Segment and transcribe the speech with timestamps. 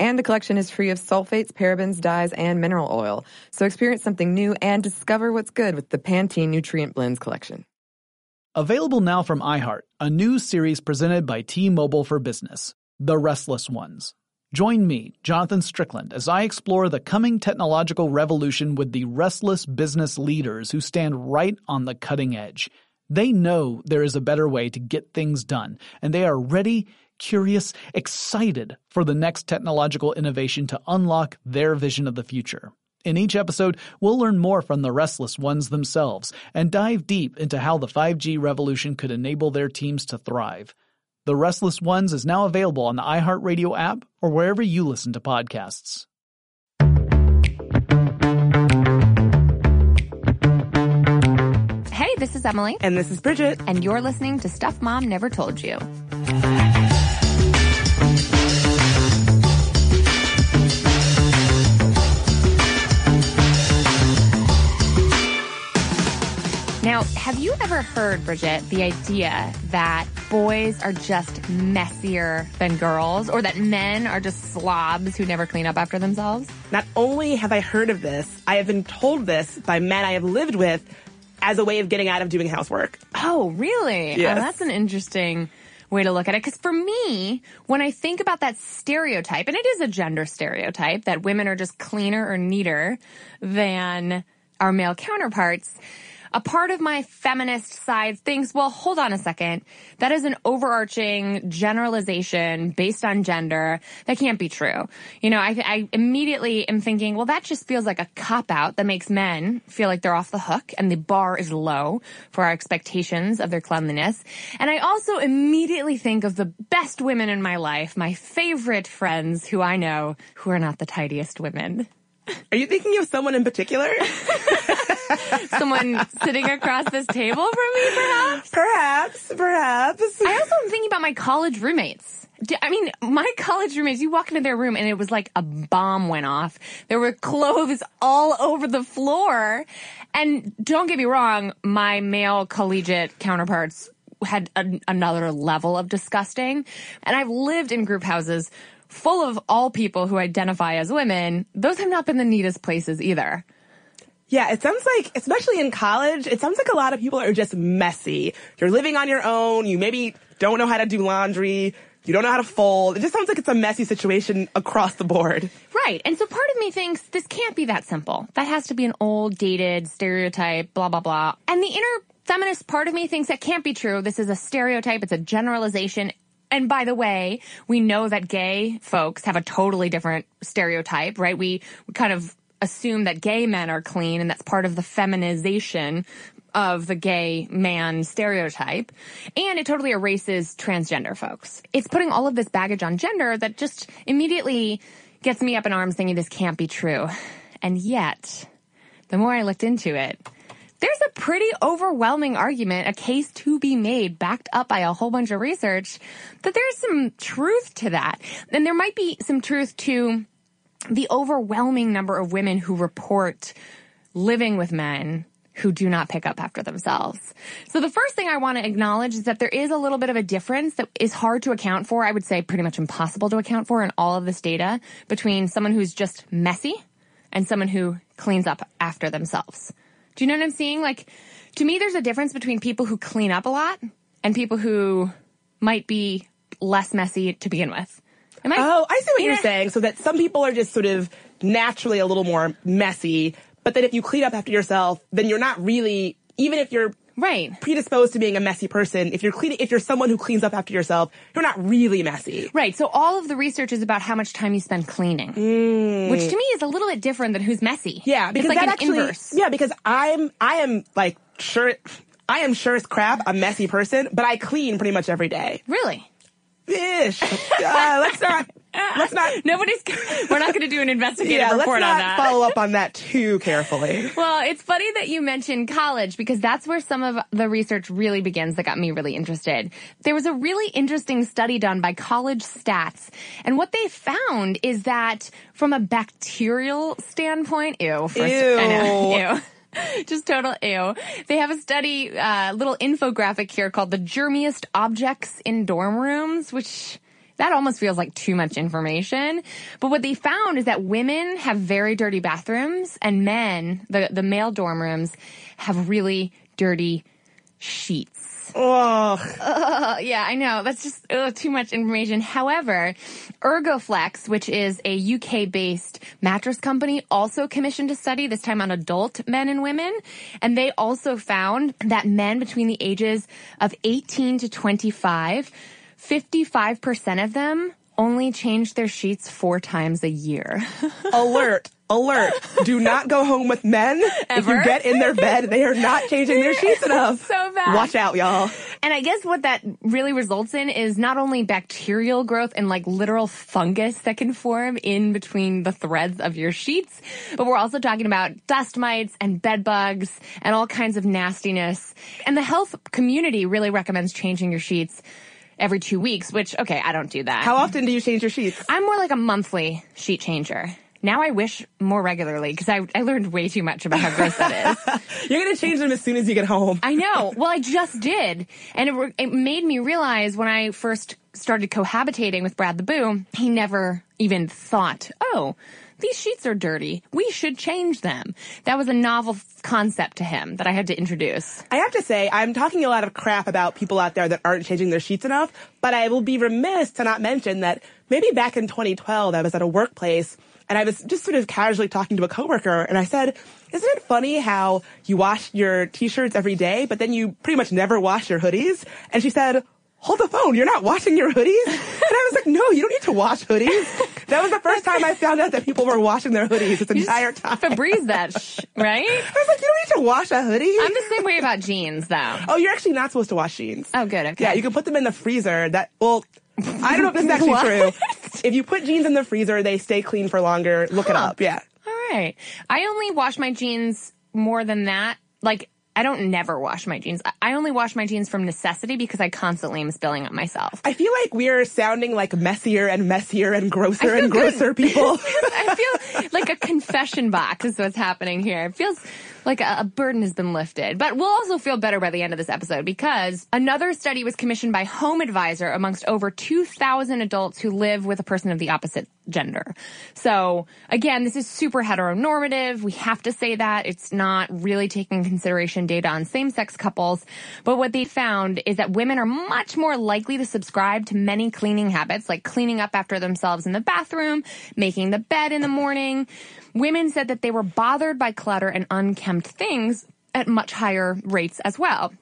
[0.00, 3.26] And the collection is free of sulfates, parabens, dyes, and mineral oil.
[3.52, 7.66] So experience something new and discover what's good with the Pantene Nutrient Blends collection.
[8.54, 14.14] Available now from iHeart, a new series presented by T-Mobile for Business, The Restless Ones.
[14.54, 20.18] Join me, Jonathan Strickland, as I explore the coming technological revolution with the restless business
[20.18, 22.70] leaders who stand right on the cutting edge.
[23.10, 26.88] They know there is a better way to get things done, and they are ready,
[27.20, 32.72] curious, excited for the next technological innovation to unlock their vision of the future.
[33.04, 37.58] In each episode, we'll learn more from the restless ones themselves and dive deep into
[37.58, 40.74] how the 5G revolution could enable their teams to thrive.
[41.26, 45.20] The Restless Ones is now available on the iHeartRadio app or wherever you listen to
[45.20, 46.06] podcasts.
[51.92, 52.78] Hey, this is Emily.
[52.80, 53.60] And this is Bridget.
[53.66, 55.78] And you're listening to Stuff Mom Never Told You.
[66.82, 73.28] Now, have you ever heard, Bridget, the idea that boys are just messier than girls
[73.28, 76.48] or that men are just slobs who never clean up after themselves?
[76.72, 80.12] Not only have I heard of this, I have been told this by men I
[80.12, 80.82] have lived with
[81.42, 82.98] as a way of getting out of doing housework.
[83.14, 84.12] Oh, really?
[84.12, 84.38] Oh, yes.
[84.38, 85.50] Oh, that's an interesting
[85.90, 86.42] way to look at it.
[86.42, 91.04] Because for me, when I think about that stereotype, and it is a gender stereotype
[91.04, 92.98] that women are just cleaner or neater
[93.42, 94.24] than
[94.58, 95.74] our male counterparts,
[96.32, 99.62] a part of my feminist side thinks, well, hold on a second.
[99.98, 103.80] That is an overarching generalization based on gender.
[104.06, 104.88] That can't be true.
[105.20, 108.76] You know, I, I immediately am thinking, well, that just feels like a cop out
[108.76, 112.44] that makes men feel like they're off the hook and the bar is low for
[112.44, 114.22] our expectations of their cleanliness.
[114.58, 119.46] And I also immediately think of the best women in my life, my favorite friends
[119.46, 121.88] who I know who are not the tidiest women.
[122.52, 123.88] Are you thinking of someone in particular?
[125.58, 128.50] Someone sitting across this table from me, perhaps?
[128.50, 130.22] Perhaps, perhaps.
[130.24, 132.28] I also am thinking about my college roommates.
[132.62, 135.42] I mean, my college roommates, you walk into their room and it was like a
[135.42, 136.58] bomb went off.
[136.88, 139.66] There were clothes all over the floor.
[140.14, 143.90] And don't get me wrong, my male collegiate counterparts
[144.24, 146.64] had an another level of disgusting.
[147.02, 148.50] And I've lived in group houses
[148.90, 151.46] full of all people who identify as women.
[151.54, 153.44] Those have not been the neatest places either.
[154.28, 157.32] Yeah, it sounds like, especially in college, it sounds like a lot of people are
[157.32, 158.34] just messy.
[158.58, 159.66] You're living on your own.
[159.66, 161.74] You maybe don't know how to do laundry.
[162.04, 162.96] You don't know how to fold.
[162.96, 165.50] It just sounds like it's a messy situation across the board.
[165.74, 166.00] Right.
[166.04, 168.28] And so part of me thinks this can't be that simple.
[168.34, 171.34] That has to be an old, dated stereotype, blah, blah, blah.
[171.48, 174.00] And the inner feminist part of me thinks that can't be true.
[174.00, 175.02] This is a stereotype.
[175.02, 176.12] It's a generalization.
[176.50, 181.36] And by the way, we know that gay folks have a totally different stereotype, right?
[181.36, 181.62] We,
[181.94, 186.04] kind of assume that gay men are clean and that's part of the feminization
[186.54, 188.92] of the gay man stereotype.
[189.36, 191.62] And it totally erases transgender folks.
[191.72, 194.80] It's putting all of this baggage on gender that just immediately
[195.22, 197.08] gets me up in arms thinking this can't be true.
[197.62, 198.48] And yet,
[199.08, 200.18] the more I looked into it,
[200.80, 205.10] there's a pretty overwhelming argument, a case to be made, backed up by a whole
[205.10, 205.98] bunch of research,
[206.42, 208.20] that there's some truth to that.
[208.48, 210.24] And there might be some truth to
[210.88, 213.52] the overwhelming number of women who report
[214.14, 217.34] living with men who do not pick up after themselves.
[217.68, 220.08] So the first thing I want to acknowledge is that there is a little bit
[220.08, 222.04] of a difference that is hard to account for.
[222.04, 225.48] I would say pretty much impossible to account for in all of this data between
[225.48, 226.74] someone who's just messy
[227.32, 229.72] and someone who cleans up after themselves.
[230.20, 230.82] Do you know what I'm saying?
[230.82, 231.06] Like,
[231.54, 233.78] to me, there's a difference between people who clean up a lot
[234.22, 235.10] and people who
[235.60, 236.28] might be
[236.60, 238.02] less messy to begin with.
[238.44, 238.56] Am I?
[238.58, 239.70] Oh, I see what you're saying.
[239.70, 241.08] So that some people are just sort of
[241.40, 243.34] naturally a little more messy,
[243.64, 246.92] but that if you clean up after yourself, then you're not really, even if you're
[247.20, 247.60] Right.
[247.60, 250.54] predisposed to being a messy person, if you're cleaning, if you're someone who cleans up
[250.54, 252.50] after yourself, you're not really messy.
[252.52, 252.74] Right.
[252.74, 256.36] So all of the research is about how much time you spend cleaning, which to
[256.36, 258.02] me is a little bit different than who's messy.
[258.04, 259.32] Yeah, because it's like that actually, inverse.
[259.34, 261.74] yeah, because I'm, I am like sure,
[262.28, 265.62] I am sure as crap a messy person, but I clean pretty much every day.
[265.66, 266.08] Really?
[266.66, 267.22] Ish.
[267.62, 268.48] Uh, let's not.
[268.74, 269.32] Let's not.
[269.44, 269.82] Nobody's.
[270.30, 272.16] We're not going to do an investigative Yeah, report not on that.
[272.18, 274.10] follow up on that too carefully.
[274.16, 278.20] Well, it's funny that you mentioned college because that's where some of the research really
[278.20, 279.70] begins that got me really interested.
[280.02, 283.08] There was a really interesting study done by College Stats,
[283.44, 289.34] and what they found is that from a bacterial standpoint, ew, first, I know, Ew.
[289.36, 290.04] ew.
[290.06, 290.94] Just total ew.
[291.28, 296.52] They have a study, uh, little infographic here called the germiest objects in dorm rooms,
[296.52, 296.98] which
[297.40, 299.42] that almost feels like too much information.
[299.80, 304.22] But what they found is that women have very dirty bathrooms and men, the, the
[304.22, 305.14] male dorm rooms,
[305.56, 307.02] have really dirty
[307.58, 308.52] sheets.
[308.54, 310.62] Oh, Uh, yeah, I know.
[310.62, 312.20] That's just ugh, too much information.
[312.20, 312.94] However,
[313.40, 318.70] Ergoflex, which is a UK based mattress company, also commissioned a study, this time on
[318.70, 319.96] adult men and women.
[320.42, 323.26] And they also found that men between the ages
[323.62, 325.50] of 18 to 25,
[326.10, 330.60] 55% of them only change their sheets four times a year.
[331.12, 332.32] alert, alert.
[332.64, 334.02] Do not go home with men.
[334.28, 337.24] If you get in their bed, they are not changing their sheets enough.
[337.24, 337.74] So bad.
[337.76, 338.50] Watch out, y'all.
[338.82, 342.88] And I guess what that really results in is not only bacterial growth and like
[342.88, 347.00] literal fungus that can form in between the threads of your sheets,
[347.36, 351.94] but we're also talking about dust mites and bed bugs and all kinds of nastiness.
[352.26, 355.02] And the health community really recommends changing your sheets
[355.60, 357.44] every two weeks, which, okay, I don't do that.
[357.44, 358.62] How often do you change your sheets?
[358.68, 360.74] I'm more like a monthly sheet changer.
[361.02, 364.36] Now I wish more regularly because I, I learned way too much about how gross
[364.36, 365.30] that is.
[365.30, 366.80] You're gonna change them as soon as you get home.
[366.82, 367.32] I know.
[367.36, 368.46] Well, I just did.
[368.74, 372.82] And it, re- it made me realize when I first started cohabitating with Brad the
[372.82, 375.56] Boo, he never even thought, oh,
[376.00, 377.02] these sheets are dirty.
[377.12, 378.34] We should change them.
[378.64, 381.62] That was a novel concept to him that I had to introduce.
[381.70, 384.40] I have to say, I'm talking a lot of crap about people out there that
[384.44, 388.30] aren't changing their sheets enough, but I will be remiss to not mention that maybe
[388.32, 390.36] back in 2012, I was at a workplace
[390.68, 393.36] and I was just sort of casually talking to a coworker and I said,
[393.72, 397.72] isn't it funny how you wash your t-shirts every day, but then you pretty much
[397.72, 398.84] never wash your hoodies?
[399.12, 399.64] And she said,
[400.00, 401.66] hold the phone, you're not washing your hoodies?
[401.66, 401.76] And
[402.12, 404.26] I was like, no, you don't need to wash hoodies.
[404.26, 406.90] That was the first time I found out that people were washing their hoodies this
[406.90, 407.58] entire time.
[407.58, 409.04] Febreze that, sh- right?
[409.04, 410.74] I was like, you don't need to wash a hoodie.
[410.80, 412.36] I'm the same way about jeans, though.
[412.48, 413.90] Oh, you're actually not supposed to wash jeans.
[413.94, 414.26] Oh, good.
[414.26, 414.44] Okay.
[414.44, 415.68] Yeah, you can put them in the freezer.
[415.68, 416.24] That well,
[416.58, 417.64] I don't know if this is actually What?
[417.66, 418.40] true.
[418.44, 420.88] If you put jeans in the freezer, they stay clean for longer.
[420.90, 421.40] Look it up.
[421.40, 421.58] Yeah.
[421.86, 422.34] All right.
[422.68, 425.16] I only wash my jeans more than that.
[425.42, 427.20] Like, I don't never wash my jeans.
[427.24, 430.80] I- only wash my jeans from necessity because I constantly am spilling up myself.
[430.82, 434.52] I feel like we're sounding like messier and messier and grosser and good.
[434.54, 435.02] grosser people.
[435.20, 438.64] I feel like a confession box is what's happening here.
[438.66, 438.98] It feels
[439.44, 440.96] like a, a burden has been lifted.
[440.96, 444.36] But we'll also feel better by the end of this episode because another study was
[444.36, 448.70] commissioned by Home Advisor amongst over 2,000 adults who live with a person of the
[448.70, 449.74] opposite gender.
[450.14, 452.82] So again, this is super heteronormative.
[452.82, 453.86] We have to say that.
[453.86, 457.24] It's not really taking consideration data on same-sex couples.
[457.64, 461.50] But what they found is that women are much more likely to subscribe to many
[461.50, 464.44] cleaning habits, like cleaning up after themselves in the bathroom,
[464.76, 466.26] making the bed in the morning.
[466.74, 471.60] Women said that they were bothered by clutter and unkempt things at much higher rates
[471.60, 472.12] as well.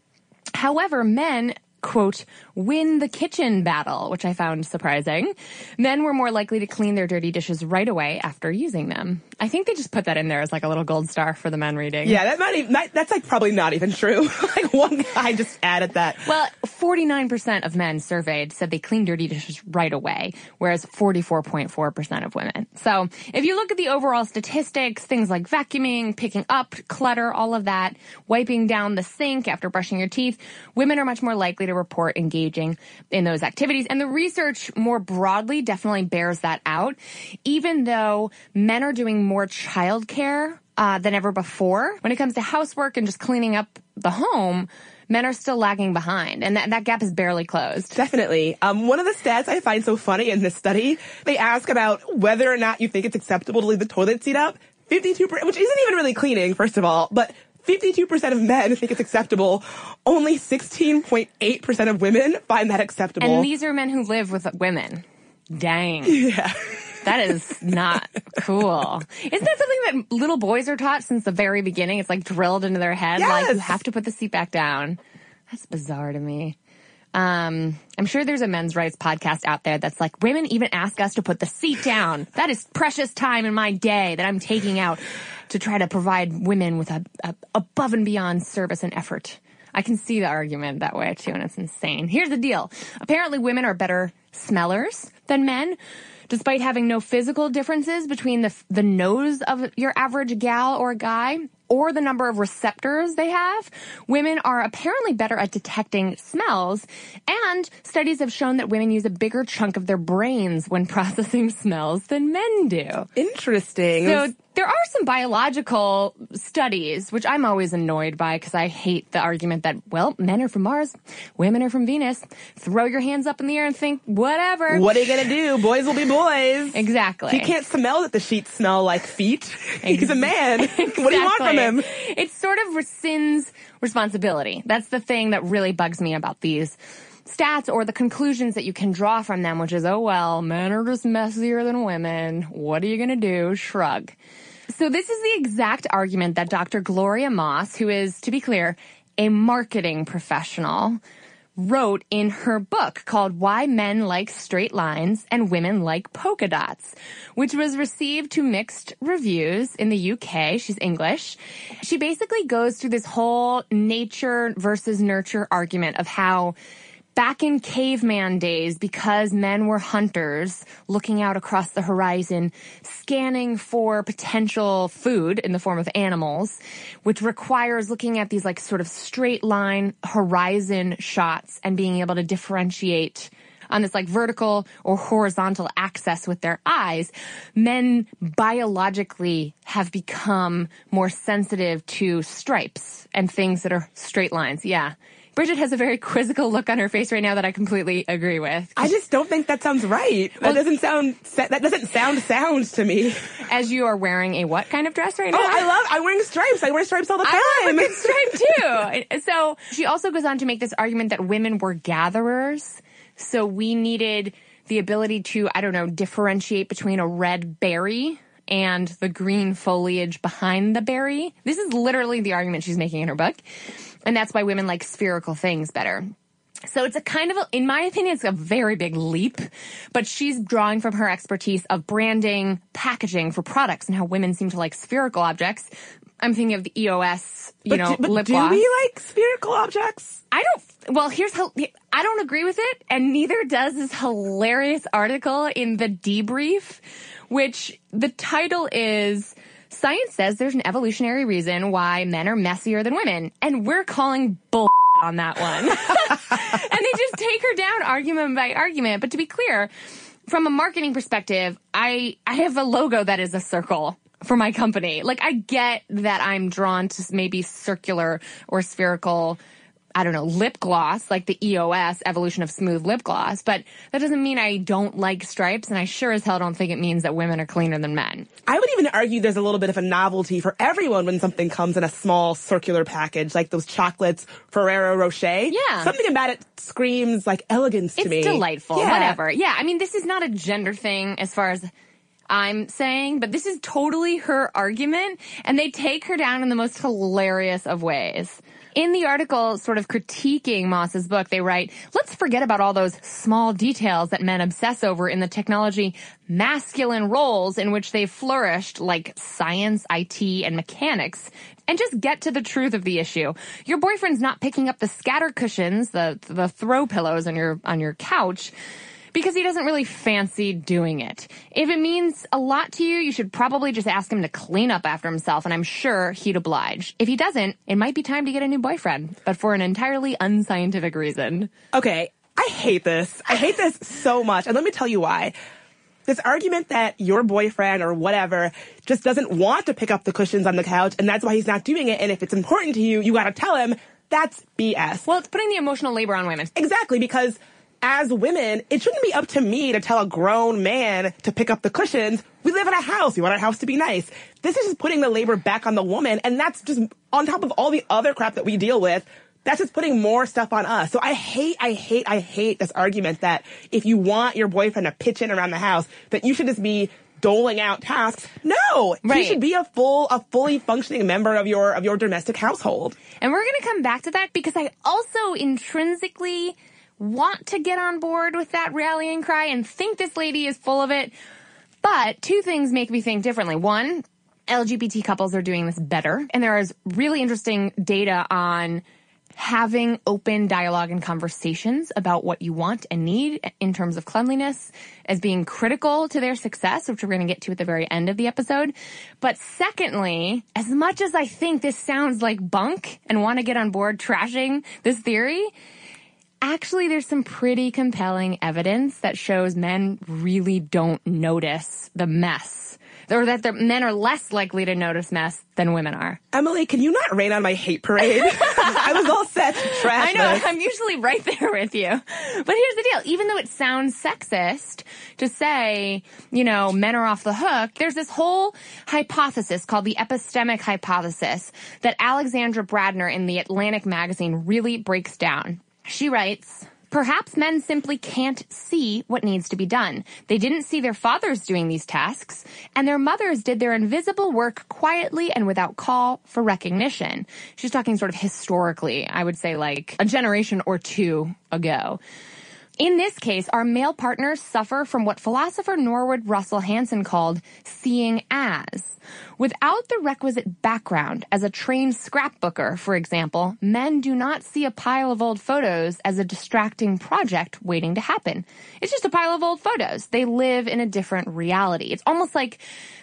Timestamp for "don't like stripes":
274.58-275.70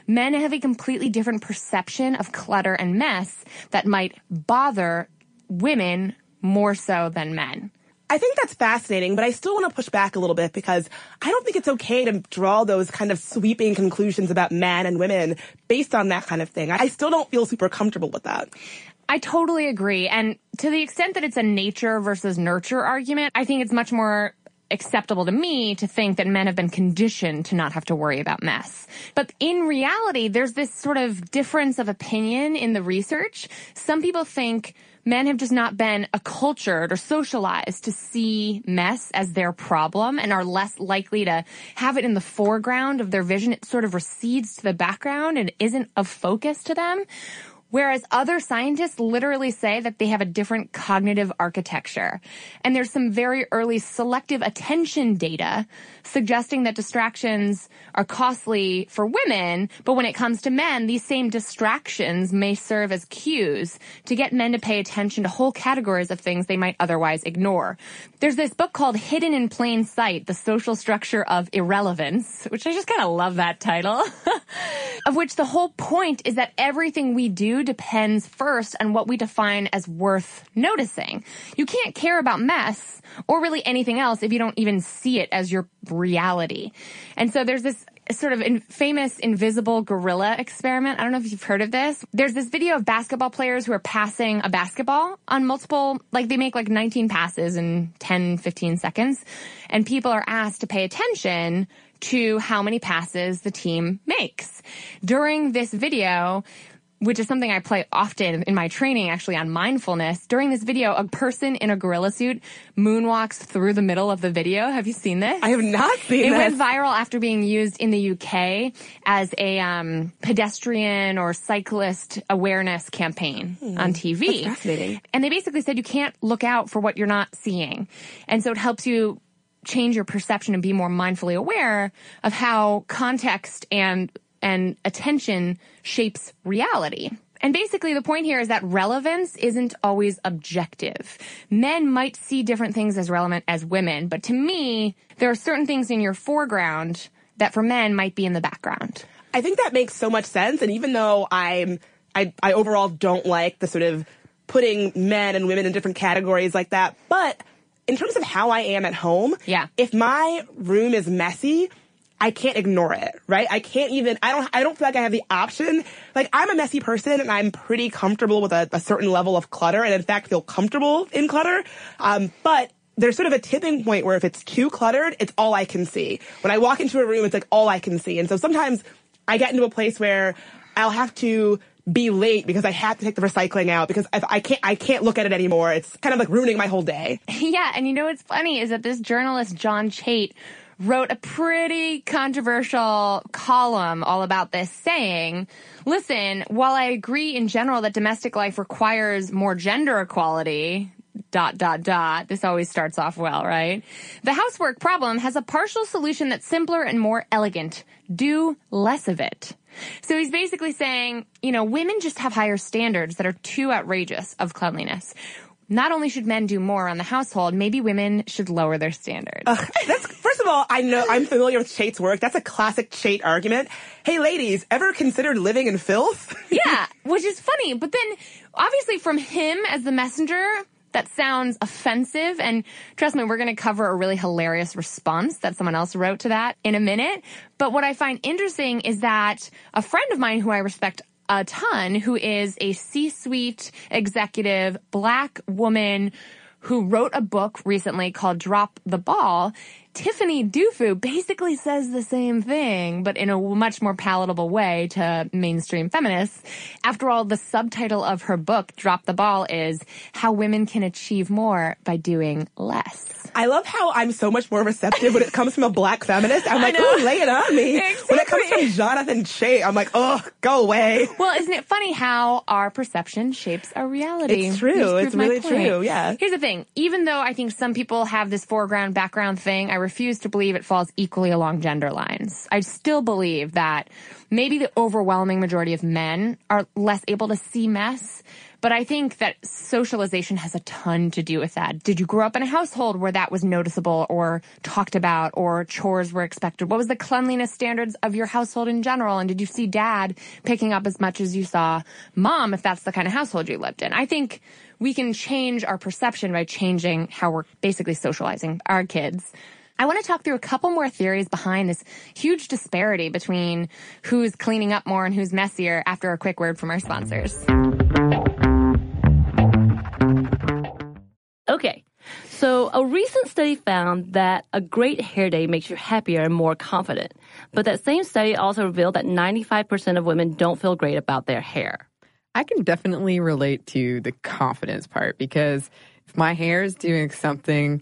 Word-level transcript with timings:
men 0.08 0.34
have 0.36 0.54
a 0.54 0.60
completely 0.60 1.10
different 1.10 1.42
perception 1.42 2.16
of 2.16 2.32
clutter 2.32 2.76
and 2.76 2.96
mess 2.98 3.44
that 3.72 3.86
might 3.86 4.16
bother 4.30 5.10
women 5.50 6.16
more 6.42 6.76
so 6.76 7.10
than 7.10 7.36
men. 7.36 7.72
I 8.10 8.18
think 8.20 8.36
that's 8.36 8.54
fascinating, 8.54 9.16
but 9.16 9.26
I 9.26 9.32
still 9.32 9.56
want 9.56 9.68
to 9.70 9.76
push 9.76 9.90
back 9.90 10.16
a 10.16 10.20
little 10.20 10.36
bit 10.36 10.54
because 10.54 10.88
I 11.22 11.32
don't 11.32 11.44
think 11.44 11.56
it's 11.56 11.68
okay 11.68 12.06
to 12.06 12.20
draw 12.30 12.64
those 12.64 12.92
kind 12.92 13.12
of 13.12 13.18
sweeping 13.20 13.74
conclusions 13.74 14.30
about 14.30 14.52
men 14.52 14.86
and 14.86 15.00
women 15.00 15.38
based 15.68 15.96
on 15.96 16.10
that 16.10 16.28
kind 16.28 16.42
of 16.42 16.50
thing. 16.50 16.70
I 16.70 16.88
still 16.88 17.10
don't 17.10 17.30
feel 17.30 17.46
super 17.48 17.68
comfortable 17.68 18.12
with 18.12 18.24
that. 18.24 18.50
I 19.10 19.18
totally 19.18 19.68
agree. 19.68 20.08
And 20.08 20.38
to 20.60 20.70
the 20.70 20.82
extent 20.82 21.16
that 21.16 21.24
it's 21.24 21.38
a 21.38 21.44
nature 21.44 22.00
versus 22.00 22.38
nurture 22.38 22.84
argument, 22.84 23.32
I 23.36 23.46
think 23.46 23.64
it's 23.64 23.74
much 23.74 23.92
more 23.92 24.36
acceptable 24.72 25.26
to 25.26 25.32
me 25.32 25.76
to 25.76 25.88
think 25.88 26.18
that 26.18 26.28
men 26.28 26.48
have 26.48 26.56
been 26.56 26.70
conditioned 26.70 27.46
to 27.46 27.56
not 27.56 27.72
have 27.74 27.86
to 27.86 27.96
worry 27.96 28.20
about 28.20 28.42
mess. 28.42 28.88
But 29.14 29.32
in 29.40 29.62
reality, 29.62 30.28
there's 30.28 30.54
this 30.54 30.74
sort 30.74 30.98
of 30.98 31.30
difference 31.32 31.78
of 31.78 31.88
opinion 31.88 32.56
in 32.56 32.74
the 32.74 32.82
research. 32.82 33.48
Some 33.76 34.02
people 34.02 34.26
think 34.26 34.74
men 35.06 35.28
have 35.28 35.38
just 35.38 35.52
not 35.52 35.78
been 35.78 36.08
acculturated 36.14 36.92
or 36.92 36.98
socialized 36.98 37.84
to 37.86 37.92
see 37.92 38.64
mess 38.66 39.12
as 39.14 39.34
their 39.34 39.54
problem 39.54 40.20
and 40.20 40.34
are 40.34 40.44
less 40.44 40.80
likely 40.80 41.26
to 41.26 41.46
have 41.76 41.98
it 41.98 42.04
in 42.04 42.16
the 42.16 42.22
foreground 42.22 43.00
of 43.00 43.12
their 43.12 43.24
vision. 43.24 43.54
It 43.54 43.66
sort 43.66 43.86
of 43.86 43.94
recedes 43.94 44.56
to 44.58 44.64
the 44.64 44.74
background 44.74 45.38
and 45.38 45.52
isn't 45.60 45.92
of 45.96 46.08
focus 46.08 46.64
to 46.64 46.74
them. 46.74 47.04
Whereas 47.72 48.04
other 48.12 48.40
scientists 48.40 49.00
literally 49.00 49.52
say 49.52 49.82
that 49.82 50.00
they 50.00 50.08
have 50.08 50.22
a 50.22 50.26
different 50.26 50.72
cognitive 50.72 51.32
architecture. 51.40 52.22
And 52.64 52.76
there's 52.76 52.92
some 52.92 53.12
very 53.12 53.48
early 53.52 53.80
selective 53.80 54.42
attention 54.42 55.16
data 55.16 55.68
suggesting 56.04 56.64
that 56.64 56.76
distractions 56.76 57.68
are 57.96 58.06
costly 58.06 58.88
for 58.90 59.06
women, 59.06 59.70
but 59.84 59.94
when 59.94 60.06
it 60.06 60.14
comes 60.14 60.44
to 60.44 60.50
men, 60.50 60.88
these 60.88 61.04
same 61.04 61.30
distractions 61.30 62.32
may 62.32 62.56
serve 62.56 62.92
as 62.92 63.06
cues 63.06 63.80
to 64.06 64.16
get 64.16 64.32
men 64.32 64.54
to 64.54 64.60
pay 64.60 64.80
attention 64.80 65.24
to 65.24 65.30
whole 65.30 65.52
categories 65.52 66.12
of 66.12 66.20
things 66.20 66.46
they 66.46 66.58
might 66.58 66.76
otherwise 66.80 67.24
ignore. 67.24 67.78
There's 68.20 68.36
this 68.36 68.54
book 68.54 68.72
called 68.72 68.96
Hidden 68.96 69.34
in 69.34 69.50
Plain 69.50 69.84
Sight, 69.84 70.28
The 70.28 70.34
Social 70.34 70.76
Structure 70.76 71.24
of 71.24 71.50
Irrelevance, 71.52 72.46
which 72.46 72.66
I 72.66 72.72
just 72.72 72.88
kind 72.88 73.02
of 73.02 73.12
love 73.12 73.36
that 73.36 73.60
title, 73.60 74.02
of 75.06 75.16
which 75.16 75.36
the 75.36 75.46
whole 75.46 75.70
point 75.70 76.22
is 76.26 76.36
that 76.36 76.54
everything 76.58 77.14
we 77.14 77.28
do 77.28 77.64
depends 77.66 78.28
first 78.28 78.76
on 78.80 78.94
what 78.94 79.08
we 79.08 79.18
define 79.18 79.68
as 79.74 79.88
worth 79.88 80.44
noticing. 80.56 81.24
You 81.58 81.66
can't 81.66 81.94
care 81.94 82.20
about 82.20 82.40
mess 82.40 83.02
or 83.28 83.42
really 83.42 83.66
anything 83.66 84.00
else 84.00 84.24
if 84.24 84.32
you 84.32 84.40
don't 84.40 84.58
even 84.58 84.80
see 84.80 85.20
it 85.20 85.30
as 85.32 85.52
your 85.52 85.68
reality. 85.90 86.72
And 87.18 87.32
so 87.32 87.44
there's 87.44 87.64
this 87.64 87.86
sort 88.12 88.34
of 88.34 88.42
in 88.42 88.60
famous 88.60 89.18
invisible 89.18 89.82
gorilla 89.82 90.36
experiment. 90.38 91.00
I 91.00 91.04
don't 91.04 91.12
know 91.12 91.18
if 91.18 91.32
you've 91.32 91.42
heard 91.42 91.62
of 91.62 91.72
this. 91.72 92.06
There's 92.14 92.34
this 92.34 92.50
video 92.50 92.76
of 92.76 92.86
basketball 92.86 93.32
players 93.32 93.66
who 93.66 93.74
are 93.74 93.80
passing 93.80 94.42
a 94.44 94.50
basketball 94.50 95.20
on 95.28 95.46
multiple, 95.46 96.00
like 96.12 96.28
they 96.28 96.38
make 96.38 96.54
like 96.56 96.70
19 96.70 97.10
passes 97.10 97.56
in 97.56 97.94
10, 98.00 98.38
15 98.38 98.78
seconds. 98.78 99.24
And 99.70 99.86
people 99.86 100.12
are 100.12 100.24
asked 100.28 100.62
to 100.62 100.68
pay 100.68 100.84
attention 100.84 101.68
to 102.02 102.38
how 102.38 102.62
many 102.62 102.80
passes 102.80 103.42
the 103.42 103.52
team 103.52 104.00
makes. 104.06 104.62
During 105.04 105.54
this 105.54 105.74
video, 105.74 106.44
which 107.00 107.20
is 107.20 107.28
something 107.28 107.52
I 107.52 107.60
play 107.60 107.86
often 107.92 108.44
in 108.44 108.56
my 108.56 108.68
training 108.68 109.10
actually 109.10 109.36
on 109.36 109.50
mindfulness. 109.50 110.26
During 110.28 110.50
this 110.50 110.64
video, 110.64 110.94
a 110.94 111.04
person 111.04 111.56
in 111.56 111.70
a 111.70 111.76
gorilla 111.76 112.12
suit 112.12 112.42
moonwalks 112.78 113.38
through 113.38 113.74
the 113.74 113.82
middle 113.82 114.10
of 114.10 114.22
the 114.22 114.32
video. 114.32 114.70
Have 114.70 114.88
you 114.88 114.94
seen 114.94 115.20
this? 115.20 115.42
I 115.44 115.50
have 115.50 115.62
not 115.62 115.98
seen 116.00 116.26
it 116.26 116.30
this. 116.30 116.38
went 116.38 116.58
viral 116.58 116.92
after 116.92 117.20
being 117.20 117.44
used 117.44 117.80
in 117.80 117.92
the 117.92 118.12
UK 118.12 118.74
as 119.06 119.34
a 119.38 119.60
um, 119.60 120.14
pedestrian 120.22 121.18
or 121.18 121.34
cyclist 121.34 122.20
awareness 122.30 122.90
campaign 122.90 123.58
on 123.62 123.94
TV. 123.94 124.44
That's 124.44 124.58
fascinating. 124.58 125.02
And 125.14 125.24
they 125.24 125.30
basically 125.30 125.62
said 125.62 125.78
you 125.78 125.84
can't 125.84 126.16
look 126.22 126.44
out 126.44 126.70
for 126.70 126.80
what 126.80 126.98
you're 126.98 127.08
not 127.08 127.36
seeing. 127.36 127.88
And 128.28 128.44
so 128.44 128.52
it 128.52 128.58
helps 128.58 128.88
you 128.88 129.20
change 129.66 129.96
your 129.96 130.06
perception 130.06 130.54
and 130.54 130.64
be 130.64 130.74
more 130.74 130.90
mindfully 130.90 131.36
aware 131.36 131.92
of 132.24 132.34
how 132.34 132.86
context 132.88 133.66
and 133.72 134.12
and 134.46 134.78
attention 134.86 135.58
shapes 135.82 136.32
reality. 136.46 137.10
And 137.42 137.52
basically 137.54 137.94
the 137.94 138.02
point 138.02 138.26
here 138.26 138.40
is 138.40 138.48
that 138.48 138.64
relevance 138.64 139.36
isn't 139.36 139.74
always 139.84 140.20
objective. 140.24 141.18
Men 141.50 141.92
might 141.92 142.16
see 142.16 142.44
different 142.44 142.74
things 142.76 142.98
as 142.98 143.10
relevant 143.10 143.44
as 143.48 143.66
women, 143.66 144.08
but 144.08 144.24
to 144.24 144.34
me, 144.34 144.96
there 145.18 145.30
are 145.32 145.36
certain 145.36 145.66
things 145.66 145.90
in 145.92 146.00
your 146.00 146.14
foreground 146.14 147.10
that 147.38 147.54
for 147.54 147.62
men 147.62 147.96
might 147.96 148.16
be 148.16 148.26
in 148.26 148.34
the 148.34 148.42
background. 148.42 149.04
I 149.34 149.42
think 149.42 149.58
that 149.58 149.74
makes 149.74 149.94
so 149.94 150.10
much 150.10 150.26
sense. 150.26 150.62
And 150.62 150.72
even 150.72 150.94
though 150.94 151.28
I'm, 151.30 151.80
I, 152.16 152.34
I 152.42 152.54
overall 152.54 152.88
don't 152.88 153.26
like 153.26 153.60
the 153.60 153.68
sort 153.68 153.82
of 153.84 154.06
putting 154.48 154.94
men 154.96 155.36
and 155.36 155.48
women 155.48 155.66
in 155.66 155.72
different 155.72 155.98
categories 155.98 156.54
like 156.56 156.70
that, 156.70 156.96
but 157.10 157.42
in 157.88 157.98
terms 157.98 158.16
of 158.16 158.24
how 158.24 158.52
I 158.52 158.62
am 158.62 158.86
at 158.86 158.94
home, 158.94 159.36
Yeah. 159.46 159.68
if 159.76 159.94
my 159.94 160.44
room 160.56 160.94
is 160.94 161.08
messy, 161.08 161.70
I 162.20 162.32
can't 162.32 162.58
ignore 162.58 162.94
it, 162.94 163.20
right? 163.28 163.48
I 163.50 163.60
can't 163.60 163.92
even, 163.92 164.18
I 164.24 164.32
don't, 164.32 164.50
I 164.54 164.64
don't 164.64 164.78
feel 164.78 164.88
like 164.88 164.96
I 164.96 165.02
have 165.02 165.12
the 165.12 165.24
option. 165.30 165.84
Like, 166.16 166.30
I'm 166.32 166.50
a 166.50 166.56
messy 166.56 166.80
person 166.80 167.20
and 167.20 167.30
I'm 167.30 167.52
pretty 167.52 167.90
comfortable 167.90 168.42
with 168.42 168.54
a, 168.54 168.70
a 168.72 168.80
certain 168.80 169.12
level 169.12 169.36
of 169.36 169.50
clutter 169.50 169.84
and 169.84 169.94
in 169.94 170.02
fact 170.02 170.30
feel 170.30 170.42
comfortable 170.42 171.08
in 171.12 171.28
clutter. 171.28 171.64
Um, 172.00 172.32
but 172.44 172.72
there's 172.98 173.16
sort 173.16 173.28
of 173.28 173.34
a 173.34 173.40
tipping 173.40 173.84
point 173.84 174.06
where 174.06 174.16
if 174.16 174.24
it's 174.24 174.44
too 174.44 174.70
cluttered, 174.70 175.16
it's 175.20 175.34
all 175.38 175.54
I 175.54 175.66
can 175.66 175.86
see. 175.86 176.20
When 176.42 176.52
I 176.52 176.58
walk 176.58 176.80
into 176.80 177.00
a 177.00 177.06
room, 177.06 177.26
it's 177.26 177.34
like 177.34 177.48
all 177.52 177.68
I 177.68 177.80
can 177.80 178.00
see. 178.00 178.20
And 178.20 178.30
so 178.30 178.38
sometimes 178.38 178.84
I 179.28 179.38
get 179.38 179.52
into 179.52 179.66
a 179.66 179.70
place 179.70 180.00
where 180.00 180.36
I'll 180.78 180.92
have 180.92 181.14
to 181.16 181.60
be 181.92 182.10
late 182.10 182.48
because 182.48 182.66
I 182.66 182.72
have 182.72 182.98
to 182.98 183.06
take 183.06 183.16
the 183.16 183.22
recycling 183.22 183.70
out 183.70 183.88
because 183.88 184.08
I 184.12 184.40
can't, 184.40 184.60
I 184.64 184.76
can't 184.76 185.04
look 185.04 185.20
at 185.20 185.26
it 185.26 185.34
anymore. 185.34 185.72
It's 185.72 185.96
kind 185.98 186.14
of 186.14 186.20
like 186.20 186.30
ruining 186.30 186.58
my 186.58 186.68
whole 186.68 186.82
day. 186.82 187.20
Yeah, 187.30 187.72
and 187.76 187.88
you 187.88 187.94
know 187.94 188.06
what's 188.06 188.24
funny 188.24 188.60
is 188.60 188.72
that 188.72 188.82
this 188.82 189.00
journalist, 189.00 189.56
John 189.56 189.90
Chait, 189.90 190.32
wrote 190.80 191.12
a 191.12 191.16
pretty 191.16 192.02
controversial 192.02 193.24
column 193.32 194.04
all 194.04 194.24
about 194.24 194.52
this 194.52 194.70
saying, 194.70 195.48
listen, 195.86 196.44
while 196.48 196.74
I 196.74 196.86
agree 196.86 197.36
in 197.36 197.48
general 197.48 197.82
that 197.82 197.94
domestic 197.94 198.36
life 198.36 198.58
requires 198.58 199.32
more 199.32 199.56
gender 199.56 200.00
equality, 200.02 200.92
dot, 201.32 201.58
dot, 201.58 201.84
dot, 201.84 202.28
this 202.28 202.44
always 202.44 202.70
starts 202.70 203.00
off 203.00 203.18
well, 203.18 203.46
right? 203.46 203.84
The 204.24 204.34
housework 204.34 204.80
problem 204.80 205.18
has 205.20 205.36
a 205.36 205.42
partial 205.42 205.86
solution 205.86 206.30
that's 206.30 206.46
simpler 206.46 206.84
and 206.84 207.00
more 207.00 207.26
elegant. 207.32 207.84
Do 208.14 208.58
less 208.72 209.08
of 209.08 209.20
it. 209.20 209.56
So 210.02 210.18
he's 210.18 210.32
basically 210.32 210.72
saying, 210.72 211.26
you 211.42 211.52
know, 211.52 211.64
women 211.64 212.00
just 212.00 212.20
have 212.20 212.34
higher 212.34 212.58
standards 212.58 213.18
that 213.18 213.26
are 213.26 213.34
too 213.44 213.72
outrageous 213.72 214.36
of 214.40 214.54
cleanliness 214.54 215.14
not 215.70 215.92
only 215.92 216.10
should 216.10 216.26
men 216.26 216.46
do 216.46 216.60
more 216.60 216.88
on 216.88 216.98
the 216.98 217.04
household, 217.04 217.54
maybe 217.54 217.82
women 217.82 218.24
should 218.28 218.50
lower 218.50 218.78
their 218.78 218.92
standards. 218.92 219.44
That's 219.46 220.08
first 220.08 220.40
of 220.42 220.48
all, 220.48 220.66
I 220.70 220.82
know 220.82 221.04
I'm 221.10 221.26
familiar 221.26 221.58
with 221.58 221.68
Chait's 221.68 222.00
work. 222.00 222.20
That's 222.20 222.36
a 222.36 222.42
classic 222.42 222.92
Chait 222.92 223.22
argument. 223.24 223.70
Hey, 224.04 224.20
ladies, 224.20 224.66
ever 224.70 224.94
considered 224.94 225.38
living 225.38 225.68
in 225.68 225.78
filth? 225.78 226.36
yeah, 226.52 226.88
which 227.04 227.24
is 227.24 227.40
funny. 227.40 227.74
But 227.74 227.92
then, 227.92 228.18
obviously, 228.54 229.00
from 229.00 229.18
him 229.18 229.58
as 229.70 229.84
the 229.84 229.92
messenger, 229.92 230.46
that 230.96 231.10
sounds 231.10 231.58
offensive. 231.62 232.40
And 232.40 232.64
trust 232.96 233.16
me, 233.16 233.24
we're 233.24 233.38
going 233.38 233.54
to 233.54 233.62
cover 233.62 233.86
a 233.86 233.96
really 233.96 234.16
hilarious 234.16 234.76
response 234.76 235.40
that 235.40 235.58
someone 235.58 235.76
else 235.76 235.96
wrote 235.96 236.20
to 236.20 236.30
that 236.30 236.56
in 236.64 236.74
a 236.74 236.80
minute. 236.80 237.22
But 237.58 237.74
what 237.74 237.84
I 237.84 237.94
find 237.94 238.20
interesting 238.24 238.82
is 238.82 239.02
that 239.02 239.50
a 239.74 239.82
friend 239.82 240.10
of 240.12 240.20
mine 240.20 240.40
who 240.40 240.52
I 240.52 240.60
respect 240.60 241.02
a 241.30 241.44
ton, 241.44 241.96
who 241.96 242.16
is 242.16 242.58
a 242.62 242.74
C-suite 242.74 243.72
executive, 243.90 244.78
black 244.92 245.40
woman 245.48 246.12
who 246.60 246.86
wrote 246.86 247.12
a 247.14 247.22
book 247.22 247.60
recently 247.66 248.12
called 248.12 248.40
Drop 248.40 248.80
the 248.86 248.98
Ball, 248.98 249.54
Tiffany 249.96 250.44
Dufu 250.44 251.00
basically 251.00 251.56
says 251.56 251.90
the 251.90 252.04
same 252.04 252.42
thing, 252.42 253.04
but 253.04 253.16
in 253.16 253.30
a 253.30 253.40
much 253.40 253.82
more 253.82 253.96
palatable 253.96 254.50
way 254.50 254.90
to 254.92 255.30
mainstream 255.32 255.90
feminists. 255.90 256.44
After 256.84 257.10
all, 257.10 257.24
the 257.24 257.38
subtitle 257.38 258.04
of 258.04 258.24
her 258.24 258.36
book, 258.36 258.76
Drop 258.76 259.06
the 259.06 259.14
Ball, 259.14 259.48
is 259.50 259.80
How 260.14 260.34
Women 260.34 260.66
Can 260.66 260.84
Achieve 260.84 261.30
More 261.30 261.78
by 261.86 261.96
Doing 261.96 262.50
Less. 262.58 263.32
I 263.34 263.48
love 263.48 263.66
how 263.66 263.92
I'm 263.92 264.12
so 264.12 264.32
much 264.32 264.52
more 264.52 264.64
receptive 264.64 265.14
when 265.14 265.24
it 265.24 265.34
comes 265.34 265.56
from 265.56 265.64
a 265.64 265.70
black 265.70 266.04
feminist. 266.04 266.50
I'm 266.50 266.62
like, 266.62 266.76
oh, 266.78 267.02
lay 267.04 267.22
it 267.22 267.28
on 267.30 267.56
me. 267.56 267.78
Exactly. 267.78 268.06
When 268.10 268.20
it 268.20 268.28
comes 268.28 268.50
from 268.50 268.68
Jonathan 268.70 269.24
Chait, 269.24 269.66
I'm 269.66 269.76
like, 269.76 269.90
oh, 269.94 270.22
go 270.42 270.62
away. 270.62 271.08
Well, 271.18 271.38
isn't 271.38 271.52
it 271.52 271.66
funny 271.66 271.92
how 271.94 272.44
our 272.48 272.70
perception 272.70 273.32
shapes 273.32 273.72
our 273.76 273.88
reality? 273.88 274.48
It's 274.48 274.58
true. 274.58 274.98
It's 274.98 275.16
really 275.16 275.40
point. 275.42 275.54
true, 275.54 275.82
yeah. 275.82 276.16
Here's 276.20 276.32
the 276.32 276.38
thing. 276.38 276.66
Even 276.76 277.06
though 277.06 277.20
I 277.20 277.34
think 277.34 277.52
some 277.52 277.74
people 277.74 278.06
have 278.06 278.30
this 278.30 278.46
foreground 278.46 278.94
background 278.94 279.40
thing, 279.40 279.70
I 279.70 279.76
refuse 279.86 280.18
to 280.20 280.30
believe 280.30 280.56
it 280.56 280.66
falls 280.66 280.92
equally 280.98 281.30
along 281.30 281.62
gender 281.62 281.92
lines. 281.92 282.48
I 282.52 282.62
still 282.62 283.04
believe 283.04 283.52
that 283.54 283.90
maybe 284.32 284.58
the 284.58 284.72
overwhelming 284.76 285.40
majority 285.40 285.74
of 285.74 285.84
men 285.84 286.38
are 286.50 286.66
less 286.76 287.04
able 287.08 287.28
to 287.28 287.36
see 287.36 287.68
mess. 287.68 288.24
But 288.62 288.72
I 288.72 288.84
think 288.84 289.20
that 289.20 289.36
socialization 289.46 290.38
has 290.38 290.56
a 290.56 290.60
ton 290.62 291.12
to 291.12 291.22
do 291.22 291.38
with 291.40 291.54
that. 291.54 291.84
Did 291.84 292.00
you 292.00 292.08
grow 292.08 292.26
up 292.26 292.36
in 292.36 292.42
a 292.42 292.48
household 292.48 292.96
where 293.00 293.12
that 293.12 293.32
was 293.32 293.44
noticeable 293.44 294.08
or 294.10 294.42
talked 294.64 294.96
about 294.96 295.32
or 295.36 295.66
chores 295.66 296.12
were 296.12 296.24
expected? 296.24 296.72
What 296.72 296.78
was 296.78 296.88
the 296.88 296.96
cleanliness 296.96 297.54
standards 297.54 297.96
of 298.02 298.16
your 298.16 298.26
household 298.26 298.68
in 298.68 298.82
general? 298.82 299.20
And 299.20 299.28
did 299.28 299.40
you 299.40 299.46
see 299.46 299.68
dad 299.68 300.18
picking 300.44 300.74
up 300.74 300.88
as 300.88 301.00
much 301.00 301.22
as 301.22 301.36
you 301.36 301.44
saw 301.44 301.84
mom 302.16 302.56
if 302.56 302.64
that's 302.64 302.82
the 302.82 302.92
kind 302.92 303.08
of 303.08 303.14
household 303.14 303.50
you 303.50 303.60
lived 303.60 303.84
in? 303.84 303.94
I 303.94 304.08
think 304.08 304.42
we 304.80 304.96
can 304.96 305.14
change 305.14 305.64
our 305.64 305.78
perception 305.78 306.32
by 306.32 306.44
changing 306.44 307.10
how 307.12 307.30
we're 307.30 307.46
basically 307.62 307.94
socializing 307.94 308.62
our 308.66 308.84
kids. 308.84 309.32
I 309.78 309.86
want 309.86 310.02
to 310.02 310.08
talk 310.08 310.24
through 310.24 310.36
a 310.36 310.40
couple 310.40 310.70
more 310.70 310.90
theories 310.90 311.28
behind 311.28 311.70
this 311.70 311.84
huge 312.16 312.48
disparity 312.48 313.10
between 313.10 313.68
who's 314.04 314.34
cleaning 314.36 314.72
up 314.72 314.86
more 314.86 315.06
and 315.06 315.14
who's 315.14 315.34
messier 315.34 315.84
after 315.86 316.14
a 316.14 316.18
quick 316.18 316.40
word 316.40 316.58
from 316.58 316.72
our 316.72 316.80
sponsors. 316.80 317.44
Okay. 321.50 321.84
So, 322.30 322.70
a 322.74 322.86
recent 322.86 323.28
study 323.30 323.56
found 323.56 324.14
that 324.14 324.46
a 324.54 324.62
great 324.62 325.02
hair 325.02 325.30
day 325.30 325.48
makes 325.48 325.70
you 325.70 325.76
happier 325.76 326.22
and 326.22 326.34
more 326.34 326.56
confident. 326.56 327.14
But 327.52 327.66
that 327.66 327.84
same 327.84 328.04
study 328.04 328.36
also 328.36 328.66
revealed 328.66 328.94
that 328.96 329.06
95% 329.06 329.98
of 329.98 330.06
women 330.06 330.34
don't 330.34 330.60
feel 330.60 330.76
great 330.76 330.98
about 330.98 331.26
their 331.26 331.42
hair. 331.42 331.90
I 332.36 332.44
can 332.44 332.64
definitely 332.64 333.20
relate 333.20 333.66
to 333.68 334.02
the 334.02 334.12
confidence 334.12 334.86
part 334.88 335.18
because 335.18 335.70
if 336.08 336.16
my 336.16 336.34
hair 336.34 336.64
is 336.64 336.76
doing 336.76 337.10
something 337.10 337.82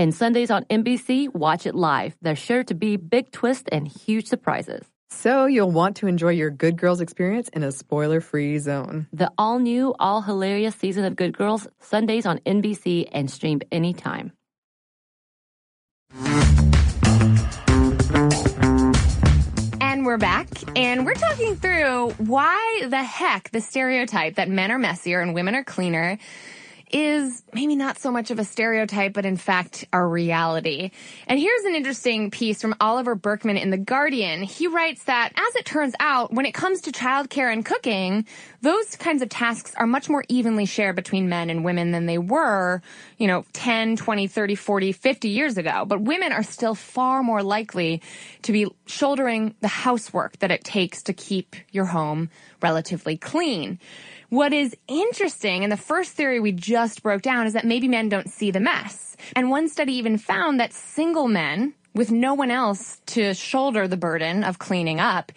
And 0.00 0.14
Sundays 0.14 0.50
on 0.50 0.64
NBC, 0.70 1.34
watch 1.34 1.66
it 1.66 1.74
live. 1.74 2.16
There's 2.22 2.38
sure 2.38 2.64
to 2.64 2.74
be 2.74 2.96
big 2.96 3.32
twists 3.32 3.68
and 3.70 3.86
huge 3.86 4.28
surprises. 4.28 4.82
So, 5.10 5.44
you'll 5.44 5.72
want 5.72 5.96
to 5.96 6.06
enjoy 6.06 6.30
your 6.30 6.48
Good 6.48 6.78
Girls 6.78 7.02
experience 7.02 7.50
in 7.50 7.62
a 7.62 7.70
spoiler 7.70 8.22
free 8.22 8.58
zone. 8.60 9.08
The 9.12 9.30
all 9.36 9.58
new, 9.58 9.94
all 9.98 10.22
hilarious 10.22 10.74
season 10.74 11.04
of 11.04 11.16
Good 11.16 11.36
Girls, 11.36 11.68
Sundays 11.80 12.24
on 12.24 12.38
NBC 12.46 13.10
and 13.12 13.30
streamed 13.30 13.64
anytime. 13.70 14.32
And 19.82 20.06
we're 20.06 20.16
back, 20.16 20.48
and 20.76 21.04
we're 21.04 21.12
talking 21.12 21.56
through 21.56 22.12
why 22.12 22.86
the 22.88 23.04
heck 23.04 23.50
the 23.50 23.60
stereotype 23.60 24.36
that 24.36 24.48
men 24.48 24.70
are 24.70 24.78
messier 24.78 25.20
and 25.20 25.34
women 25.34 25.54
are 25.54 25.64
cleaner 25.64 26.16
is 26.92 27.42
maybe 27.52 27.76
not 27.76 27.98
so 27.98 28.10
much 28.10 28.30
of 28.30 28.38
a 28.38 28.44
stereotype, 28.44 29.12
but 29.12 29.24
in 29.24 29.36
fact 29.36 29.86
a 29.92 30.04
reality. 30.04 30.90
And 31.26 31.38
here's 31.38 31.64
an 31.64 31.74
interesting 31.74 32.30
piece 32.30 32.60
from 32.60 32.74
Oliver 32.80 33.14
Burkeman 33.14 33.56
in 33.56 33.70
The 33.70 33.78
Guardian. 33.78 34.42
He 34.42 34.66
writes 34.66 35.04
that, 35.04 35.32
as 35.36 35.56
it 35.56 35.64
turns 35.64 35.94
out, 36.00 36.32
when 36.32 36.46
it 36.46 36.52
comes 36.52 36.80
to 36.82 36.92
childcare 36.92 37.52
and 37.52 37.64
cooking, 37.64 38.26
those 38.62 38.96
kinds 38.96 39.22
of 39.22 39.28
tasks 39.28 39.74
are 39.76 39.86
much 39.86 40.08
more 40.08 40.24
evenly 40.28 40.66
shared 40.66 40.96
between 40.96 41.28
men 41.28 41.50
and 41.50 41.64
women 41.64 41.90
than 41.92 42.06
they 42.06 42.18
were, 42.18 42.82
you 43.18 43.26
know, 43.26 43.44
10, 43.52 43.96
20, 43.96 44.26
30, 44.26 44.54
40, 44.54 44.92
50 44.92 45.28
years 45.28 45.56
ago. 45.56 45.84
But 45.86 46.00
women 46.00 46.32
are 46.32 46.42
still 46.42 46.74
far 46.74 47.22
more 47.22 47.42
likely 47.42 48.02
to 48.42 48.52
be 48.52 48.66
shouldering 48.86 49.54
the 49.60 49.68
housework 49.68 50.38
that 50.40 50.50
it 50.50 50.64
takes 50.64 51.02
to 51.04 51.12
keep 51.12 51.56
your 51.70 51.86
home 51.86 52.30
relatively 52.62 53.16
clean. 53.16 53.78
What 54.30 54.52
is 54.52 54.76
interesting, 54.86 55.64
and 55.64 55.72
the 55.72 55.76
first 55.76 56.12
theory 56.12 56.38
we 56.38 56.52
just 56.52 57.02
broke 57.02 57.20
down, 57.20 57.48
is 57.48 57.54
that 57.54 57.64
maybe 57.64 57.88
men 57.88 58.08
don't 58.08 58.30
see 58.30 58.52
the 58.52 58.60
mess. 58.60 59.16
And 59.34 59.50
one 59.50 59.68
study 59.68 59.94
even 59.94 60.18
found 60.18 60.60
that 60.60 60.72
single 60.72 61.26
men, 61.26 61.74
with 61.94 62.12
no 62.12 62.34
one 62.34 62.52
else 62.52 63.00
to 63.06 63.34
shoulder 63.34 63.88
the 63.88 63.96
burden 63.96 64.44
of 64.44 64.60
cleaning 64.60 65.00
up, 65.00 65.32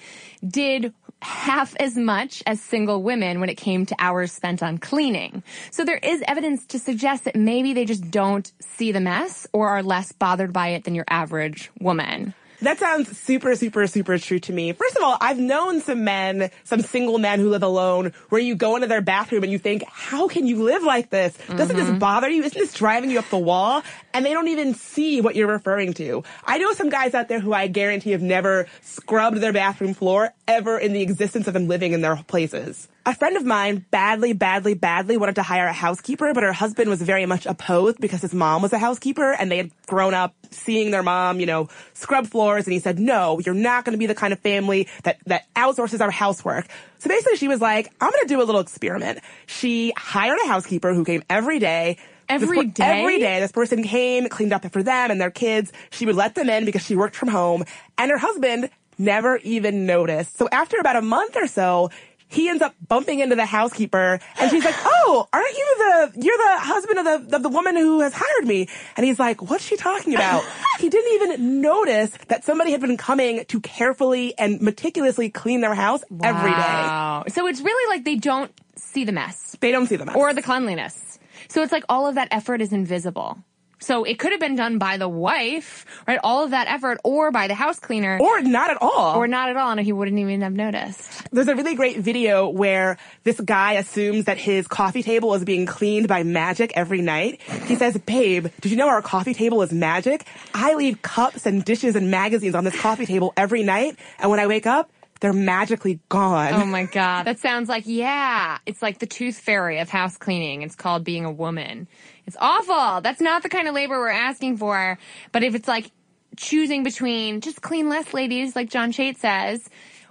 did 0.47 0.93
half 1.23 1.75
as 1.77 1.97
much 1.97 2.43
as 2.45 2.61
single 2.61 3.01
women 3.01 3.39
when 3.39 3.49
it 3.49 3.55
came 3.55 3.87
to 3.87 3.95
hours 3.97 4.31
spent 4.31 4.61
on 4.61 4.77
cleaning. 4.77 5.41
So 5.71 5.83
there 5.83 5.97
is 5.97 6.23
evidence 6.27 6.63
to 6.67 6.77
suggest 6.77 7.23
that 7.23 7.35
maybe 7.35 7.73
they 7.73 7.85
just 7.85 8.11
don't 8.11 8.51
see 8.59 8.91
the 8.91 8.99
mess 8.99 9.47
or 9.53 9.69
are 9.69 9.81
less 9.81 10.11
bothered 10.11 10.53
by 10.53 10.67
it 10.69 10.83
than 10.83 10.93
your 10.93 11.05
average 11.07 11.71
woman. 11.79 12.35
That 12.63 12.79
sounds 12.79 13.17
super, 13.17 13.55
super, 13.55 13.87
super 13.87 14.17
true 14.17 14.39
to 14.39 14.53
me. 14.53 14.71
First 14.71 14.95
of 14.95 15.03
all, 15.03 15.17
I've 15.19 15.39
known 15.39 15.81
some 15.81 16.03
men, 16.03 16.49
some 16.63 16.81
single 16.81 17.17
men 17.17 17.39
who 17.39 17.49
live 17.49 17.63
alone, 17.63 18.13
where 18.29 18.41
you 18.41 18.55
go 18.55 18.75
into 18.75 18.87
their 18.87 19.01
bathroom 19.01 19.43
and 19.43 19.51
you 19.51 19.59
think, 19.59 19.83
how 19.87 20.27
can 20.27 20.47
you 20.47 20.63
live 20.63 20.83
like 20.83 21.09
this? 21.09 21.37
Doesn't 21.47 21.75
this 21.75 21.87
mm-hmm. 21.87 21.99
bother 21.99 22.29
you? 22.29 22.43
Isn't 22.43 22.57
this 22.57 22.73
driving 22.73 23.09
you 23.09 23.19
up 23.19 23.29
the 23.29 23.37
wall? 23.37 23.83
and 24.13 24.25
they 24.25 24.33
don't 24.33 24.47
even 24.47 24.75
see 24.75 25.21
what 25.21 25.35
you're 25.35 25.47
referring 25.47 25.93
to. 25.93 26.23
I 26.45 26.59
know 26.59 26.71
some 26.73 26.89
guys 26.89 27.13
out 27.13 27.27
there 27.27 27.39
who 27.39 27.53
I 27.53 27.67
guarantee 27.67 28.11
have 28.11 28.21
never 28.21 28.67
scrubbed 28.81 29.37
their 29.37 29.53
bathroom 29.53 29.93
floor 29.93 30.33
ever 30.47 30.77
in 30.77 30.93
the 30.93 31.01
existence 31.01 31.47
of 31.47 31.53
them 31.53 31.67
living 31.67 31.93
in 31.93 32.01
their 32.01 32.15
places. 32.27 32.87
A 33.05 33.13
friend 33.13 33.35
of 33.35 33.43
mine 33.43 33.85
badly, 33.91 34.31
badly, 34.31 34.75
badly 34.75 35.17
wanted 35.17 35.35
to 35.35 35.43
hire 35.43 35.67
a 35.67 35.73
housekeeper, 35.73 36.33
but 36.33 36.41
her 36.43 36.53
husband 36.53 36.89
was 36.89 37.01
very 37.01 37.25
much 37.25 37.45
opposed 37.45 37.99
because 37.99 38.21
his 38.21 38.33
mom 38.33 38.61
was 38.61 38.71
a 38.71 38.77
housekeeper 38.77 39.33
and 39.33 39.51
they 39.51 39.57
had 39.57 39.71
grown 39.87 40.13
up 40.13 40.33
seeing 40.51 40.89
their 40.91 41.03
mom, 41.03 41.41
you 41.41 41.45
know, 41.45 41.67
scrub 41.93 42.27
floors. 42.27 42.65
And 42.65 42.71
he 42.71 42.79
said, 42.79 42.99
no, 42.99 43.39
you're 43.39 43.55
not 43.55 43.83
going 43.83 43.91
to 43.91 43.97
be 43.97 44.05
the 44.05 44.15
kind 44.15 44.31
of 44.31 44.39
family 44.39 44.87
that, 45.03 45.17
that 45.25 45.53
outsources 45.53 45.99
our 45.99 46.11
housework. 46.11 46.65
So 46.99 47.09
basically 47.09 47.35
she 47.35 47.49
was 47.49 47.59
like, 47.59 47.91
I'm 47.99 48.09
going 48.09 48.21
to 48.21 48.27
do 48.27 48.41
a 48.41 48.45
little 48.45 48.61
experiment. 48.61 49.19
She 49.47 49.91
hired 49.97 50.39
a 50.45 50.47
housekeeper 50.47 50.93
who 50.93 51.03
came 51.03 51.23
every 51.29 51.59
day. 51.59 51.97
Every 52.29 52.67
this, 52.67 52.73
day? 52.75 53.01
Every 53.01 53.19
day. 53.19 53.41
This 53.41 53.51
person 53.51 53.83
came, 53.83 54.29
cleaned 54.29 54.53
up 54.53 54.65
for 54.71 54.81
them 54.81 55.11
and 55.11 55.19
their 55.19 55.29
kids. 55.29 55.73
She 55.89 56.05
would 56.05 56.15
let 56.15 56.35
them 56.35 56.49
in 56.49 56.63
because 56.63 56.85
she 56.85 56.95
worked 56.95 57.17
from 57.17 57.27
home. 57.27 57.65
And 57.97 58.11
her 58.11 58.17
husband 58.17 58.69
never 58.97 59.37
even 59.37 59.85
noticed. 59.85 60.37
So 60.37 60.47
after 60.51 60.79
about 60.79 60.95
a 60.95 61.01
month 61.01 61.35
or 61.35 61.47
so, 61.47 61.89
he 62.33 62.49
ends 62.49 62.61
up 62.61 62.73
bumping 62.87 63.19
into 63.19 63.35
the 63.35 63.45
housekeeper 63.45 64.19
and 64.39 64.51
she's 64.51 64.65
like, 64.65 64.75
Oh, 64.85 65.27
aren't 65.31 65.55
you 65.57 65.75
the, 65.77 66.11
you're 66.25 66.37
the 66.37 66.59
husband 66.59 66.99
of 66.99 67.05
the, 67.29 67.35
of 67.37 67.43
the 67.43 67.49
woman 67.49 67.75
who 67.75 68.01
has 68.01 68.13
hired 68.15 68.47
me. 68.47 68.67
And 68.97 69.05
he's 69.05 69.19
like, 69.19 69.41
what's 69.41 69.63
she 69.63 69.77
talking 69.77 70.15
about? 70.15 70.43
he 70.79 70.89
didn't 70.89 71.13
even 71.13 71.61
notice 71.61 72.11
that 72.27 72.43
somebody 72.43 72.71
had 72.71 72.81
been 72.81 72.97
coming 72.97 73.45
to 73.45 73.59
carefully 73.61 74.33
and 74.37 74.61
meticulously 74.61 75.29
clean 75.29 75.61
their 75.61 75.75
house 75.75 76.03
every 76.23 76.51
day. 76.51 77.23
So 77.33 77.47
it's 77.47 77.61
really 77.61 77.95
like 77.95 78.03
they 78.05 78.15
don't 78.15 78.51
see 78.75 79.03
the 79.03 79.11
mess 79.11 79.55
They 79.59 79.71
don't 79.71 79.87
see 79.87 79.95
the 79.95 80.05
mess. 80.05 80.15
or 80.15 80.33
the 80.33 80.41
cleanliness. 80.41 81.19
So 81.49 81.61
it's 81.61 81.71
like 81.71 81.83
all 81.89 82.07
of 82.07 82.15
that 82.15 82.27
effort 82.31 82.61
is 82.61 82.73
invisible. 82.73 83.37
So 83.83 84.03
it 84.05 84.17
could 84.17 84.31
have 84.31 84.39
been 84.39 84.55
done 84.55 84.77
by 84.77 84.97
the 84.97 85.09
wife, 85.09 85.85
right? 86.07 86.19
All 86.23 86.43
of 86.43 86.51
that 86.51 86.67
effort 86.67 86.99
or 87.03 87.31
by 87.31 87.47
the 87.47 87.53
house 87.53 87.79
cleaner 87.79 88.17
or 88.21 88.41
not 88.41 88.69
at 88.71 88.77
all. 88.81 89.17
or 89.17 89.27
not 89.27 89.49
at 89.49 89.57
all 89.57 89.71
and 89.71 89.81
he 89.81 89.91
wouldn't 89.91 90.17
even 90.17 90.41
have 90.41 90.53
noticed. 90.53 91.29
There's 91.31 91.47
a 91.49 91.55
really 91.55 91.75
great 91.75 91.99
video 91.99 92.47
where 92.47 92.97
this 93.23 93.39
guy 93.39 93.73
assumes 93.73 94.25
that 94.25 94.37
his 94.37 94.67
coffee 94.67 95.03
table 95.03 95.33
is 95.33 95.43
being 95.43 95.65
cleaned 95.65 96.07
by 96.07 96.23
magic 96.23 96.71
every 96.75 97.01
night. 97.01 97.41
He 97.65 97.75
says, 97.75 97.97
babe, 97.97 98.47
did 98.61 98.71
you 98.71 98.77
know 98.77 98.87
our 98.87 99.01
coffee 99.01 99.33
table 99.33 99.61
is 99.61 99.71
magic? 99.73 100.25
I 100.53 100.75
leave 100.75 101.01
cups 101.01 101.45
and 101.45 101.63
dishes 101.63 101.95
and 101.95 102.09
magazines 102.09 102.55
on 102.55 102.63
this 102.63 102.79
coffee 102.79 103.05
table 103.05 103.33
every 103.35 103.63
night. 103.63 103.97
And 104.19 104.31
when 104.31 104.39
I 104.39 104.47
wake 104.47 104.65
up, 104.65 104.89
they're 105.19 105.33
magically 105.33 105.99
gone. 106.09 106.53
Oh 106.53 106.65
my 106.65 106.83
god. 106.83 107.23
That 107.23 107.39
sounds 107.39 107.69
like 107.69 107.83
yeah. 107.85 108.57
It's 108.65 108.81
like 108.81 108.99
the 108.99 109.05
tooth 109.05 109.37
fairy 109.37 109.79
of 109.79 109.89
house 109.89 110.17
cleaning. 110.17 110.63
It's 110.63 110.75
called 110.75 111.05
being 111.05 111.23
a 111.23 111.31
woman. 111.31 111.87
It's 112.25 112.37
awful. 112.39 113.01
That's 113.01 113.21
not 113.21 113.43
the 113.43 113.49
kind 113.49 113.67
of 113.67 113.75
labor 113.75 113.99
we're 113.99 114.09
asking 114.09 114.57
for. 114.57 114.97
But 115.31 115.43
if 115.43 115.55
it's 115.55 115.67
like 115.67 115.91
choosing 116.37 116.83
between 116.83 117.41
just 117.41 117.61
clean 117.61 117.89
less 117.89 118.13
ladies, 118.13 118.55
like 118.55 118.69
John 118.69 118.91
Chait 118.91 119.17
says, 119.17 119.69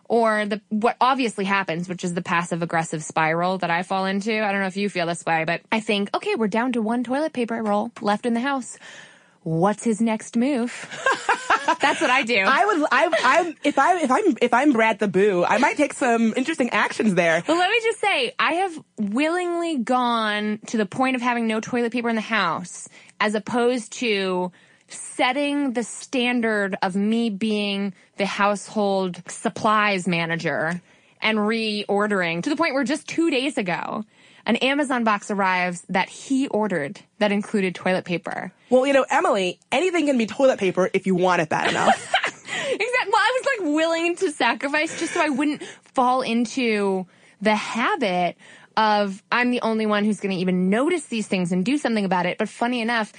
or 0.09 0.45
the 0.45 0.61
what 0.69 0.97
obviously 1.01 1.45
happens, 1.45 1.89
which 1.89 2.05
is 2.05 2.15
the 2.15 2.23
passive 2.23 2.63
aggressive 2.63 3.03
spiral 3.03 3.59
that 3.59 3.71
I 3.71 3.83
fall 3.83 4.05
into. 4.05 4.45
I 4.45 4.53
don't 4.53 4.61
know 4.61 4.67
if 4.67 4.77
you 4.77 4.91
feel 4.91 5.07
this 5.07 5.25
way, 5.25 5.45
but 5.45 5.63
I 5.73 5.81
think, 5.81 6.11
okay, 6.15 6.35
we're 6.35 6.49
down 6.49 6.73
to 6.73 6.83
one 6.83 7.03
toilet 7.03 7.33
paper 7.33 7.63
roll 7.63 7.91
left 8.01 8.27
in 8.27 8.35
the 8.35 8.41
house. 8.41 8.77
What's 9.43 9.85
his 9.85 10.01
next 10.01 10.37
move? 10.37 10.71
That's 11.67 12.01
what 12.01 12.11
I 12.11 12.23
do. 12.23 12.45
I 12.47 12.65
would, 12.67 12.89
I, 12.91 13.11
I'm, 13.25 13.57
if 13.65 13.79
I, 13.79 14.01
if 14.01 14.11
I'm, 14.11 14.37
if 14.41 14.55
I'm 14.55 14.73
Brad 14.73 14.99
the 14.99 15.09
Boo, 15.09 15.45
I 15.45 15.59
might 15.59 15.77
take 15.77 15.93
some 15.93 16.35
interesting 16.37 16.71
actions 16.71 17.15
there. 17.15 17.43
But 17.47 17.57
let 17.57 17.71
me 17.71 17.81
just 17.83 18.01
say, 18.01 18.35
I 18.39 18.53
have 18.55 18.85
willingly 18.99 19.79
gone 19.79 20.61
to 20.67 20.77
the 20.77 20.87
point 20.87 21.17
of 21.17 21.23
having 21.23 21.47
no 21.47 21.61
toilet 21.61 21.93
paper 21.93 22.09
in 22.09 22.17
the 22.17 22.21
house 22.21 22.89
as 23.21 23.35
opposed 23.35 23.93
to 23.95 24.53
setting 24.89 25.73
the 25.73 25.83
standard 25.83 26.77
of 26.83 26.95
me 26.97 27.31
being 27.31 27.95
the 28.17 28.27
household 28.27 29.23
supplies 29.29 30.07
manager 30.07 30.83
and 31.21 31.39
reordering 31.39 32.43
to 32.43 32.51
the 32.51 32.57
point 32.57 32.75
where 32.75 32.85
just 32.85 33.07
two 33.07 33.31
days 33.31 33.57
ago, 33.57 34.05
an 34.47 34.57
Amazon 34.57 35.05
box 35.05 35.31
arrives 35.31 35.85
that 35.89 36.09
he 36.09 36.49
ordered 36.49 37.01
that 37.19 37.33
included 37.33 37.75
toilet 37.75 38.05
paper. 38.05 38.53
Well, 38.71 38.87
you 38.87 38.93
know, 38.93 39.07
Emily, 39.11 39.59
anything 39.71 40.07
can 40.07 40.19
be 40.19 40.27
toilet 40.27 40.59
paper 40.59 40.91
if 40.93 41.07
you 41.07 41.15
want 41.15 41.43
it 41.43 41.49
bad 41.49 41.71
enough. 41.71 42.13
Exactly. 42.55 43.13
Well, 43.13 43.21
I 43.21 43.41
was 43.41 43.47
like 43.59 43.75
willing 43.75 44.17
to 44.17 44.31
sacrifice 44.31 44.99
just 44.99 45.15
so 45.15 45.23
I 45.23 45.29
wouldn't 45.29 45.63
fall 45.95 46.23
into 46.23 47.07
the 47.41 47.55
habit 47.55 48.37
of 48.77 49.23
I'm 49.31 49.51
the 49.51 49.61
only 49.63 49.87
one 49.87 50.05
who's 50.05 50.21
going 50.21 50.35
to 50.35 50.41
even 50.41 50.71
notice 50.71 51.07
these 51.07 51.27
things 51.27 51.53
and 51.53 51.65
do 51.65 51.77
something 51.77 52.05
about 52.05 52.27
it. 52.27 52.39
But 52.39 52.49
funny 52.49 52.81
enough, 52.81 53.13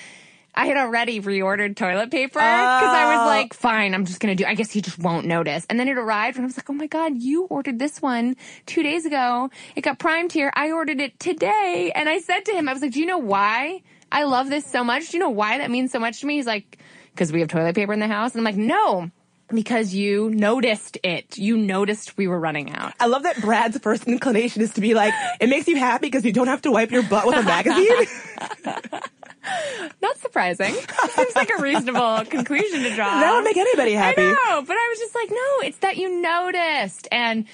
I 0.55 0.67
had 0.67 0.77
already 0.77 1.19
reordered 1.19 1.75
toilet 1.75 2.11
paper 2.11 2.39
because 2.39 2.43
I 2.43 3.15
was 3.15 3.21
oh. 3.23 3.25
like, 3.25 3.53
fine, 3.53 3.93
I'm 3.93 4.05
just 4.05 4.19
going 4.19 4.35
to 4.35 4.43
do, 4.43 4.47
I 4.47 4.53
guess 4.53 4.71
he 4.71 4.81
just 4.81 4.99
won't 4.99 5.25
notice. 5.25 5.65
And 5.69 5.79
then 5.79 5.87
it 5.87 5.97
arrived 5.97 6.37
and 6.37 6.45
I 6.45 6.47
was 6.47 6.57
like, 6.57 6.69
oh 6.69 6.73
my 6.73 6.87
God, 6.87 7.21
you 7.21 7.45
ordered 7.45 7.79
this 7.79 8.01
one 8.01 8.35
two 8.65 8.83
days 8.83 9.05
ago. 9.05 9.49
It 9.75 9.81
got 9.81 9.97
primed 9.97 10.31
here. 10.31 10.51
I 10.55 10.71
ordered 10.71 10.99
it 10.99 11.19
today. 11.19 11.91
And 11.95 12.07
I 12.07 12.19
said 12.19 12.45
to 12.45 12.51
him, 12.51 12.69
I 12.69 12.73
was 12.73 12.81
like, 12.81 12.91
do 12.91 12.99
you 12.99 13.05
know 13.05 13.17
why 13.17 13.81
I 14.11 14.25
love 14.25 14.49
this 14.49 14.65
so 14.65 14.83
much? 14.83 15.09
Do 15.09 15.17
you 15.17 15.23
know 15.23 15.31
why 15.31 15.57
that 15.57 15.71
means 15.71 15.91
so 15.91 15.99
much 15.99 16.19
to 16.21 16.27
me? 16.27 16.35
He's 16.35 16.45
like, 16.45 16.77
because 17.13 17.31
we 17.31 17.39
have 17.39 17.49
toilet 17.49 17.75
paper 17.75 17.93
in 17.93 17.99
the 17.99 18.07
house. 18.07 18.35
And 18.35 18.39
I'm 18.39 18.45
like, 18.45 18.55
no, 18.55 19.09
because 19.47 19.93
you 19.93 20.29
noticed 20.29 20.97
it. 21.03 21.37
You 21.37 21.57
noticed 21.57 22.17
we 22.17 22.27
were 22.27 22.39
running 22.39 22.71
out. 22.71 22.93
I 22.99 23.07
love 23.07 23.23
that 23.23 23.41
Brad's 23.41 23.77
first 23.79 24.05
inclination 24.05 24.61
is 24.61 24.73
to 24.73 24.81
be 24.81 24.93
like, 24.93 25.13
it 25.39 25.49
makes 25.49 25.67
you 25.67 25.77
happy 25.77 26.07
because 26.07 26.25
you 26.25 26.31
don't 26.33 26.47
have 26.47 26.61
to 26.63 26.71
wipe 26.71 26.91
your 26.91 27.03
butt 27.03 27.25
with 27.25 27.37
a 27.37 27.43
magazine. 27.43 28.07
Not 30.01 30.17
surprising. 30.17 30.73
Seems 30.73 31.35
like 31.35 31.49
a 31.57 31.61
reasonable 31.61 32.25
conclusion 32.29 32.81
to 32.83 32.95
draw. 32.95 33.19
that 33.19 33.33
would 33.35 33.43
make 33.43 33.57
anybody 33.57 33.93
happy. 33.93 34.21
I 34.21 34.31
know, 34.31 34.61
but 34.61 34.75
I 34.75 34.87
was 34.89 34.99
just 34.99 35.15
like, 35.15 35.29
no, 35.29 35.67
it's 35.67 35.77
that 35.79 35.97
you 35.97 36.21
noticed. 36.21 37.07
And 37.11 37.45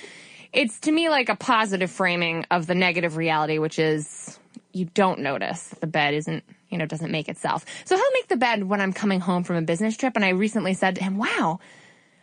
it's 0.53 0.79
to 0.81 0.91
me 0.91 1.09
like 1.09 1.29
a 1.29 1.35
positive 1.35 1.91
framing 1.91 2.45
of 2.51 2.67
the 2.67 2.75
negative 2.75 3.17
reality, 3.17 3.57
which 3.59 3.79
is 3.79 4.39
you 4.73 4.85
don't 4.93 5.19
notice. 5.19 5.69
The 5.79 5.87
bed 5.87 6.13
isn't, 6.13 6.43
you 6.69 6.77
know, 6.77 6.85
doesn't 6.85 7.11
make 7.11 7.29
itself. 7.29 7.65
So 7.85 7.95
he'll 7.95 8.11
make 8.13 8.27
the 8.27 8.37
bed 8.37 8.63
when 8.63 8.81
I'm 8.81 8.93
coming 8.93 9.19
home 9.19 9.43
from 9.43 9.55
a 9.57 9.61
business 9.61 9.97
trip. 9.97 10.13
And 10.15 10.23
I 10.23 10.29
recently 10.29 10.73
said 10.73 10.95
to 10.95 11.03
him, 11.03 11.17
wow, 11.17 11.59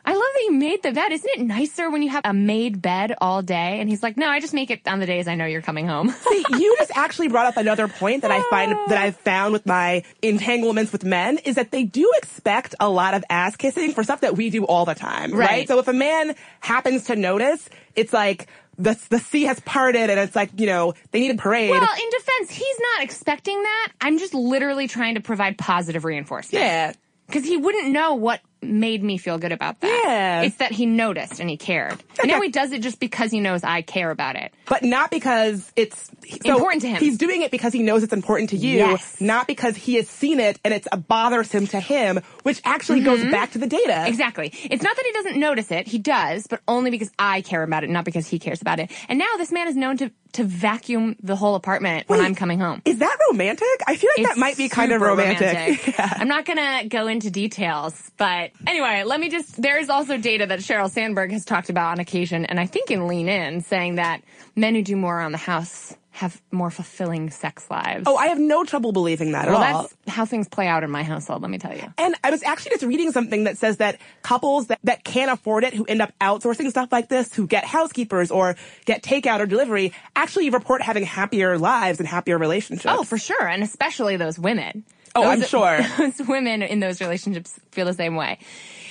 I 0.07 0.13
love 0.13 0.23
that 0.23 0.43
you 0.45 0.53
made 0.53 0.83
the 0.85 0.93
bed. 0.93 1.11
Isn't 1.11 1.31
it 1.31 1.41
nicer 1.41 1.91
when 1.91 2.01
you 2.01 2.11
have 2.11 2.23
a 2.25 2.33
made 2.33 2.81
bed 2.81 3.15
all 3.21 3.43
day? 3.43 3.81
And 3.81 3.89
he's 3.89 4.03
like, 4.03 4.17
no, 4.17 4.29
I 4.29 4.39
just 4.39 4.55
make 4.55 4.71
it 4.71 4.87
on 4.87 5.01
the 5.01 5.07
days 5.07 5.27
I 5.27 5.35
know 5.35 5.47
you're 5.47 5.63
coming 5.63 5.89
home. 5.89 6.11
See, 6.29 6.45
you 6.51 6.77
just 6.79 6.93
actually 6.97 7.27
brought 7.29 7.47
up 7.47 7.57
another 7.57 7.89
point 7.89 8.23
that 8.23 8.31
I 8.31 8.41
find 8.49 8.71
that 8.89 8.99
I've 8.99 9.17
found 9.17 9.53
with 9.53 9.67
my 9.67 10.05
entanglements 10.23 10.93
with 10.93 11.05
men 11.05 11.39
is 11.39 11.57
that 11.57 11.73
they 11.73 11.83
do 11.83 12.11
expect 12.19 12.75
a 12.79 12.89
lot 12.89 13.15
of 13.15 13.25
ass 13.29 13.57
kissing 13.57 13.93
for 13.93 14.05
stuff 14.05 14.21
that 14.21 14.37
we 14.37 14.49
do 14.51 14.65
all 14.65 14.85
the 14.85 14.95
time, 14.95 15.33
right? 15.33 15.49
Right. 15.49 15.69
So 15.69 15.79
if 15.81 15.89
a 15.89 15.93
man 15.93 16.37
happens 16.61 17.05
to 17.07 17.17
notice, 17.17 17.69
it's 17.97 18.13
like 18.13 18.47
the 18.79 18.97
the 19.09 19.19
sea 19.19 19.45
has 19.45 19.59
parted 19.61 20.11
and 20.11 20.21
it's 20.21 20.37
like 20.37 20.51
you 20.61 20.67
know 20.67 20.95
they 21.11 21.21
need 21.21 21.31
a 21.31 21.35
parade. 21.37 21.71
Well, 21.71 21.83
in 21.83 22.11
defense, 22.11 22.51
he's 22.51 22.79
not 22.95 23.03
expecting 23.05 23.61
that. 23.63 23.93
I'm 24.01 24.19
just 24.19 24.35
literally 24.35 24.87
trying 24.87 25.15
to 25.17 25.21
provide 25.21 25.59
positive 25.59 26.05
reinforcement. 26.05 26.63
yeah. 26.63 26.93
Because 27.27 27.45
he 27.45 27.57
wouldn't 27.57 27.89
know 27.91 28.15
what 28.15 28.41
made 28.69 29.03
me 29.03 29.19
feel 29.19 29.39
good 29.39 29.53
about 29.53 29.81
that. 29.81 30.03
Yeah. 30.07 30.43
It's 30.43 30.57
that 30.57 30.73
he 30.73 30.87
noticed 30.87 31.41
and 31.41 31.49
he 31.51 31.57
cared. 31.57 32.03
And 32.21 32.29
now 32.29 32.41
he 32.41 32.49
does 32.49 32.73
it 32.73 32.83
just 32.83 33.01
because 33.01 33.31
he 33.31 33.41
knows 33.41 33.65
I 33.65 33.83
care 33.83 34.11
about 34.11 34.37
it. 34.37 34.53
But 34.67 34.83
not 34.83 35.11
because 35.11 35.71
it's 35.77 36.11
so 36.43 36.55
Important 36.55 36.83
to 36.83 36.89
him. 36.89 36.99
He's 37.01 37.19
doing 37.19 37.43
it 37.43 37.51
because 37.51 37.73
he 37.73 37.83
knows 37.83 38.03
it's 38.03 38.13
important 38.13 38.51
to 38.51 38.57
you, 38.57 38.77
Yes. 38.79 39.21
not 39.21 39.47
because 39.47 39.77
he 39.77 39.95
has 39.95 40.09
seen 40.09 40.41
it 40.41 40.59
and 40.65 40.73
it's 40.75 40.89
bothersome 41.09 41.67
to 41.69 41.81
him, 41.81 42.21
which 42.43 42.61
actually 42.65 43.01
goes 43.03 43.23
back 43.31 43.53
to 43.53 43.59
the 43.59 43.67
data. 43.67 43.93
Mm-hmm. 43.93 44.09
Exactly. 44.09 44.53
It's 44.71 44.83
not 44.83 44.97
that 44.97 45.05
he 45.07 45.13
doesn't 45.13 45.39
notice 45.39 45.71
it. 45.71 45.87
He 45.87 45.99
does, 45.99 46.47
but 46.47 46.61
only 46.67 46.91
because 46.91 47.11
I 47.19 47.43
care 47.43 47.63
about 47.63 47.85
it, 47.85 47.91
not 47.91 48.05
because 48.05 48.27
he 48.27 48.39
cares 48.39 48.61
about 48.61 48.81
it. 48.81 48.91
And 49.09 49.19
now 49.19 49.37
this 49.39 49.53
man 49.53 49.69
is 49.69 49.77
known 49.77 49.97
to, 49.99 50.11
to 50.33 50.45
vacuum 50.45 51.17
the 51.23 51.37
whole 51.37 51.55
apartment 51.55 52.09
when 52.09 52.21
I'm 52.21 52.35
coming 52.35 52.59
home. 52.61 52.83
Is 52.85 52.99
that 52.99 53.17
romantic? 53.31 53.69
I 53.87 53.97
feel 53.97 54.11
like 54.17 54.27
that 54.27 54.37
might 54.39 54.57
be 54.57 54.69
kind 54.69 54.93
of 54.93 54.97
super 55.01 55.09
romantic. 55.09 55.87
Yeah. 55.97 56.13
I'm 56.17 56.29
not 56.29 56.45
gonna 56.45 56.87
go 56.89 57.07
into 57.07 57.31
details, 57.31 58.11
but 58.17 58.51
anyway, 58.67 59.05
let 59.05 59.21
me 59.21 59.29
just, 59.31 59.61
there's 59.61 59.89
also 59.89 60.17
data 60.19 60.47
that 60.47 60.59
Sheryl 60.61 60.91
Sandberg 60.91 61.33
has 61.33 61.45
talked 61.45 61.71
about 61.71 61.93
on 61.93 62.01
occasion, 62.01 62.45
and 62.45 62.59
I 62.59 62.67
think 62.67 62.91
in 62.91 63.07
Lean 63.07 63.29
In, 63.29 63.61
saying 63.61 63.97
that 63.97 64.23
men 64.55 64.75
who 64.75 64.83
do 64.83 64.97
more 64.97 65.17
around 65.17 65.33
the 65.33 65.39
house 65.39 65.95
have 66.17 66.41
more 66.51 66.71
fulfilling 66.71 67.29
sex 67.29 67.71
lives. 67.71 68.05
Oh, 68.07 68.17
I 68.17 68.29
have 68.29 68.39
no 68.39 68.65
trouble 68.65 68.93
believing 68.93 69.33
that 69.33 69.47
well, 69.49 69.63
at 69.63 69.75
all. 69.75 69.83
that's 69.83 69.95
how 70.09 70.25
things 70.25 70.49
play 70.49 70.67
out 70.67 70.83
in 70.83 70.91
my 70.91 71.03
household, 71.03 71.43
let 71.43 71.51
me 71.51 71.59
tell 71.59 71.77
you. 71.77 71.93
And 71.99 72.15
I 72.25 72.31
was 72.31 72.43
actually 72.43 72.71
just 72.71 72.85
reading 72.85 73.13
something 73.13 73.45
that 73.45 73.59
says 73.59 73.77
that 73.77 74.01
couples 74.23 74.69
that, 74.69 74.79
that 74.85 75.05
can't 75.05 75.31
afford 75.31 75.63
it, 75.65 75.75
who 75.75 75.85
end 75.85 76.01
up 76.01 76.13
outsourcing 76.19 76.71
stuff 76.71 76.91
like 76.91 77.11
this, 77.11 77.35
who 77.35 77.47
get 77.47 77.65
housekeepers 77.65 78.31
or 78.31 78.57
get 78.87 79.03
takeout 79.03 79.41
or 79.41 79.47
delivery, 79.47 79.93
actually 80.15 80.49
report 80.49 80.81
having 80.81 81.05
happier 81.05 81.59
lives 81.59 81.99
and 81.99 82.09
happier 82.09 82.39
relationships. 82.39 82.87
Oh, 82.89 83.05
for 83.05 83.19
sure, 83.19 83.47
and 83.47 83.63
especially 83.63 84.17
those 84.17 84.39
women. 84.39 84.85
Oh, 85.15 85.25
I'm 85.25 85.43
sure. 85.43 85.81
Those 85.99 86.29
women 86.29 86.63
in 86.63 86.81
those 86.81 87.01
relationships 87.01 87.59
feel 87.71 87.87
the 87.87 87.95
same 87.95 88.17
way. 88.17 88.39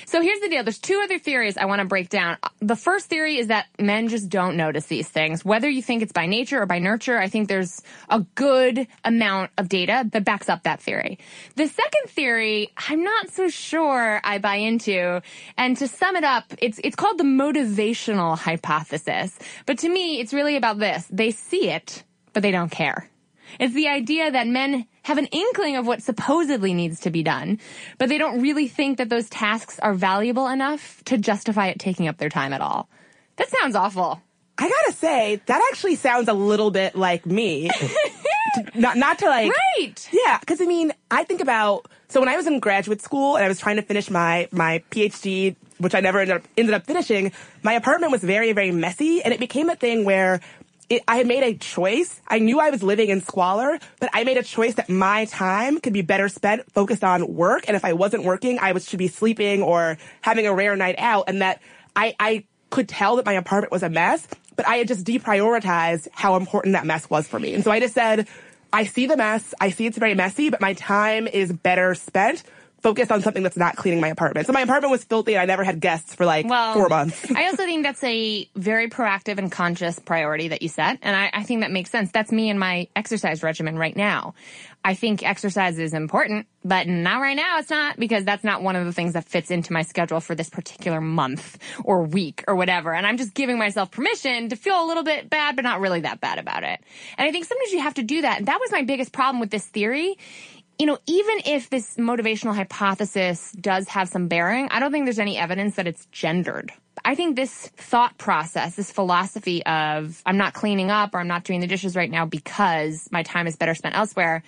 So 0.05 0.21
here's 0.21 0.39
the 0.39 0.49
deal. 0.49 0.63
There's 0.63 0.79
two 0.79 1.01
other 1.03 1.17
theories 1.17 1.57
I 1.57 1.65
want 1.65 1.79
to 1.79 1.85
break 1.85 2.09
down. 2.09 2.37
The 2.59 2.75
first 2.75 3.07
theory 3.07 3.37
is 3.37 3.47
that 3.47 3.67
men 3.79 4.07
just 4.07 4.29
don't 4.29 4.55
notice 4.55 4.85
these 4.85 5.09
things. 5.09 5.43
Whether 5.43 5.69
you 5.69 5.81
think 5.81 6.03
it's 6.03 6.11
by 6.11 6.25
nature 6.27 6.61
or 6.61 6.65
by 6.65 6.79
nurture, 6.79 7.17
I 7.17 7.27
think 7.27 7.49
there's 7.49 7.81
a 8.09 8.19
good 8.35 8.87
amount 9.03 9.51
of 9.57 9.69
data 9.69 10.07
that 10.11 10.23
backs 10.23 10.49
up 10.49 10.63
that 10.63 10.81
theory. 10.81 11.19
The 11.55 11.67
second 11.67 12.09
theory, 12.09 12.71
I'm 12.89 13.03
not 13.03 13.29
so 13.29 13.49
sure 13.49 14.21
I 14.23 14.37
buy 14.37 14.55
into. 14.55 15.21
And 15.57 15.75
to 15.77 15.87
sum 15.87 16.15
it 16.15 16.23
up, 16.23 16.45
it's, 16.59 16.79
it's 16.83 16.95
called 16.95 17.17
the 17.17 17.23
motivational 17.23 18.37
hypothesis. 18.37 19.37
But 19.65 19.79
to 19.79 19.89
me, 19.89 20.19
it's 20.19 20.33
really 20.33 20.55
about 20.55 20.79
this. 20.79 21.07
They 21.09 21.31
see 21.31 21.69
it, 21.69 22.03
but 22.33 22.43
they 22.43 22.51
don't 22.51 22.71
care. 22.71 23.09
It's 23.59 23.73
the 23.73 23.87
idea 23.87 24.31
that 24.31 24.47
men 24.47 24.85
have 25.05 25.19
an 25.19 25.27
inkling 25.27 25.75
of 25.75 25.85
what 25.85 26.01
supposedly 26.01 26.73
needs 26.73 27.01
to 27.01 27.11
be 27.11 27.21
done, 27.21 27.59
but 27.99 28.09
they 28.09 28.17
don't 28.17 28.41
really 28.41 28.67
think 28.67 28.97
that 28.97 29.07
those 29.07 29.29
tasks 29.29 29.77
are 29.77 29.93
valuable 29.93 30.47
enough 30.47 31.03
to 31.05 31.15
justify 31.15 31.67
it 31.67 31.77
taking 31.77 32.07
up 32.07 32.17
their 32.17 32.29
time 32.29 32.53
at 32.53 32.59
all. 32.59 32.89
That 33.35 33.47
sounds 33.49 33.75
awful. 33.75 34.19
I 34.57 34.67
gotta 34.67 34.97
say, 34.97 35.41
that 35.45 35.69
actually 35.71 35.95
sounds 35.95 36.27
a 36.27 36.33
little 36.33 36.71
bit 36.71 36.95
like 36.95 37.27
me. 37.27 37.69
not, 38.75 38.97
not 38.97 39.19
to 39.19 39.27
like. 39.27 39.51
Right. 39.77 40.09
Yeah, 40.11 40.39
because 40.39 40.59
I 40.59 40.65
mean, 40.65 40.91
I 41.11 41.23
think 41.23 41.39
about 41.39 41.87
so 42.07 42.19
when 42.19 42.29
I 42.29 42.35
was 42.35 42.47
in 42.47 42.59
graduate 42.59 43.01
school 43.01 43.35
and 43.35 43.45
I 43.45 43.47
was 43.47 43.59
trying 43.59 43.75
to 43.75 43.83
finish 43.83 44.09
my 44.09 44.47
my 44.51 44.83
PhD, 44.89 45.55
which 45.77 45.93
I 45.93 45.99
never 45.99 46.19
ended 46.19 46.37
up 46.37 46.43
ended 46.57 46.73
up 46.73 46.87
finishing. 46.87 47.31
My 47.61 47.73
apartment 47.73 48.11
was 48.11 48.23
very 48.23 48.53
very 48.53 48.71
messy, 48.71 49.21
and 49.21 49.31
it 49.33 49.39
became 49.39 49.69
a 49.69 49.75
thing 49.75 50.03
where. 50.03 50.41
It, 50.89 51.01
I 51.07 51.17
had 51.17 51.27
made 51.27 51.43
a 51.43 51.55
choice. 51.55 52.19
I 52.27 52.39
knew 52.39 52.59
I 52.59 52.69
was 52.69 52.83
living 52.83 53.09
in 53.09 53.21
squalor, 53.21 53.79
but 53.99 54.09
I 54.13 54.23
made 54.23 54.37
a 54.37 54.43
choice 54.43 54.75
that 54.75 54.89
my 54.89 55.25
time 55.25 55.79
could 55.79 55.93
be 55.93 56.01
better 56.01 56.29
spent 56.29 56.71
focused 56.71 57.03
on 57.03 57.33
work. 57.33 57.65
And 57.67 57.75
if 57.75 57.83
I 57.83 57.93
wasn't 57.93 58.23
working, 58.23 58.59
I 58.59 58.71
was 58.73 58.87
should 58.87 58.99
be 58.99 59.07
sleeping 59.07 59.63
or 59.63 59.97
having 60.21 60.45
a 60.45 60.53
rare 60.53 60.75
night 60.75 60.95
out. 60.97 61.25
And 61.27 61.41
that 61.41 61.61
I, 61.95 62.15
I 62.19 62.45
could 62.69 62.87
tell 62.87 63.15
that 63.15 63.25
my 63.25 63.33
apartment 63.33 63.71
was 63.71 63.83
a 63.83 63.89
mess, 63.89 64.27
but 64.55 64.67
I 64.67 64.77
had 64.77 64.87
just 64.87 65.05
deprioritized 65.05 66.07
how 66.11 66.35
important 66.35 66.73
that 66.73 66.85
mess 66.85 67.09
was 67.09 67.27
for 67.27 67.39
me. 67.39 67.53
And 67.53 67.63
so 67.63 67.71
I 67.71 67.79
just 67.79 67.93
said, 67.93 68.27
I 68.71 68.83
see 68.83 69.07
the 69.07 69.17
mess. 69.17 69.53
I 69.59 69.69
see 69.69 69.85
it's 69.85 69.97
very 69.97 70.15
messy, 70.15 70.49
but 70.49 70.61
my 70.61 70.73
time 70.73 71.27
is 71.27 71.51
better 71.51 71.95
spent 71.95 72.43
focused 72.85 73.11
on 73.11 73.19
something 73.19 73.41
that's 73.41 73.57
not 73.57 73.75
cleaning 73.75 73.99
my 73.99 74.09
apartment. 74.09 74.45
So 74.45 74.53
my 74.53 74.61
apartment 74.61 74.91
was 74.91 75.03
filthy 75.03 75.33
and 75.33 75.41
I 75.41 75.45
never 75.45 75.63
had 75.63 75.79
guests 75.79 76.13
for 76.13 76.23
like 76.23 76.45
Well, 76.45 76.75
four 76.75 76.87
months. 76.87 77.31
I 77.35 77.47
also 77.47 77.63
think 77.65 77.81
that's 77.81 78.03
a 78.03 78.47
very 78.55 78.91
proactive 78.91 79.39
and 79.39 79.51
conscious 79.51 79.97
priority 79.97 80.49
that 80.49 80.61
you 80.61 80.69
set. 80.69 80.99
And 81.01 81.15
I, 81.15 81.31
I 81.33 81.41
think 81.41 81.61
that 81.61 81.71
makes 81.71 81.89
sense. 81.89 82.11
That's 82.11 82.31
me 82.31 82.51
and 82.51 82.59
my 82.59 82.87
exercise 82.95 83.41
regimen 83.41 83.75
right 83.75 83.97
now. 83.97 84.35
I 84.85 84.93
think 84.93 85.27
exercise 85.27 85.79
is 85.79 85.95
important, 85.95 86.45
but 86.63 86.87
not 86.87 87.19
right 87.19 87.35
now. 87.35 87.57
It's 87.57 87.71
not 87.71 87.97
because 87.97 88.23
that's 88.23 88.43
not 88.43 88.61
one 88.61 88.75
of 88.75 88.85
the 88.85 88.93
things 88.93 89.13
that 89.13 89.25
fits 89.25 89.49
into 89.49 89.73
my 89.73 89.81
schedule 89.81 90.19
for 90.19 90.35
this 90.35 90.51
particular 90.51 91.01
month 91.01 91.57
or 91.83 92.03
week 92.03 92.43
or 92.47 92.55
whatever. 92.55 92.93
And 92.93 93.07
I'm 93.07 93.17
just 93.17 93.33
giving 93.33 93.57
myself 93.57 93.89
permission 93.89 94.49
to 94.49 94.55
feel 94.55 94.79
a 94.79 94.85
little 94.85 95.01
bit 95.01 95.27
bad, 95.27 95.55
but 95.55 95.63
not 95.63 95.79
really 95.79 96.01
that 96.01 96.21
bad 96.21 96.37
about 96.37 96.63
it. 96.63 96.79
And 97.17 97.27
I 97.27 97.31
think 97.31 97.45
sometimes 97.45 97.71
you 97.71 97.79
have 97.79 97.95
to 97.95 98.03
do 98.03 98.21
that. 98.21 98.37
And 98.37 98.45
that 98.45 98.59
was 98.59 98.71
my 98.71 98.83
biggest 98.83 99.11
problem 99.11 99.39
with 99.39 99.49
this 99.49 99.65
theory 99.65 100.19
you 100.79 100.85
know, 100.85 100.97
even 101.05 101.39
if 101.45 101.69
this 101.69 101.95
motivational 101.95 102.55
hypothesis 102.55 103.51
does 103.53 103.87
have 103.89 104.09
some 104.09 104.27
bearing, 104.27 104.67
I 104.71 104.79
don't 104.79 104.91
think 104.91 105.05
there's 105.05 105.19
any 105.19 105.37
evidence 105.37 105.75
that 105.75 105.87
it's 105.87 106.05
gendered. 106.07 106.71
I 107.03 107.15
think 107.15 107.35
this 107.35 107.67
thought 107.77 108.17
process, 108.17 108.75
this 108.75 108.91
philosophy 108.91 109.65
of 109.65 110.21
I'm 110.25 110.37
not 110.37 110.53
cleaning 110.53 110.91
up 110.91 111.13
or 111.13 111.19
I'm 111.19 111.27
not 111.27 111.43
doing 111.43 111.59
the 111.59 111.67
dishes 111.67 111.95
right 111.95 112.09
now 112.09 112.25
because 112.25 113.07
my 113.11 113.23
time 113.23 113.47
is 113.47 113.55
better 113.55 113.75
spent 113.75 113.95
elsewhere 113.95 114.43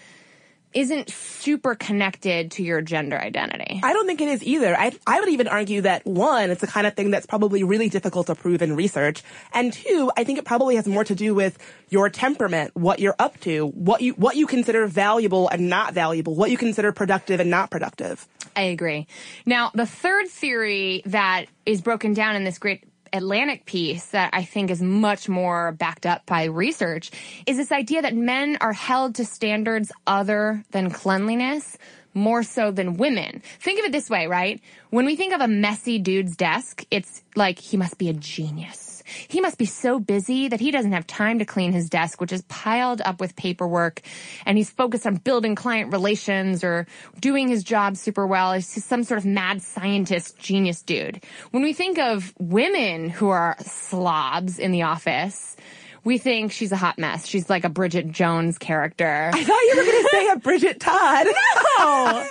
isn't 0.74 1.10
super 1.10 1.76
connected 1.76 2.52
to 2.52 2.64
your 2.64 2.82
gender 2.82 3.18
identity. 3.18 3.80
I 3.84 3.94
don't 3.94 4.06
think 4.06 4.22
it 4.22 4.28
is 4.28 4.44
either. 4.44 4.76
I, 4.78 4.92
I 5.08 5.20
would 5.20 5.30
even 5.30 5.48
argue 5.48 5.82
that 5.82 6.06
one, 6.06 6.50
it's 6.50 6.62
the 6.62 6.68
kind 6.68 6.86
of 6.86 6.94
thing 6.94 7.10
that's 7.12 7.26
probably 7.26 7.64
really 7.64 7.90
difficult 7.90 8.28
to 8.28 8.36
prove 8.36 8.62
in 8.62 8.76
research. 8.76 9.24
And 9.54 9.74
two, 9.74 10.12
I 10.18 10.24
think 10.24 10.40
it 10.40 10.46
probably 10.46 10.76
has 10.76 10.88
more 10.88 11.04
to 11.04 11.16
do 11.16 11.34
with 11.34 11.58
your 11.90 12.10
temperament, 12.10 12.72
what 12.76 13.00
you're 13.00 13.16
up 13.18 13.40
to, 13.42 13.68
what 13.68 14.02
you, 14.02 14.14
what 14.14 14.36
you 14.36 14.46
consider 14.46 14.88
valuable 14.88 15.48
and 15.50 15.70
not 15.70 15.94
valuable, 15.94 16.36
what 16.36 16.52
you 16.52 16.58
consider 16.58 16.92
productive 16.92 17.40
and 17.40 17.50
not 17.50 17.72
productive. 17.72 18.28
I 18.56 18.64
agree. 18.64 19.08
Now, 19.46 19.72
the 19.74 19.86
third 19.86 20.28
theory 20.28 21.02
that 21.06 21.46
is 21.66 21.82
broken 21.82 22.14
down 22.14 22.36
in 22.36 22.44
this 22.44 22.58
great 22.58 22.87
Atlantic 23.14 23.66
piece 23.66 24.06
that 24.08 24.32
I 24.34 24.44
think 24.44 24.72
is 24.72 24.82
much 24.82 25.28
more 25.30 25.72
backed 25.74 26.06
up 26.06 26.26
by 26.26 26.46
research 26.46 27.12
is 27.46 27.58
this 27.58 27.72
idea 27.72 28.02
that 28.02 28.16
men 28.16 28.58
are 28.62 28.74
held 28.74 29.16
to 29.16 29.26
standards 29.26 29.92
other 30.06 30.64
than 30.72 30.90
cleanliness 30.90 31.78
more 32.14 32.44
so 32.44 32.72
than 32.72 32.98
women. 32.98 33.42
Think 33.60 33.80
of 33.80 33.86
it 33.86 33.92
this 33.92 34.10
way, 34.10 34.28
right? 34.28 34.60
When 34.90 35.06
we 35.06 35.16
think 35.16 35.34
of 35.34 35.42
a 35.42 35.48
messy 35.48 36.00
dude's 36.00 36.36
desk, 36.36 36.84
it's 36.90 37.24
like 37.36 37.60
he 37.60 37.78
must 37.78 37.98
be 37.98 38.10
a 38.10 38.14
genius. 38.14 38.87
He 39.28 39.42
must 39.42 39.58
be 39.58 39.66
so 39.66 40.00
busy 40.00 40.48
that 40.48 40.60
he 40.60 40.72
doesn't 40.72 40.92
have 40.92 41.08
time 41.08 41.40
to 41.40 41.46
clean 41.46 41.72
his 41.72 41.90
desk, 41.90 42.22
which 42.22 42.32
is 42.32 42.42
piled 42.44 43.02
up 43.02 43.20
with 43.20 43.36
paperwork, 43.36 44.02
and 44.46 44.58
he's 44.58 44.70
focused 44.70 45.08
on 45.08 45.16
building 45.16 45.56
client 45.56 45.92
relations 45.92 46.64
or 46.64 46.88
doing 47.20 47.48
his 47.48 47.64
job 47.64 47.98
super 47.98 48.28
well. 48.28 48.54
He's 48.54 48.84
some 48.84 49.04
sort 49.04 49.20
of 49.20 49.26
mad 49.26 49.62
scientist 49.62 50.38
genius 50.38 50.82
dude. 50.82 51.24
When 51.52 51.64
we 51.64 51.74
think 51.74 51.98
of 51.98 52.34
women 52.40 53.10
who 53.10 53.30
are 53.30 53.56
slobs 53.62 54.60
in 54.60 54.72
the 54.72 54.84
office, 54.84 55.56
we 56.08 56.18
think 56.18 56.54
she's 56.54 56.72
a 56.72 56.78
hot 56.78 56.98
mess. 56.98 57.28
She's 57.28 57.50
like 57.50 57.66
a 57.66 57.70
Bridget 57.70 58.10
Jones 58.10 58.58
character. 58.58 59.30
I 59.34 59.44
thought 59.44 59.60
you 59.60 59.74
were 59.76 59.84
going 59.84 60.04
to 60.04 60.10
say 60.10 60.28
a 60.30 60.36
Bridget 60.38 60.80
Todd. 60.80 61.28
No, 61.78 62.28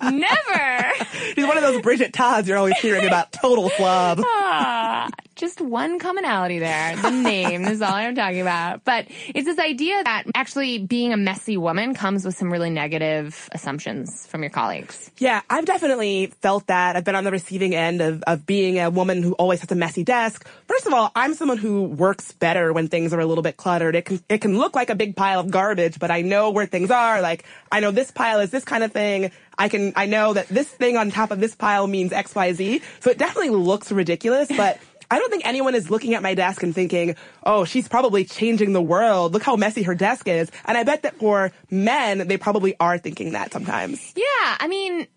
never. 0.10 0.92
She's 1.34 1.46
one 1.46 1.56
of 1.56 1.62
those 1.62 1.80
Bridget 1.80 2.12
Todds 2.12 2.46
you're 2.46 2.58
always 2.58 2.76
hearing 2.78 3.06
about 3.06 3.32
total 3.32 3.70
slob. 3.70 4.20
Ah, 4.52 5.08
just 5.36 5.60
one 5.60 5.98
commonality 5.98 6.58
there. 6.58 6.96
The 6.96 7.10
name 7.10 7.64
is 7.64 7.80
all 7.80 7.94
I'm 7.94 8.14
talking 8.14 8.40
about. 8.40 8.84
But 8.84 9.06
it's 9.28 9.46
this 9.46 9.58
idea 9.58 10.02
that 10.02 10.24
actually 10.34 10.78
being 10.78 11.12
a 11.12 11.16
messy 11.16 11.56
woman 11.56 11.94
comes 11.94 12.24
with 12.26 12.36
some 12.36 12.52
really 12.52 12.68
negative 12.68 13.48
assumptions 13.52 14.26
from 14.26 14.42
your 14.42 14.50
colleagues. 14.50 15.10
Yeah, 15.18 15.40
I've 15.48 15.64
definitely 15.64 16.26
felt 16.42 16.66
that. 16.66 16.96
I've 16.96 17.04
been 17.04 17.14
on 17.14 17.24
the 17.24 17.30
receiving 17.30 17.74
end 17.74 18.02
of, 18.02 18.22
of 18.24 18.44
being 18.44 18.80
a 18.80 18.90
woman 18.90 19.22
who 19.22 19.32
always 19.34 19.60
has 19.60 19.70
a 19.70 19.76
messy 19.76 20.04
desk. 20.04 20.46
First 20.66 20.86
of 20.86 20.92
all, 20.92 21.10
I'm 21.14 21.34
someone 21.34 21.58
who 21.58 21.84
works 21.84 22.32
better 22.32 22.72
when 22.72 22.88
things 22.88 23.14
are 23.14 23.19
a 23.20 23.26
little 23.26 23.42
bit 23.42 23.56
cluttered. 23.56 23.94
It 23.94 24.04
can, 24.04 24.22
it 24.28 24.38
can 24.38 24.58
look 24.58 24.74
like 24.74 24.90
a 24.90 24.94
big 24.94 25.16
pile 25.16 25.40
of 25.40 25.50
garbage, 25.50 25.98
but 25.98 26.10
I 26.10 26.22
know 26.22 26.50
where 26.50 26.66
things 26.66 26.90
are. 26.90 27.20
Like, 27.20 27.44
I 27.70 27.80
know 27.80 27.90
this 27.90 28.10
pile 28.10 28.40
is 28.40 28.50
this 28.50 28.64
kind 28.64 28.82
of 28.82 28.92
thing. 28.92 29.30
I 29.58 29.68
can, 29.68 29.92
I 29.96 30.06
know 30.06 30.32
that 30.32 30.48
this 30.48 30.68
thing 30.68 30.96
on 30.96 31.10
top 31.10 31.30
of 31.30 31.40
this 31.40 31.54
pile 31.54 31.86
means 31.86 32.12
X, 32.12 32.34
Y, 32.34 32.52
Z. 32.52 32.82
So 33.00 33.10
it 33.10 33.18
definitely 33.18 33.50
looks 33.50 33.92
ridiculous, 33.92 34.48
but 34.48 34.78
I 35.10 35.18
don't 35.18 35.30
think 35.30 35.44
anyone 35.44 35.74
is 35.74 35.90
looking 35.90 36.14
at 36.14 36.22
my 36.22 36.34
desk 36.34 36.62
and 36.62 36.72
thinking, 36.72 37.16
oh, 37.44 37.64
she's 37.64 37.88
probably 37.88 38.24
changing 38.24 38.72
the 38.72 38.82
world. 38.82 39.32
Look 39.32 39.42
how 39.42 39.56
messy 39.56 39.82
her 39.82 39.94
desk 39.94 40.28
is. 40.28 40.50
And 40.64 40.78
I 40.78 40.84
bet 40.84 41.02
that 41.02 41.16
for 41.16 41.50
men, 41.68 42.28
they 42.28 42.36
probably 42.36 42.76
are 42.78 42.96
thinking 42.96 43.32
that 43.32 43.52
sometimes. 43.52 44.12
Yeah, 44.14 44.56
I 44.60 44.68
mean, 44.68 45.08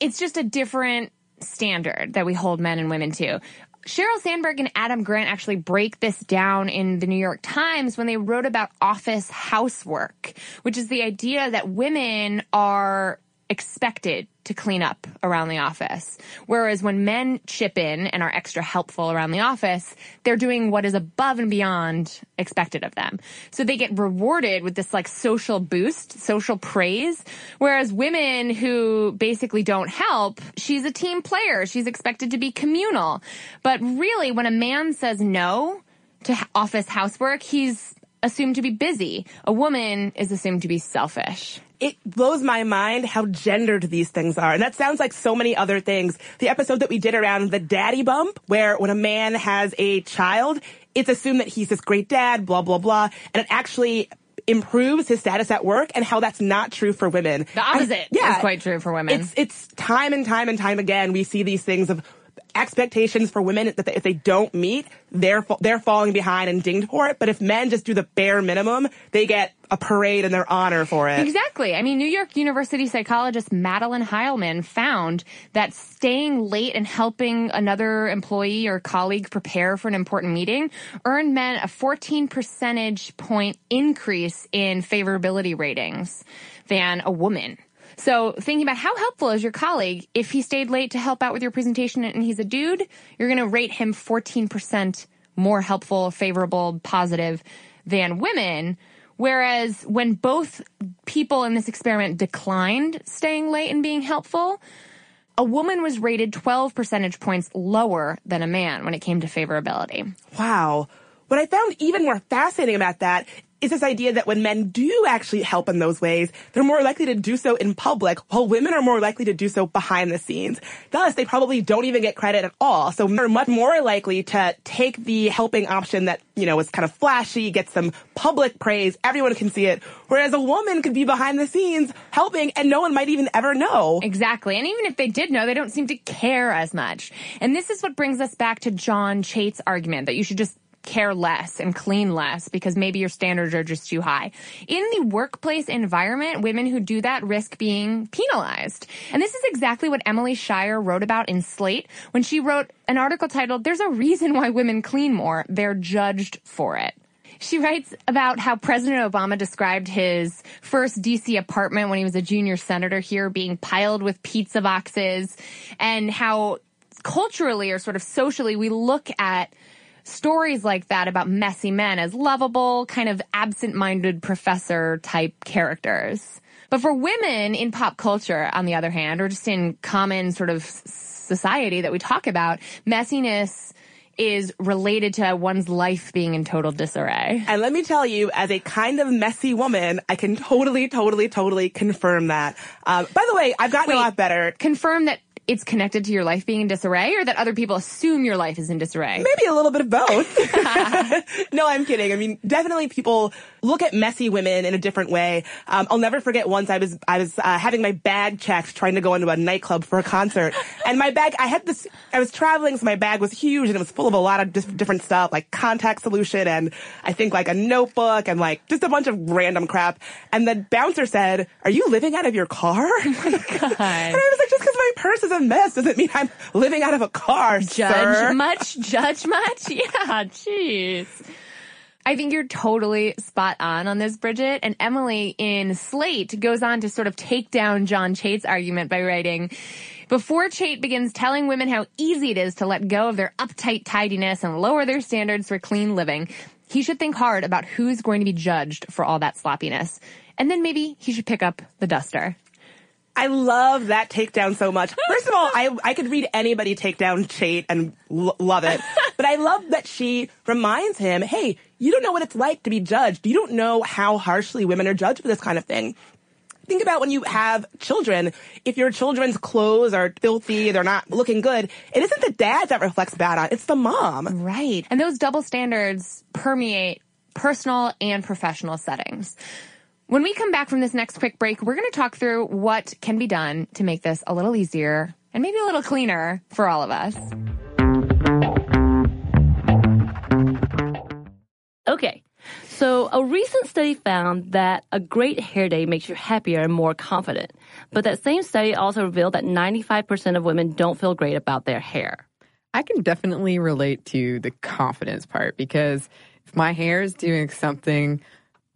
it's 0.00 0.18
just 0.18 0.36
a 0.36 0.42
different 0.42 1.12
standard 1.40 2.12
that 2.12 2.26
we 2.26 2.34
hold 2.34 2.60
men 2.60 2.78
and 2.78 2.90
women 2.90 3.10
to. 3.12 3.40
Sheryl 3.86 4.20
Sandberg 4.20 4.60
and 4.60 4.70
Adam 4.74 5.02
Grant 5.02 5.28
actually 5.28 5.56
break 5.56 6.00
this 6.00 6.18
down 6.20 6.68
in 6.68 7.00
the 7.00 7.06
New 7.06 7.16
York 7.16 7.40
Times 7.42 7.96
when 7.96 8.06
they 8.06 8.16
wrote 8.16 8.46
about 8.46 8.70
office 8.80 9.28
housework, 9.30 10.34
which 10.62 10.78
is 10.78 10.88
the 10.88 11.02
idea 11.02 11.50
that 11.50 11.68
women 11.68 12.42
are 12.52 13.18
expected 13.52 14.26
to 14.44 14.54
clean 14.54 14.82
up 14.82 15.06
around 15.22 15.48
the 15.48 15.58
office. 15.58 16.16
Whereas 16.46 16.82
when 16.82 17.04
men 17.04 17.38
chip 17.46 17.76
in 17.76 18.06
and 18.06 18.22
are 18.22 18.34
extra 18.34 18.62
helpful 18.62 19.12
around 19.12 19.30
the 19.30 19.40
office, 19.40 19.94
they're 20.24 20.38
doing 20.38 20.70
what 20.70 20.86
is 20.86 20.94
above 20.94 21.38
and 21.38 21.50
beyond 21.50 22.18
expected 22.38 22.82
of 22.82 22.94
them. 22.94 23.20
So 23.50 23.62
they 23.62 23.76
get 23.76 23.96
rewarded 23.96 24.62
with 24.62 24.74
this 24.74 24.94
like 24.94 25.06
social 25.06 25.60
boost, 25.60 26.18
social 26.18 26.56
praise. 26.56 27.22
Whereas 27.58 27.92
women 27.92 28.50
who 28.50 29.12
basically 29.12 29.62
don't 29.62 29.90
help, 29.90 30.40
she's 30.56 30.84
a 30.86 30.90
team 30.90 31.20
player. 31.20 31.66
She's 31.66 31.86
expected 31.86 32.30
to 32.30 32.38
be 32.38 32.50
communal. 32.52 33.22
But 33.62 33.80
really, 33.82 34.32
when 34.32 34.46
a 34.46 34.50
man 34.50 34.94
says 34.94 35.20
no 35.20 35.82
to 36.24 36.34
office 36.54 36.88
housework, 36.88 37.42
he's 37.42 37.94
assumed 38.22 38.54
to 38.54 38.62
be 38.62 38.70
busy. 38.70 39.26
A 39.44 39.52
woman 39.52 40.12
is 40.16 40.32
assumed 40.32 40.62
to 40.62 40.68
be 40.68 40.78
selfish 40.78 41.60
it 41.82 41.96
blows 42.06 42.42
my 42.42 42.62
mind 42.62 43.04
how 43.06 43.26
gendered 43.26 43.82
these 43.82 44.08
things 44.08 44.38
are. 44.38 44.52
And 44.52 44.62
that 44.62 44.76
sounds 44.76 45.00
like 45.00 45.12
so 45.12 45.34
many 45.34 45.56
other 45.56 45.80
things. 45.80 46.16
The 46.38 46.48
episode 46.48 46.78
that 46.80 46.88
we 46.88 47.00
did 47.00 47.16
around 47.16 47.50
the 47.50 47.58
daddy 47.58 48.04
bump, 48.04 48.38
where 48.46 48.76
when 48.76 48.90
a 48.90 48.94
man 48.94 49.34
has 49.34 49.74
a 49.78 50.00
child, 50.02 50.60
it's 50.94 51.08
assumed 51.08 51.40
that 51.40 51.48
he's 51.48 51.68
this 51.68 51.80
great 51.80 52.08
dad, 52.08 52.46
blah, 52.46 52.62
blah, 52.62 52.78
blah. 52.78 53.08
And 53.34 53.40
it 53.42 53.48
actually 53.50 54.08
improves 54.46 55.08
his 55.08 55.18
status 55.18 55.50
at 55.50 55.64
work 55.64 55.90
and 55.96 56.04
how 56.04 56.20
that's 56.20 56.40
not 56.40 56.70
true 56.70 56.92
for 56.92 57.08
women. 57.08 57.46
The 57.52 57.60
opposite 57.60 57.98
I, 57.98 58.08
yeah, 58.12 58.36
is 58.36 58.38
quite 58.38 58.60
true 58.60 58.78
for 58.78 58.92
women. 58.92 59.20
It's, 59.20 59.34
it's 59.36 59.66
time 59.74 60.12
and 60.12 60.24
time 60.24 60.48
and 60.48 60.58
time 60.58 60.78
again, 60.78 61.12
we 61.12 61.24
see 61.24 61.42
these 61.42 61.64
things 61.64 61.90
of 61.90 62.06
expectations 62.54 63.30
for 63.30 63.42
women 63.42 63.72
that 63.76 63.88
if 63.96 64.02
they 64.02 64.12
don't 64.12 64.52
meet, 64.54 64.86
they're 65.10 65.44
they're 65.60 65.78
falling 65.78 66.12
behind 66.12 66.50
and 66.50 66.62
dinged 66.62 66.88
for 66.88 67.08
it. 67.08 67.18
But 67.18 67.28
if 67.28 67.40
men 67.40 67.70
just 67.70 67.84
do 67.84 67.94
the 67.94 68.02
bare 68.02 68.42
minimum, 68.42 68.88
they 69.10 69.26
get 69.26 69.52
a 69.70 69.76
parade 69.76 70.24
in 70.24 70.32
their 70.32 70.50
honor 70.52 70.84
for 70.84 71.08
it. 71.08 71.20
Exactly. 71.20 71.74
I 71.74 71.82
mean, 71.82 71.96
New 71.96 72.06
York 72.06 72.36
University 72.36 72.86
psychologist 72.86 73.52
Madeline 73.52 74.04
Heilman 74.04 74.64
found 74.64 75.24
that 75.54 75.72
staying 75.72 76.44
late 76.44 76.74
and 76.74 76.86
helping 76.86 77.50
another 77.50 78.08
employee 78.08 78.66
or 78.66 78.80
colleague 78.80 79.30
prepare 79.30 79.76
for 79.76 79.88
an 79.88 79.94
important 79.94 80.34
meeting 80.34 80.70
earned 81.04 81.32
men 81.34 81.58
a 81.62 81.68
14 81.68 82.28
percentage 82.28 83.16
point 83.16 83.56
increase 83.70 84.46
in 84.52 84.82
favorability 84.82 85.58
ratings 85.58 86.22
than 86.68 87.02
a 87.04 87.10
woman. 87.10 87.58
So 88.02 88.32
thinking 88.32 88.66
about 88.66 88.78
how 88.78 88.96
helpful 88.96 89.30
is 89.30 89.44
your 89.44 89.52
colleague 89.52 90.08
if 90.12 90.32
he 90.32 90.42
stayed 90.42 90.70
late 90.70 90.90
to 90.90 90.98
help 90.98 91.22
out 91.22 91.32
with 91.32 91.40
your 91.40 91.52
presentation 91.52 92.02
and 92.02 92.20
he's 92.20 92.40
a 92.40 92.44
dude, 92.44 92.88
you're 93.16 93.28
going 93.28 93.38
to 93.38 93.46
rate 93.46 93.70
him 93.70 93.94
14% 93.94 95.06
more 95.36 95.60
helpful, 95.60 96.10
favorable, 96.10 96.80
positive 96.82 97.44
than 97.86 98.18
women. 98.18 98.76
Whereas 99.18 99.84
when 99.84 100.14
both 100.14 100.62
people 101.06 101.44
in 101.44 101.54
this 101.54 101.68
experiment 101.68 102.18
declined 102.18 103.02
staying 103.04 103.52
late 103.52 103.70
and 103.70 103.84
being 103.84 104.02
helpful, 104.02 104.60
a 105.38 105.44
woman 105.44 105.80
was 105.80 106.00
rated 106.00 106.32
12 106.32 106.74
percentage 106.74 107.20
points 107.20 107.50
lower 107.54 108.18
than 108.26 108.42
a 108.42 108.48
man 108.48 108.84
when 108.84 108.94
it 108.94 108.98
came 108.98 109.20
to 109.20 109.28
favorability. 109.28 110.12
Wow. 110.36 110.88
What 111.28 111.38
I 111.38 111.46
found 111.46 111.76
even 111.78 112.04
more 112.04 112.18
fascinating 112.18 112.74
about 112.74 112.98
that 112.98 113.28
is 113.62 113.70
this 113.70 113.82
idea 113.82 114.12
that 114.14 114.26
when 114.26 114.42
men 114.42 114.70
do 114.70 115.04
actually 115.08 115.42
help 115.42 115.68
in 115.68 115.78
those 115.78 116.00
ways, 116.00 116.32
they're 116.52 116.64
more 116.64 116.82
likely 116.82 117.06
to 117.06 117.14
do 117.14 117.36
so 117.36 117.54
in 117.54 117.74
public, 117.74 118.18
while 118.30 118.46
women 118.46 118.74
are 118.74 118.82
more 118.82 119.00
likely 119.00 119.24
to 119.26 119.32
do 119.32 119.48
so 119.48 119.66
behind 119.66 120.10
the 120.10 120.18
scenes. 120.18 120.60
Thus, 120.90 121.14
they 121.14 121.24
probably 121.24 121.62
don't 121.62 121.84
even 121.84 122.02
get 122.02 122.16
credit 122.16 122.44
at 122.44 122.52
all. 122.60 122.90
So 122.90 123.06
they're 123.06 123.28
much 123.28 123.48
more 123.48 123.80
likely 123.80 124.24
to 124.24 124.56
take 124.64 124.96
the 124.96 125.28
helping 125.28 125.68
option 125.68 126.06
that, 126.06 126.20
you 126.34 126.44
know, 126.44 126.58
is 126.58 126.70
kind 126.70 126.84
of 126.84 126.92
flashy, 126.92 127.52
gets 127.52 127.72
some 127.72 127.92
public 128.16 128.58
praise, 128.58 128.98
everyone 129.04 129.34
can 129.36 129.50
see 129.50 129.66
it, 129.66 129.82
whereas 130.08 130.32
a 130.32 130.40
woman 130.40 130.82
could 130.82 130.94
be 130.94 131.04
behind 131.04 131.38
the 131.38 131.46
scenes 131.46 131.92
helping 132.10 132.50
and 132.52 132.68
no 132.68 132.80
one 132.80 132.92
might 132.92 133.08
even 133.08 133.28
ever 133.32 133.54
know. 133.54 134.00
Exactly. 134.02 134.58
And 134.58 134.66
even 134.66 134.86
if 134.86 134.96
they 134.96 135.08
did 135.08 135.30
know, 135.30 135.46
they 135.46 135.54
don't 135.54 135.70
seem 135.70 135.86
to 135.86 135.96
care 135.96 136.50
as 136.50 136.74
much. 136.74 137.12
And 137.40 137.54
this 137.54 137.70
is 137.70 137.82
what 137.82 137.94
brings 137.94 138.20
us 138.20 138.34
back 138.34 138.60
to 138.60 138.70
John 138.72 139.22
Chait's 139.22 139.60
argument 139.66 140.06
that 140.06 140.16
you 140.16 140.24
should 140.24 140.38
just 140.38 140.58
care 140.82 141.14
less 141.14 141.60
and 141.60 141.74
clean 141.74 142.14
less 142.14 142.48
because 142.48 142.76
maybe 142.76 142.98
your 142.98 143.08
standards 143.08 143.54
are 143.54 143.64
just 143.64 143.88
too 143.88 144.00
high. 144.00 144.32
In 144.68 144.84
the 144.92 145.06
workplace 145.06 145.68
environment, 145.68 146.42
women 146.42 146.66
who 146.66 146.80
do 146.80 147.00
that 147.02 147.22
risk 147.24 147.58
being 147.58 148.06
penalized. 148.08 148.86
And 149.12 149.22
this 149.22 149.34
is 149.34 149.42
exactly 149.44 149.88
what 149.88 150.02
Emily 150.06 150.34
Shire 150.34 150.80
wrote 150.80 151.02
about 151.02 151.28
in 151.28 151.42
Slate 151.42 151.88
when 152.10 152.22
she 152.22 152.40
wrote 152.40 152.70
an 152.88 152.98
article 152.98 153.28
titled, 153.28 153.64
There's 153.64 153.80
a 153.80 153.88
reason 153.88 154.34
why 154.34 154.50
women 154.50 154.82
clean 154.82 155.14
more. 155.14 155.44
They're 155.48 155.74
judged 155.74 156.40
for 156.44 156.76
it. 156.76 156.94
She 157.38 157.58
writes 157.58 157.92
about 158.06 158.38
how 158.38 158.54
President 158.54 159.10
Obama 159.10 159.36
described 159.36 159.88
his 159.88 160.42
first 160.60 161.02
DC 161.02 161.36
apartment 161.36 161.90
when 161.90 161.98
he 161.98 162.04
was 162.04 162.14
a 162.14 162.22
junior 162.22 162.56
senator 162.56 163.00
here 163.00 163.30
being 163.30 163.56
piled 163.56 164.02
with 164.02 164.22
pizza 164.22 164.60
boxes 164.60 165.36
and 165.80 166.08
how 166.08 166.58
culturally 167.02 167.72
or 167.72 167.80
sort 167.80 167.96
of 167.96 168.02
socially 168.02 168.54
we 168.54 168.68
look 168.68 169.10
at 169.18 169.52
stories 170.04 170.64
like 170.64 170.88
that 170.88 171.08
about 171.08 171.28
messy 171.28 171.70
men 171.70 171.98
as 171.98 172.14
lovable, 172.14 172.86
kind 172.86 173.08
of 173.08 173.20
absent-minded 173.32 174.22
professor 174.22 174.98
type 174.98 175.44
characters. 175.44 176.40
But 176.70 176.80
for 176.80 176.94
women 176.94 177.54
in 177.54 177.70
pop 177.70 177.96
culture, 177.96 178.48
on 178.52 178.64
the 178.64 178.74
other 178.74 178.90
hand, 178.90 179.20
or 179.20 179.28
just 179.28 179.46
in 179.46 179.76
common 179.82 180.32
sort 180.32 180.48
of 180.48 180.64
society 180.64 181.82
that 181.82 181.92
we 181.92 181.98
talk 181.98 182.26
about, 182.26 182.60
messiness 182.86 183.72
is 184.18 184.52
related 184.58 185.14
to 185.14 185.34
one's 185.34 185.68
life 185.68 186.12
being 186.12 186.34
in 186.34 186.44
total 186.44 186.70
disarray. 186.72 187.42
And 187.46 187.62
let 187.62 187.72
me 187.72 187.82
tell 187.82 188.04
you, 188.04 188.30
as 188.32 188.50
a 188.50 188.58
kind 188.58 189.00
of 189.00 189.08
messy 189.08 189.54
woman, 189.54 190.00
I 190.08 190.16
can 190.16 190.36
totally, 190.36 190.88
totally, 190.88 191.28
totally 191.28 191.70
confirm 191.70 192.28
that. 192.28 192.56
Um, 192.86 193.06
by 193.14 193.24
the 193.28 193.34
way, 193.34 193.54
I've 193.58 193.72
gotten 193.72 193.94
Wait, 193.94 194.00
a 194.00 194.02
lot 194.02 194.16
better. 194.16 194.54
Confirm 194.58 195.06
that 195.06 195.20
it's 195.48 195.64
connected 195.64 196.04
to 196.04 196.12
your 196.12 196.24
life 196.24 196.46
being 196.46 196.60
in 196.60 196.68
disarray 196.68 197.14
or 197.14 197.24
that 197.24 197.36
other 197.36 197.52
people 197.52 197.76
assume 197.76 198.24
your 198.24 198.36
life 198.36 198.58
is 198.58 198.70
in 198.70 198.78
disarray? 198.78 199.18
Maybe 199.18 199.46
a 199.48 199.52
little 199.52 199.70
bit 199.70 199.80
of 199.80 199.90
both. 199.90 200.38
no, 201.52 201.66
I'm 201.66 201.84
kidding. 201.84 202.12
I 202.12 202.16
mean, 202.16 202.38
definitely 202.46 202.88
people 202.88 203.32
look 203.60 203.82
at 203.82 203.92
messy 203.92 204.28
women 204.28 204.64
in 204.64 204.74
a 204.74 204.78
different 204.78 205.10
way. 205.10 205.44
Um, 205.66 205.86
I'll 205.90 205.98
never 205.98 206.20
forget 206.20 206.48
once 206.48 206.70
I 206.70 206.78
was, 206.78 206.98
I 207.08 207.18
was, 207.18 207.38
uh, 207.38 207.58
having 207.58 207.82
my 207.82 207.92
bag 207.92 208.40
checked 208.40 208.76
trying 208.76 208.94
to 208.94 209.00
go 209.00 209.14
into 209.14 209.28
a 209.28 209.36
nightclub 209.36 209.84
for 209.84 209.98
a 209.98 210.02
concert. 210.02 210.54
And 210.86 210.98
my 210.98 211.10
bag, 211.10 211.34
I 211.38 211.48
had 211.48 211.66
this, 211.66 211.86
I 212.12 212.20
was 212.20 212.30
traveling, 212.30 212.76
so 212.76 212.84
my 212.84 212.96
bag 212.96 213.20
was 213.20 213.32
huge 213.32 213.68
and 213.68 213.76
it 213.76 213.78
was 213.78 213.90
full 213.90 214.06
of 214.06 214.14
a 214.14 214.18
lot 214.18 214.40
of 214.40 214.52
different 214.52 215.02
stuff, 215.02 215.32
like 215.32 215.50
contact 215.50 216.02
solution 216.02 216.46
and 216.46 216.72
I 217.02 217.12
think 217.12 217.32
like 217.32 217.48
a 217.48 217.54
notebook 217.54 218.28
and 218.28 218.38
like 218.38 218.66
just 218.68 218.82
a 218.82 218.88
bunch 218.88 219.06
of 219.06 219.30
random 219.30 219.66
crap. 219.66 219.98
And 220.30 220.46
the 220.46 220.66
bouncer 220.70 221.06
said, 221.06 221.48
are 221.64 221.70
you 221.70 221.86
living 221.88 222.14
out 222.14 222.26
of 222.26 222.34
your 222.34 222.46
car? 222.46 222.86
Oh 223.24 223.30
my 223.30 223.58
God. 223.58 223.76
And 223.80 224.16
I 224.16 224.28
was 224.32 224.38
like, 224.38 224.50
just 224.50 224.64
my 224.82 225.02
purse 225.02 225.22
is 225.22 225.30
a 225.30 225.40
mess 225.40 225.74
doesn't 225.74 225.96
mean 225.96 226.10
I'm 226.14 226.30
living 226.54 226.82
out 226.82 226.94
of 226.94 227.02
a 227.02 227.08
car, 227.08 227.60
Judge 227.60 228.16
sir. 228.16 228.32
much? 228.34 228.78
Judge 228.80 229.26
much? 229.26 229.62
Yeah, 229.70 230.24
jeez. 230.24 231.06
I 232.04 232.16
think 232.16 232.32
you're 232.32 232.48
totally 232.48 233.14
spot 233.18 233.56
on 233.60 233.86
on 233.86 233.98
this, 233.98 234.16
Bridget. 234.16 234.60
And 234.64 234.74
Emily 234.80 235.36
in 235.38 235.74
Slate 235.74 236.38
goes 236.38 236.62
on 236.62 236.80
to 236.80 236.88
sort 236.88 237.06
of 237.06 237.14
take 237.14 237.50
down 237.50 237.86
John 237.86 238.14
Chait's 238.14 238.44
argument 238.44 238.90
by 238.90 239.02
writing, 239.02 239.50
before 240.08 240.48
Chait 240.48 240.80
begins 240.80 241.12
telling 241.12 241.46
women 241.46 241.68
how 241.68 241.86
easy 241.96 242.30
it 242.32 242.38
is 242.38 242.56
to 242.56 242.66
let 242.66 242.88
go 242.88 243.08
of 243.08 243.16
their 243.16 243.32
uptight 243.38 243.84
tidiness 243.84 244.42
and 244.42 244.60
lower 244.60 244.84
their 244.84 245.00
standards 245.00 245.48
for 245.48 245.58
clean 245.58 245.94
living, 245.94 246.28
he 246.68 246.82
should 246.82 246.98
think 246.98 247.14
hard 247.14 247.44
about 247.44 247.64
who's 247.64 248.02
going 248.02 248.20
to 248.20 248.24
be 248.24 248.32
judged 248.32 248.86
for 248.90 249.04
all 249.04 249.20
that 249.20 249.36
sloppiness. 249.36 250.00
And 250.36 250.50
then 250.50 250.62
maybe 250.62 250.96
he 250.98 251.12
should 251.12 251.26
pick 251.26 251.42
up 251.42 251.62
the 251.78 251.86
duster. 251.86 252.36
I 253.14 253.26
love 253.26 253.88
that 253.88 254.08
takedown 254.08 254.56
so 254.56 254.72
much. 254.72 254.94
First 255.08 255.28
of 255.28 255.34
all, 255.34 255.50
I 255.54 255.76
I 255.84 255.94
could 255.94 256.10
read 256.10 256.28
anybody 256.32 256.74
take 256.74 256.96
down 256.96 257.24
Chait 257.24 257.66
and 257.68 257.92
l- 258.10 258.36
love 258.38 258.64
it. 258.64 258.80
But 259.16 259.26
I 259.26 259.36
love 259.36 259.70
that 259.70 259.86
she 259.86 260.30
reminds 260.46 260.98
him, 260.98 261.22
hey, 261.22 261.58
you 261.78 261.92
don't 261.92 262.02
know 262.02 262.12
what 262.12 262.22
it's 262.22 262.34
like 262.34 262.62
to 262.62 262.70
be 262.70 262.80
judged. 262.80 263.26
You 263.26 263.34
don't 263.34 263.52
know 263.52 263.82
how 263.82 264.18
harshly 264.18 264.64
women 264.64 264.86
are 264.86 264.94
judged 264.94 265.20
for 265.20 265.28
this 265.28 265.40
kind 265.40 265.58
of 265.58 265.64
thing. 265.64 265.94
Think 266.66 266.82
about 266.82 267.00
when 267.00 267.10
you 267.10 267.22
have 267.24 267.66
children. 267.80 268.32
If 268.64 268.76
your 268.78 268.90
children's 268.90 269.36
clothes 269.36 269.92
are 269.92 270.14
filthy, 270.20 270.70
they're 270.70 270.84
not 270.84 271.10
looking 271.10 271.40
good, 271.40 271.70
it 271.94 272.02
isn't 272.02 272.20
the 272.20 272.32
dad 272.32 272.70
that 272.70 272.80
reflects 272.80 273.14
bad 273.14 273.36
on, 273.38 273.48
it's 273.50 273.66
the 273.66 273.76
mom. 273.76 274.42
Right. 274.42 274.86
And 274.88 275.00
those 275.00 275.18
double 275.18 275.42
standards 275.42 276.24
permeate 276.32 277.02
personal 277.34 277.92
and 278.00 278.22
professional 278.22 278.78
settings. 278.78 279.36
When 280.06 280.22
we 280.22 280.34
come 280.34 280.50
back 280.50 280.68
from 280.68 280.80
this 280.80 280.94
next 280.94 281.18
quick 281.18 281.38
break, 281.38 281.62
we're 281.62 281.74
going 281.74 281.90
to 281.90 281.96
talk 281.96 282.16
through 282.16 282.46
what 282.46 282.94
can 283.00 283.18
be 283.18 283.26
done 283.26 283.66
to 283.74 283.84
make 283.84 284.02
this 284.02 284.22
a 284.26 284.34
little 284.34 284.54
easier 284.56 285.14
and 285.32 285.42
maybe 285.42 285.56
a 285.58 285.64
little 285.64 285.82
cleaner 285.82 286.42
for 286.50 286.68
all 286.68 286.82
of 286.82 286.90
us. 286.90 287.16
Okay. 291.88 292.22
So, 292.68 293.08
a 293.12 293.24
recent 293.24 293.68
study 293.68 293.94
found 293.94 294.52
that 294.52 294.84
a 294.90 294.98
great 294.98 295.38
hair 295.38 295.68
day 295.68 295.86
makes 295.86 296.08
you 296.08 296.16
happier 296.16 296.60
and 296.60 296.72
more 296.72 296.94
confident. 296.94 297.52
But 297.92 298.04
that 298.04 298.22
same 298.22 298.42
study 298.42 298.74
also 298.74 299.04
revealed 299.04 299.34
that 299.34 299.44
95% 299.44 300.36
of 300.36 300.42
women 300.42 300.72
don't 300.72 300.98
feel 300.98 301.14
great 301.14 301.36
about 301.36 301.64
their 301.64 301.78
hair. 301.78 302.26
I 302.74 302.82
can 302.82 303.02
definitely 303.02 303.58
relate 303.58 304.04
to 304.06 304.40
the 304.40 304.50
confidence 304.50 305.26
part 305.26 305.56
because 305.56 306.08
if 306.44 306.56
my 306.56 306.72
hair 306.72 307.02
is 307.02 307.14
doing 307.14 307.48
something 307.50 308.20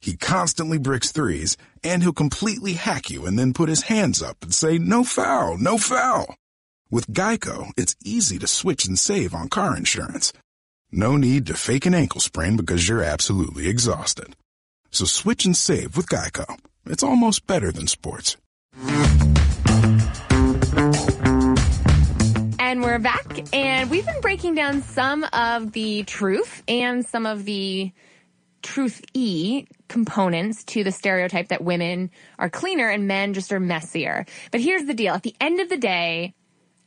He 0.00 0.16
constantly 0.16 0.78
bricks 0.78 1.12
threes, 1.12 1.56
and 1.82 2.02
he'll 2.02 2.12
completely 2.12 2.74
hack 2.74 3.10
you 3.10 3.26
and 3.26 3.38
then 3.38 3.52
put 3.54 3.68
his 3.68 3.82
hands 3.82 4.22
up 4.22 4.42
and 4.42 4.54
say, 4.54 4.78
no 4.78 5.04
foul, 5.04 5.56
no 5.58 5.78
foul. 5.78 6.34
With 6.90 7.08
Geico, 7.08 7.72
it's 7.76 7.96
easy 8.04 8.38
to 8.38 8.46
switch 8.46 8.84
and 8.84 8.98
save 8.98 9.34
on 9.34 9.48
car 9.48 9.76
insurance. 9.76 10.32
No 10.92 11.16
need 11.16 11.46
to 11.46 11.54
fake 11.54 11.86
an 11.86 11.94
ankle 11.94 12.20
sprain 12.20 12.56
because 12.56 12.88
you're 12.88 13.02
absolutely 13.02 13.68
exhausted. 13.68 14.36
So 14.92 15.04
switch 15.04 15.44
and 15.44 15.56
save 15.56 15.96
with 15.96 16.08
Geico. 16.08 16.58
It's 16.86 17.02
almost 17.02 17.46
better 17.46 17.72
than 17.72 17.88
sports. 17.88 18.36
And 22.58 22.82
we're 22.82 22.98
back, 22.98 23.54
and 23.54 23.90
we've 23.90 24.06
been 24.06 24.20
breaking 24.20 24.54
down 24.54 24.82
some 24.82 25.24
of 25.32 25.72
the 25.72 26.04
truth 26.04 26.62
and 26.68 27.04
some 27.04 27.26
of 27.26 27.44
the 27.44 27.92
truth 28.66 29.00
e 29.14 29.64
components 29.88 30.64
to 30.64 30.82
the 30.82 30.90
stereotype 30.90 31.48
that 31.48 31.62
women 31.62 32.10
are 32.38 32.50
cleaner 32.50 32.88
and 32.88 33.06
men 33.06 33.32
just 33.32 33.52
are 33.52 33.60
messier. 33.60 34.26
But 34.50 34.60
here's 34.60 34.84
the 34.84 34.94
deal. 34.94 35.14
At 35.14 35.22
the 35.22 35.36
end 35.40 35.60
of 35.60 35.68
the 35.68 35.76
day, 35.76 36.34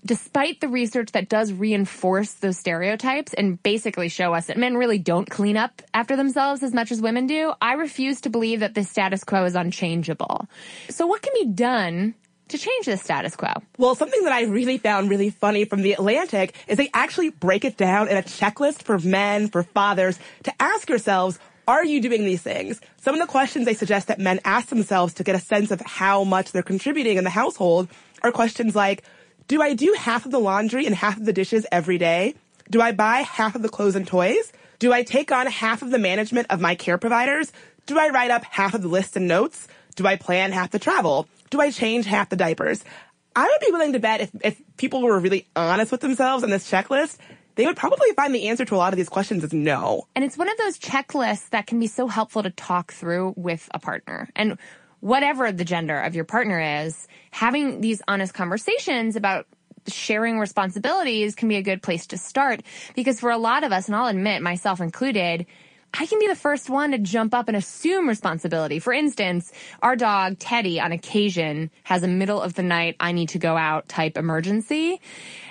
despite 0.05 0.59
the 0.59 0.67
research 0.67 1.13
that 1.13 1.30
does 1.30 1.53
reinforce 1.53 2.34
those 2.34 2.57
stereotypes 2.57 3.34
and 3.34 3.61
basically 3.63 4.09
show 4.09 4.34
us 4.34 4.47
that 4.47 4.57
men 4.57 4.75
really 4.75 4.99
don't 4.99 5.30
clean 5.30 5.55
up 5.55 5.82
after 5.93 6.15
themselves 6.15 6.63
as 6.63 6.73
much 6.73 6.91
as 6.91 7.01
women 7.01 7.27
do, 7.27 7.53
I 7.61 7.73
refuse 7.73 8.21
to 8.21 8.30
believe 8.30 8.59
that 8.59 8.73
this 8.73 8.89
status 8.89 9.23
quo 9.23 9.45
is 9.45 9.55
unchangeable. 9.55 10.47
So 10.89 11.07
what 11.07 11.21
can 11.21 11.34
be 11.34 11.45
done 11.45 12.13
to 12.49 12.57
change 12.57 12.88
this 12.88 13.01
status 13.01 13.36
quo? 13.36 13.53
Well, 13.77 13.95
something 13.95 14.23
that 14.23 14.34
I 14.34 14.43
really 14.43 14.77
found 14.77 15.09
really 15.09 15.30
funny 15.30 15.65
from 15.65 15.82
The 15.82 15.93
Atlantic 15.93 16.55
is 16.67 16.77
they 16.77 16.89
actually 16.93 17.30
break 17.30 17.63
it 17.63 17.77
down 17.77 18.09
in 18.09 18.17
a 18.17 18.23
checklist 18.23 18.84
for 18.84 18.99
men, 18.99 19.47
for 19.47 19.63
fathers, 19.63 20.19
to 20.43 20.53
ask 20.59 20.89
yourselves, 20.89 21.39
are 21.70 21.86
you 21.86 22.01
doing 22.01 22.26
these 22.26 22.41
things? 22.41 22.82
Some 22.97 23.13
of 23.13 23.22
the 23.22 23.28
questions 23.28 23.65
they 23.65 23.76
suggest 23.76 24.07
that 24.07 24.20
men 24.20 24.39
ask 24.43 24.70
themselves 24.70 25.13
to 25.15 25.24
get 25.24 25.36
a 25.36 25.39
sense 25.39 25.70
of 25.70 25.80
how 25.82 26.24
much 26.24 26.51
they're 26.51 26.63
contributing 26.63 27.17
in 27.17 27.24
the 27.24 27.30
household 27.30 27.88
are 28.24 28.32
questions 28.32 28.76
like, 28.76 29.03
do 29.47 29.61
I 29.61 29.76
do 29.76 29.95
half 29.97 30.26
of 30.26 30.32
the 30.32 30.39
laundry 30.39 30.86
and 30.86 30.95
half 30.95 31.17
of 31.17 31.26
the 31.26 31.34
dishes 31.34 31.67
every 31.72 31.99
day? 31.99 32.34
Do 32.72 32.82
I 32.82 32.91
buy 32.91 33.20
half 33.20 33.55
of 33.55 33.61
the 33.61 33.70
clothes 33.70 33.95
and 33.95 34.07
toys? 34.07 34.51
Do 34.80 34.91
I 34.93 35.03
take 35.03 35.32
on 35.32 35.45
half 35.45 35.82
of 35.82 35.91
the 35.91 35.99
management 35.99 36.47
of 36.49 36.59
my 36.59 36.76
care 36.76 36.97
providers? 36.97 37.51
Do 37.86 37.99
I 37.99 38.09
write 38.09 38.32
up 38.32 38.43
half 38.45 38.74
of 38.74 38.82
the 38.82 38.88
lists 38.88 39.15
and 39.15 39.28
notes? 39.28 39.67
Do 39.95 40.07
I 40.07 40.15
plan 40.15 40.51
half 40.51 40.72
the 40.72 40.80
travel? 40.80 41.28
Do 41.49 41.61
I 41.61 41.72
change 41.72 42.05
half 42.05 42.30
the 42.30 42.36
diapers? 42.36 42.84
I 43.36 43.43
would 43.43 43.65
be 43.65 43.72
willing 43.72 43.93
to 43.93 43.99
bet 43.99 44.22
if, 44.22 44.32
if 44.43 44.61
people 44.78 45.01
were 45.01 45.20
really 45.20 45.47
honest 45.55 45.91
with 45.91 46.01
themselves 46.01 46.43
on 46.43 46.49
this 46.49 46.70
checklist, 46.70 47.17
they 47.56 47.66
would 47.66 47.76
probably 47.76 48.12
find 48.14 48.34
the 48.34 48.47
answer 48.47 48.66
to 48.66 48.76
a 48.76 48.78
lot 48.78 48.93
of 48.93 48.97
these 48.97 49.10
questions 49.10 49.43
is 49.43 49.54
no. 49.54 50.08
And 50.16 50.24
it's 50.24 50.38
one 50.38 50.50
of 50.50 50.58
those 50.58 50.80
checklists 50.80 51.50
that 51.50 51.68
can 51.68 51.80
be 51.80 51.88
so 51.88 52.08
helpful 52.08 52.43
to 52.43 52.50
talk 52.52 52.93
through 52.93 53.34
with 53.36 53.70
a 53.74 53.80
partner. 53.80 54.30
And 54.36 54.58
whatever 55.02 55.52
the 55.52 55.66
gender 55.66 56.00
of 56.00 56.16
your 56.16 56.26
partner 56.26 56.86
is, 56.86 57.08
having 57.32 57.82
these 57.82 58.02
honest 58.08 58.34
conversations 58.34 59.16
about 59.16 59.47
sharing 59.88 60.39
responsibilities 60.39 61.36
can 61.36 61.47
be 61.47 61.56
a 61.56 61.62
good 61.62 61.82
place 61.82 62.08
to 62.08 62.18
start 62.18 62.62
because 62.95 63.20
for 63.20 63.32
a 63.32 63.38
lot 63.38 63.64
of 63.64 63.72
us, 63.72 63.88
and 63.88 63.95
I'll 63.95 64.08
admit 64.08 64.41
myself 64.41 64.82
included, 64.82 65.45
I 65.93 66.06
can 66.06 66.20
be 66.20 66.28
the 66.28 66.36
first 66.36 66.70
one 66.70 66.91
to 66.91 67.00
jump 67.00 67.34
up 67.34 67.47
and 67.47 67.58
assume 67.58 68.08
responsibility. 68.08 68.80
For 68.80 68.93
instance, 68.93 69.52
our 69.82 69.95
dog 69.95 70.38
Teddy 70.38 70.80
on 70.80 70.91
occasion 70.91 71.72
has 71.84 72.04
a 72.04 72.08
middle 72.08 72.39
of 72.39 72.54
the 72.54 72.62
night, 72.62 72.95
I 73.00 73.12
need 73.12 73.30
to 73.30 73.39
go 73.39 73.58
out 73.58 73.89
type 73.89 74.18
emergency. 74.18 75.02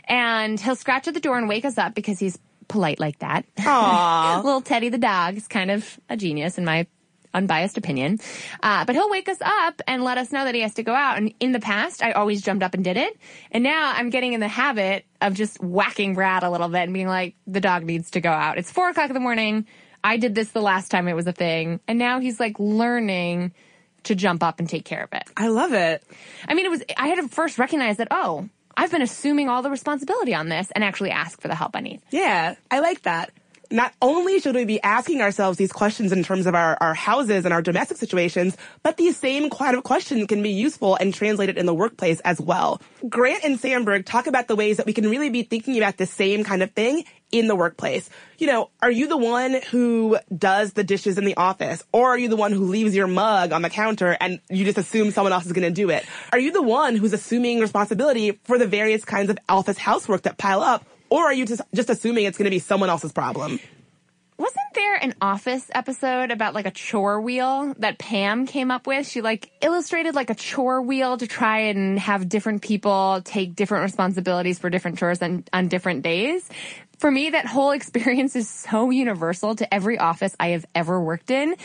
And 0.09 0.59
he'll 0.59 0.76
scratch 0.76 1.06
at 1.06 1.14
the 1.14 1.20
door 1.20 1.38
and 1.38 1.48
wake 1.48 1.64
us 1.64 1.78
up 1.78 1.94
because 1.94 2.18
he's 2.18 2.38
polite 2.66 2.98
like 2.98 3.18
that. 3.20 3.44
Aww. 3.56 4.36
Little 4.44 4.61
Teddy 4.61 4.88
the 4.88 4.98
dog 4.98 5.36
is 5.36 5.48
kind 5.48 5.70
of 5.70 5.98
a 6.09 6.16
genius 6.16 6.59
in 6.59 6.64
my 6.64 6.86
unbiased 7.34 7.76
opinion. 7.76 8.18
Uh, 8.62 8.84
but 8.84 8.94
he'll 8.94 9.11
wake 9.11 9.28
us 9.28 9.38
up 9.40 9.80
and 9.86 10.02
let 10.02 10.18
us 10.18 10.32
know 10.32 10.44
that 10.44 10.54
he 10.54 10.62
has 10.62 10.74
to 10.74 10.82
go 10.82 10.94
out. 10.94 11.18
And 11.18 11.34
in 11.40 11.52
the 11.52 11.61
past, 11.61 12.02
I 12.02 12.12
always 12.12 12.42
jumped 12.42 12.62
up 12.62 12.74
and 12.74 12.82
did 12.82 12.96
it. 12.96 13.16
And 13.52 13.62
now 13.62 13.92
I'm 13.94 14.11
getting 14.11 14.32
in 14.32 14.40
the 14.40 14.48
habit 14.48 15.04
of 15.20 15.34
just 15.34 15.62
whacking 15.62 16.14
Brad 16.14 16.42
a 16.42 16.50
little 16.50 16.68
bit 16.68 16.82
and 16.82 16.94
being 16.94 17.09
like, 17.09 17.34
the 17.46 17.61
dog 17.61 17.84
needs 17.84 18.11
to 18.12 18.20
go 18.20 18.30
out. 18.30 18.59
It's 18.59 18.70
four 18.70 18.88
o'clock 18.88 19.11
in 19.11 19.14
the 19.14 19.20
morning. 19.20 19.66
I 20.02 20.16
did 20.16 20.34
this 20.34 20.50
the 20.50 20.62
last 20.62 20.90
time 20.90 21.09
it 21.09 21.14
was 21.14 21.26
a 21.26 21.32
thing. 21.32 21.80
And 21.88 21.98
now 21.98 22.20
he's 22.20 22.40
like 22.40 22.59
learning 22.59 23.52
to 24.04 24.14
jump 24.14 24.42
up 24.42 24.59
and 24.59 24.68
take 24.68 24.84
care 24.84 25.02
of 25.02 25.12
it. 25.12 25.24
I 25.36 25.48
love 25.48 25.72
it. 25.72 26.02
I 26.46 26.54
mean, 26.54 26.66
it 26.66 26.70
was, 26.70 26.82
I 26.96 27.09
had 27.09 27.16
to 27.16 27.28
first 27.28 27.59
recognize 27.59 27.98
that, 27.98 28.09
oh, 28.11 28.48
I've 28.78 28.92
been 28.92 29.02
assuming 29.02 29.48
all 29.48 29.62
the 29.62 29.70
responsibility 29.70 30.34
on 30.34 30.48
this 30.48 30.70
and 30.70 30.84
actually 30.84 31.10
ask 31.10 31.40
for 31.40 31.48
the 31.48 31.56
help 31.56 31.74
I 31.74 31.80
need. 31.80 32.00
Yeah, 32.10 32.54
I 32.70 32.78
like 32.78 33.02
that. 33.02 33.32
Not 33.70 33.92
only 34.00 34.40
should 34.40 34.54
we 34.54 34.64
be 34.64 34.82
asking 34.82 35.20
ourselves 35.20 35.58
these 35.58 35.72
questions 35.72 36.10
in 36.10 36.22
terms 36.22 36.46
of 36.46 36.54
our, 36.54 36.78
our 36.80 36.94
houses 36.94 37.44
and 37.44 37.52
our 37.52 37.60
domestic 37.60 37.98
situations, 37.98 38.56
but 38.82 38.96
these 38.96 39.16
same 39.16 39.50
kind 39.50 39.76
of 39.76 39.84
questions 39.84 40.26
can 40.26 40.42
be 40.42 40.50
useful 40.50 40.96
and 40.96 41.12
translated 41.12 41.58
in 41.58 41.66
the 41.66 41.74
workplace 41.74 42.20
as 42.20 42.40
well. 42.40 42.80
Grant 43.08 43.44
and 43.44 43.60
Sandberg 43.60 44.06
talk 44.06 44.26
about 44.26 44.48
the 44.48 44.56
ways 44.56 44.78
that 44.78 44.86
we 44.86 44.94
can 44.94 45.08
really 45.10 45.28
be 45.28 45.42
thinking 45.42 45.76
about 45.76 45.98
the 45.98 46.06
same 46.06 46.44
kind 46.44 46.62
of 46.62 46.70
thing 46.70 47.04
in 47.30 47.46
the 47.46 47.54
workplace. 47.54 48.08
You 48.38 48.46
know, 48.46 48.70
are 48.80 48.90
you 48.90 49.06
the 49.06 49.18
one 49.18 49.60
who 49.70 50.18
does 50.34 50.72
the 50.72 50.84
dishes 50.84 51.18
in 51.18 51.26
the 51.26 51.36
office? 51.36 51.84
Or 51.92 52.08
are 52.08 52.18
you 52.18 52.28
the 52.28 52.36
one 52.36 52.52
who 52.52 52.64
leaves 52.64 52.94
your 52.94 53.06
mug 53.06 53.52
on 53.52 53.60
the 53.60 53.68
counter 53.68 54.16
and 54.18 54.40
you 54.48 54.64
just 54.64 54.78
assume 54.78 55.10
someone 55.10 55.34
else 55.34 55.44
is 55.44 55.52
going 55.52 55.68
to 55.68 55.74
do 55.74 55.90
it? 55.90 56.06
Are 56.32 56.38
you 56.38 56.52
the 56.52 56.62
one 56.62 56.96
who's 56.96 57.12
assuming 57.12 57.60
responsibility 57.60 58.40
for 58.44 58.56
the 58.56 58.66
various 58.66 59.04
kinds 59.04 59.28
of 59.28 59.38
office 59.46 59.76
housework 59.76 60.22
that 60.22 60.38
pile 60.38 60.62
up? 60.62 60.86
Or 61.11 61.24
are 61.24 61.32
you 61.32 61.46
just, 61.46 61.62
just 61.74 61.90
assuming 61.90 62.24
it's 62.24 62.38
going 62.38 62.44
to 62.44 62.50
be 62.50 62.59
someone 62.59 62.90
else's 62.90 63.12
problem? 63.12 63.59
Wasn't 64.38 64.74
there 64.74 64.94
an 64.94 65.14
office 65.20 65.68
episode 65.74 66.30
about 66.30 66.54
like 66.54 66.66
a 66.66 66.70
chore 66.70 67.20
wheel 67.20 67.74
that 67.78 67.98
Pam 67.98 68.46
came 68.46 68.70
up 68.70 68.86
with? 68.86 69.04
She 69.09 69.20
like 69.20 69.50
illustrated 69.61 70.14
like 70.14 70.30
a 70.30 70.34
chore 70.34 70.80
wheel 70.80 71.16
to 71.16 71.26
try 71.26 71.61
and 71.62 71.98
have 71.98 72.28
different 72.28 72.62
people 72.62 73.20
take 73.24 73.56
different 73.56 73.82
responsibilities 73.82 74.61
for 74.61 74.70
different 74.70 74.98
chores 74.98 75.20
on, 75.22 75.44
on 75.52 75.66
different 75.66 76.02
days. 76.02 76.48
For 76.98 77.11
me, 77.11 77.30
that 77.30 77.46
whole 77.46 77.72
experience 77.72 78.36
is 78.36 78.48
so 78.48 78.90
universal 78.90 79.56
to 79.56 79.74
every 79.74 79.98
office 79.98 80.36
I 80.38 80.48
have 80.48 80.66
ever 80.72 81.00
worked 81.00 81.30
in, 81.30 81.56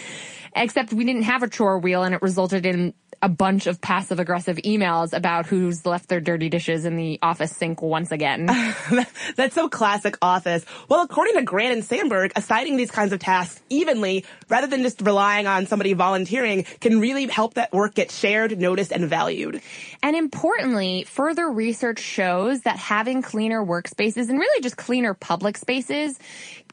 except 0.55 0.93
we 0.93 1.05
didn't 1.05 1.23
have 1.23 1.43
a 1.43 1.49
chore 1.49 1.77
wheel 1.77 2.01
and 2.01 2.15
it 2.15 2.23
resulted 2.23 2.65
in 2.65 2.95
a 3.23 3.29
bunch 3.29 3.67
of 3.67 3.79
passive 3.79 4.19
aggressive 4.19 4.57
emails 4.57 5.13
about 5.13 5.45
who's 5.45 5.85
left 5.85 6.09
their 6.09 6.19
dirty 6.19 6.49
dishes 6.49 6.83
in 6.83 6.97
the 6.97 7.17
office 7.21 7.55
sink 7.55 7.81
once 7.81 8.11
again. 8.11 8.47
That's 9.37 9.55
so 9.55 9.69
classic 9.69 10.17
office. 10.21 10.65
Well, 10.89 11.01
according 11.03 11.35
to 11.35 11.41
Grant 11.43 11.73
and 11.73 11.85
Sandberg, 11.85 12.33
assigning 12.35 12.75
these 12.75 12.91
kinds 12.91 13.13
of 13.13 13.19
tasks 13.19 13.61
evenly 13.69 14.25
rather 14.49 14.67
than 14.67 14.83
just 14.83 15.01
relying 15.01 15.47
on 15.47 15.67
somebody 15.67 15.93
volunteering 15.93 16.65
can 16.81 16.99
really 16.99 17.25
help 17.27 17.53
that 17.53 17.71
work 17.71 17.95
get 17.95 18.11
shared, 18.11 18.59
noticed, 18.59 18.91
and 18.91 19.05
valued. 19.05 19.61
And 20.03 20.17
importantly, 20.17 21.05
further 21.05 21.49
research 21.49 21.99
shows 21.99 22.61
that 22.63 22.75
having 22.75 23.21
cleaner 23.21 23.65
workspaces 23.65 24.27
and 24.27 24.37
really 24.37 24.61
just 24.61 24.75
cleaner 24.75 25.13
public 25.13 25.57
spaces 25.57 26.19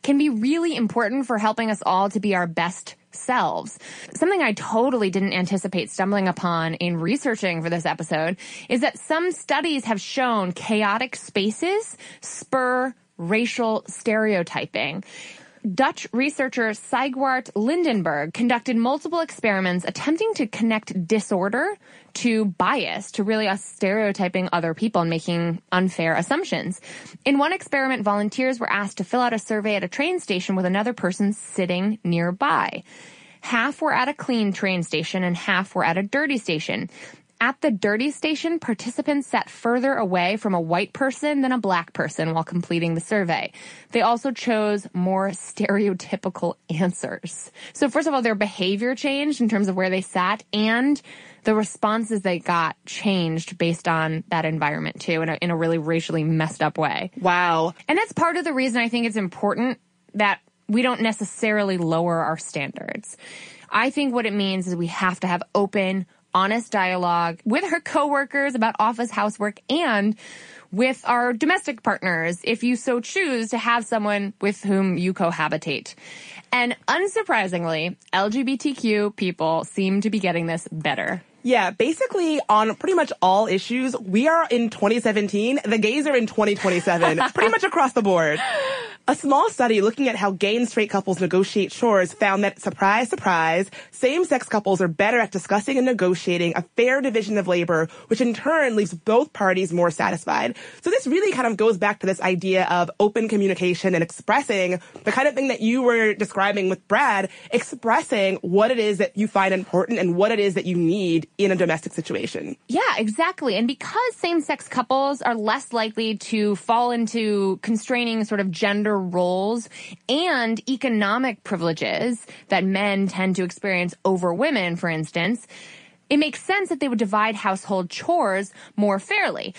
can 0.02 0.18
be 0.18 0.30
really 0.30 0.74
important 0.74 1.26
for 1.28 1.38
helping 1.38 1.70
us 1.70 1.80
all 1.86 2.10
to 2.10 2.18
be 2.18 2.34
our 2.34 2.48
best 2.48 2.96
selves. 3.12 3.78
Something 4.14 4.42
I 4.42 4.52
totally 4.52 5.10
didn't 5.10 5.32
anticipate 5.32 5.90
stumbling 5.90 6.28
upon 6.28 6.74
in 6.74 7.00
researching 7.00 7.62
for 7.62 7.70
this 7.70 7.86
episode 7.86 8.36
is 8.68 8.80
that 8.80 8.98
some 8.98 9.32
studies 9.32 9.84
have 9.84 10.00
shown 10.00 10.52
chaotic 10.52 11.16
spaces 11.16 11.96
spur 12.20 12.94
racial 13.18 13.84
stereotyping. 13.86 15.04
Dutch 15.62 16.06
researcher 16.12 16.70
Siegwart 16.70 17.50
Lindenberg 17.54 18.32
conducted 18.32 18.76
multiple 18.76 19.20
experiments 19.20 19.84
attempting 19.86 20.32
to 20.34 20.46
connect 20.46 21.06
disorder 21.06 21.76
to 22.14 22.46
bias, 22.46 23.12
to 23.12 23.24
really 23.24 23.46
us 23.46 23.62
stereotyping 23.62 24.48
other 24.52 24.72
people 24.72 25.02
and 25.02 25.10
making 25.10 25.60
unfair 25.70 26.14
assumptions. 26.14 26.80
In 27.26 27.36
one 27.36 27.52
experiment, 27.52 28.04
volunteers 28.04 28.58
were 28.58 28.72
asked 28.72 28.98
to 28.98 29.04
fill 29.04 29.20
out 29.20 29.34
a 29.34 29.38
survey 29.38 29.76
at 29.76 29.84
a 29.84 29.88
train 29.88 30.18
station 30.18 30.56
with 30.56 30.64
another 30.64 30.94
person 30.94 31.34
sitting 31.34 31.98
nearby. 32.04 32.82
Half 33.42 33.82
were 33.82 33.92
at 33.92 34.08
a 34.08 34.14
clean 34.14 34.52
train 34.52 34.82
station 34.82 35.24
and 35.24 35.36
half 35.36 35.74
were 35.74 35.84
at 35.84 35.98
a 35.98 36.02
dirty 36.02 36.38
station. 36.38 36.88
At 37.42 37.58
the 37.62 37.70
dirty 37.70 38.10
station, 38.10 38.58
participants 38.58 39.26
sat 39.26 39.48
further 39.48 39.94
away 39.94 40.36
from 40.36 40.52
a 40.52 40.60
white 40.60 40.92
person 40.92 41.40
than 41.40 41.52
a 41.52 41.58
black 41.58 41.94
person 41.94 42.34
while 42.34 42.44
completing 42.44 42.94
the 42.94 43.00
survey. 43.00 43.52
They 43.92 44.02
also 44.02 44.30
chose 44.30 44.86
more 44.92 45.30
stereotypical 45.30 46.56
answers. 46.68 47.50
So 47.72 47.88
first 47.88 48.06
of 48.06 48.12
all, 48.12 48.20
their 48.20 48.34
behavior 48.34 48.94
changed 48.94 49.40
in 49.40 49.48
terms 49.48 49.68
of 49.68 49.74
where 49.74 49.88
they 49.88 50.02
sat 50.02 50.44
and 50.52 51.00
the 51.44 51.54
responses 51.54 52.20
they 52.20 52.40
got 52.40 52.76
changed 52.84 53.56
based 53.56 53.88
on 53.88 54.22
that 54.28 54.44
environment 54.44 55.00
too 55.00 55.22
in 55.22 55.30
a, 55.30 55.34
in 55.40 55.50
a 55.50 55.56
really 55.56 55.78
racially 55.78 56.24
messed 56.24 56.62
up 56.62 56.76
way. 56.76 57.10
Wow. 57.18 57.72
And 57.88 57.96
that's 57.96 58.12
part 58.12 58.36
of 58.36 58.44
the 58.44 58.52
reason 58.52 58.82
I 58.82 58.90
think 58.90 59.06
it's 59.06 59.16
important 59.16 59.80
that 60.12 60.40
we 60.68 60.82
don't 60.82 61.00
necessarily 61.00 61.78
lower 61.78 62.18
our 62.18 62.36
standards. 62.36 63.16
I 63.70 63.90
think 63.90 64.12
what 64.12 64.26
it 64.26 64.32
means 64.34 64.66
is 64.66 64.76
we 64.76 64.88
have 64.88 65.20
to 65.20 65.26
have 65.26 65.42
open, 65.54 66.06
honest 66.34 66.72
dialogue 66.72 67.40
with 67.44 67.64
her 67.64 67.80
coworkers 67.80 68.54
about 68.54 68.76
office 68.78 69.10
housework 69.10 69.60
and 69.68 70.16
with 70.72 71.02
our 71.06 71.32
domestic 71.32 71.82
partners 71.82 72.40
if 72.44 72.62
you 72.62 72.76
so 72.76 73.00
choose 73.00 73.50
to 73.50 73.58
have 73.58 73.84
someone 73.84 74.32
with 74.40 74.62
whom 74.62 74.96
you 74.96 75.12
cohabitate. 75.12 75.94
And 76.52 76.76
unsurprisingly, 76.88 77.96
LGBTQ 78.12 79.14
people 79.14 79.64
seem 79.64 80.00
to 80.00 80.10
be 80.10 80.18
getting 80.18 80.46
this 80.46 80.66
better. 80.70 81.22
Yeah, 81.42 81.70
basically 81.70 82.40
on 82.48 82.74
pretty 82.74 82.94
much 82.94 83.12
all 83.22 83.46
issues, 83.46 83.96
we 83.96 84.28
are 84.28 84.46
in 84.50 84.68
2017. 84.68 85.60
The 85.64 85.78
gays 85.78 86.06
are 86.06 86.14
in 86.14 86.26
2027, 86.26 87.18
pretty 87.34 87.50
much 87.50 87.62
across 87.62 87.92
the 87.92 88.02
board. 88.02 88.40
A 89.10 89.14
small 89.16 89.50
study 89.50 89.80
looking 89.80 90.06
at 90.06 90.14
how 90.14 90.30
gay 90.30 90.54
and 90.54 90.68
straight 90.68 90.88
couples 90.88 91.20
negotiate 91.20 91.72
chores 91.72 92.12
found 92.12 92.44
that, 92.44 92.60
surprise, 92.60 93.08
surprise, 93.08 93.68
same-sex 93.90 94.48
couples 94.48 94.80
are 94.80 94.86
better 94.86 95.18
at 95.18 95.32
discussing 95.32 95.78
and 95.78 95.84
negotiating 95.84 96.52
a 96.54 96.62
fair 96.76 97.00
division 97.00 97.36
of 97.36 97.48
labor, 97.48 97.88
which 98.06 98.20
in 98.20 98.34
turn 98.34 98.76
leaves 98.76 98.94
both 98.94 99.32
parties 99.32 99.72
more 99.72 99.90
satisfied. 99.90 100.56
So 100.82 100.90
this 100.90 101.08
really 101.08 101.32
kind 101.32 101.48
of 101.48 101.56
goes 101.56 101.76
back 101.76 101.98
to 101.98 102.06
this 102.06 102.20
idea 102.20 102.66
of 102.66 102.88
open 103.00 103.28
communication 103.28 103.96
and 103.96 104.04
expressing 104.04 104.80
the 105.02 105.10
kind 105.10 105.26
of 105.26 105.34
thing 105.34 105.48
that 105.48 105.60
you 105.60 105.82
were 105.82 106.14
describing 106.14 106.68
with 106.68 106.86
Brad, 106.86 107.30
expressing 107.50 108.36
what 108.42 108.70
it 108.70 108.78
is 108.78 108.98
that 108.98 109.16
you 109.16 109.26
find 109.26 109.52
important 109.52 109.98
and 109.98 110.14
what 110.14 110.30
it 110.30 110.38
is 110.38 110.54
that 110.54 110.66
you 110.66 110.76
need 110.76 111.28
in 111.36 111.50
a 111.50 111.56
domestic 111.56 111.94
situation. 111.94 112.56
Yeah, 112.68 112.94
exactly. 112.96 113.56
And 113.56 113.66
because 113.66 114.14
same-sex 114.14 114.68
couples 114.68 115.20
are 115.20 115.34
less 115.34 115.72
likely 115.72 116.16
to 116.30 116.54
fall 116.54 116.92
into 116.92 117.58
constraining 117.62 118.22
sort 118.22 118.38
of 118.38 118.52
gender 118.52 118.99
roles 119.00 119.68
and 120.08 120.60
economic 120.68 121.42
privileges 121.44 122.24
that 122.48 122.64
men 122.64 123.08
tend 123.08 123.36
to 123.36 123.44
experience 123.44 123.94
over 124.04 124.32
women, 124.32 124.76
for 124.76 124.88
instance, 124.88 125.46
it 126.08 126.18
makes 126.18 126.42
sense 126.42 126.68
that 126.68 126.80
they 126.80 126.88
would 126.88 126.98
divide 126.98 127.36
household 127.36 127.88
chores 127.88 128.52
more 128.76 128.98
fairly. 128.98 129.54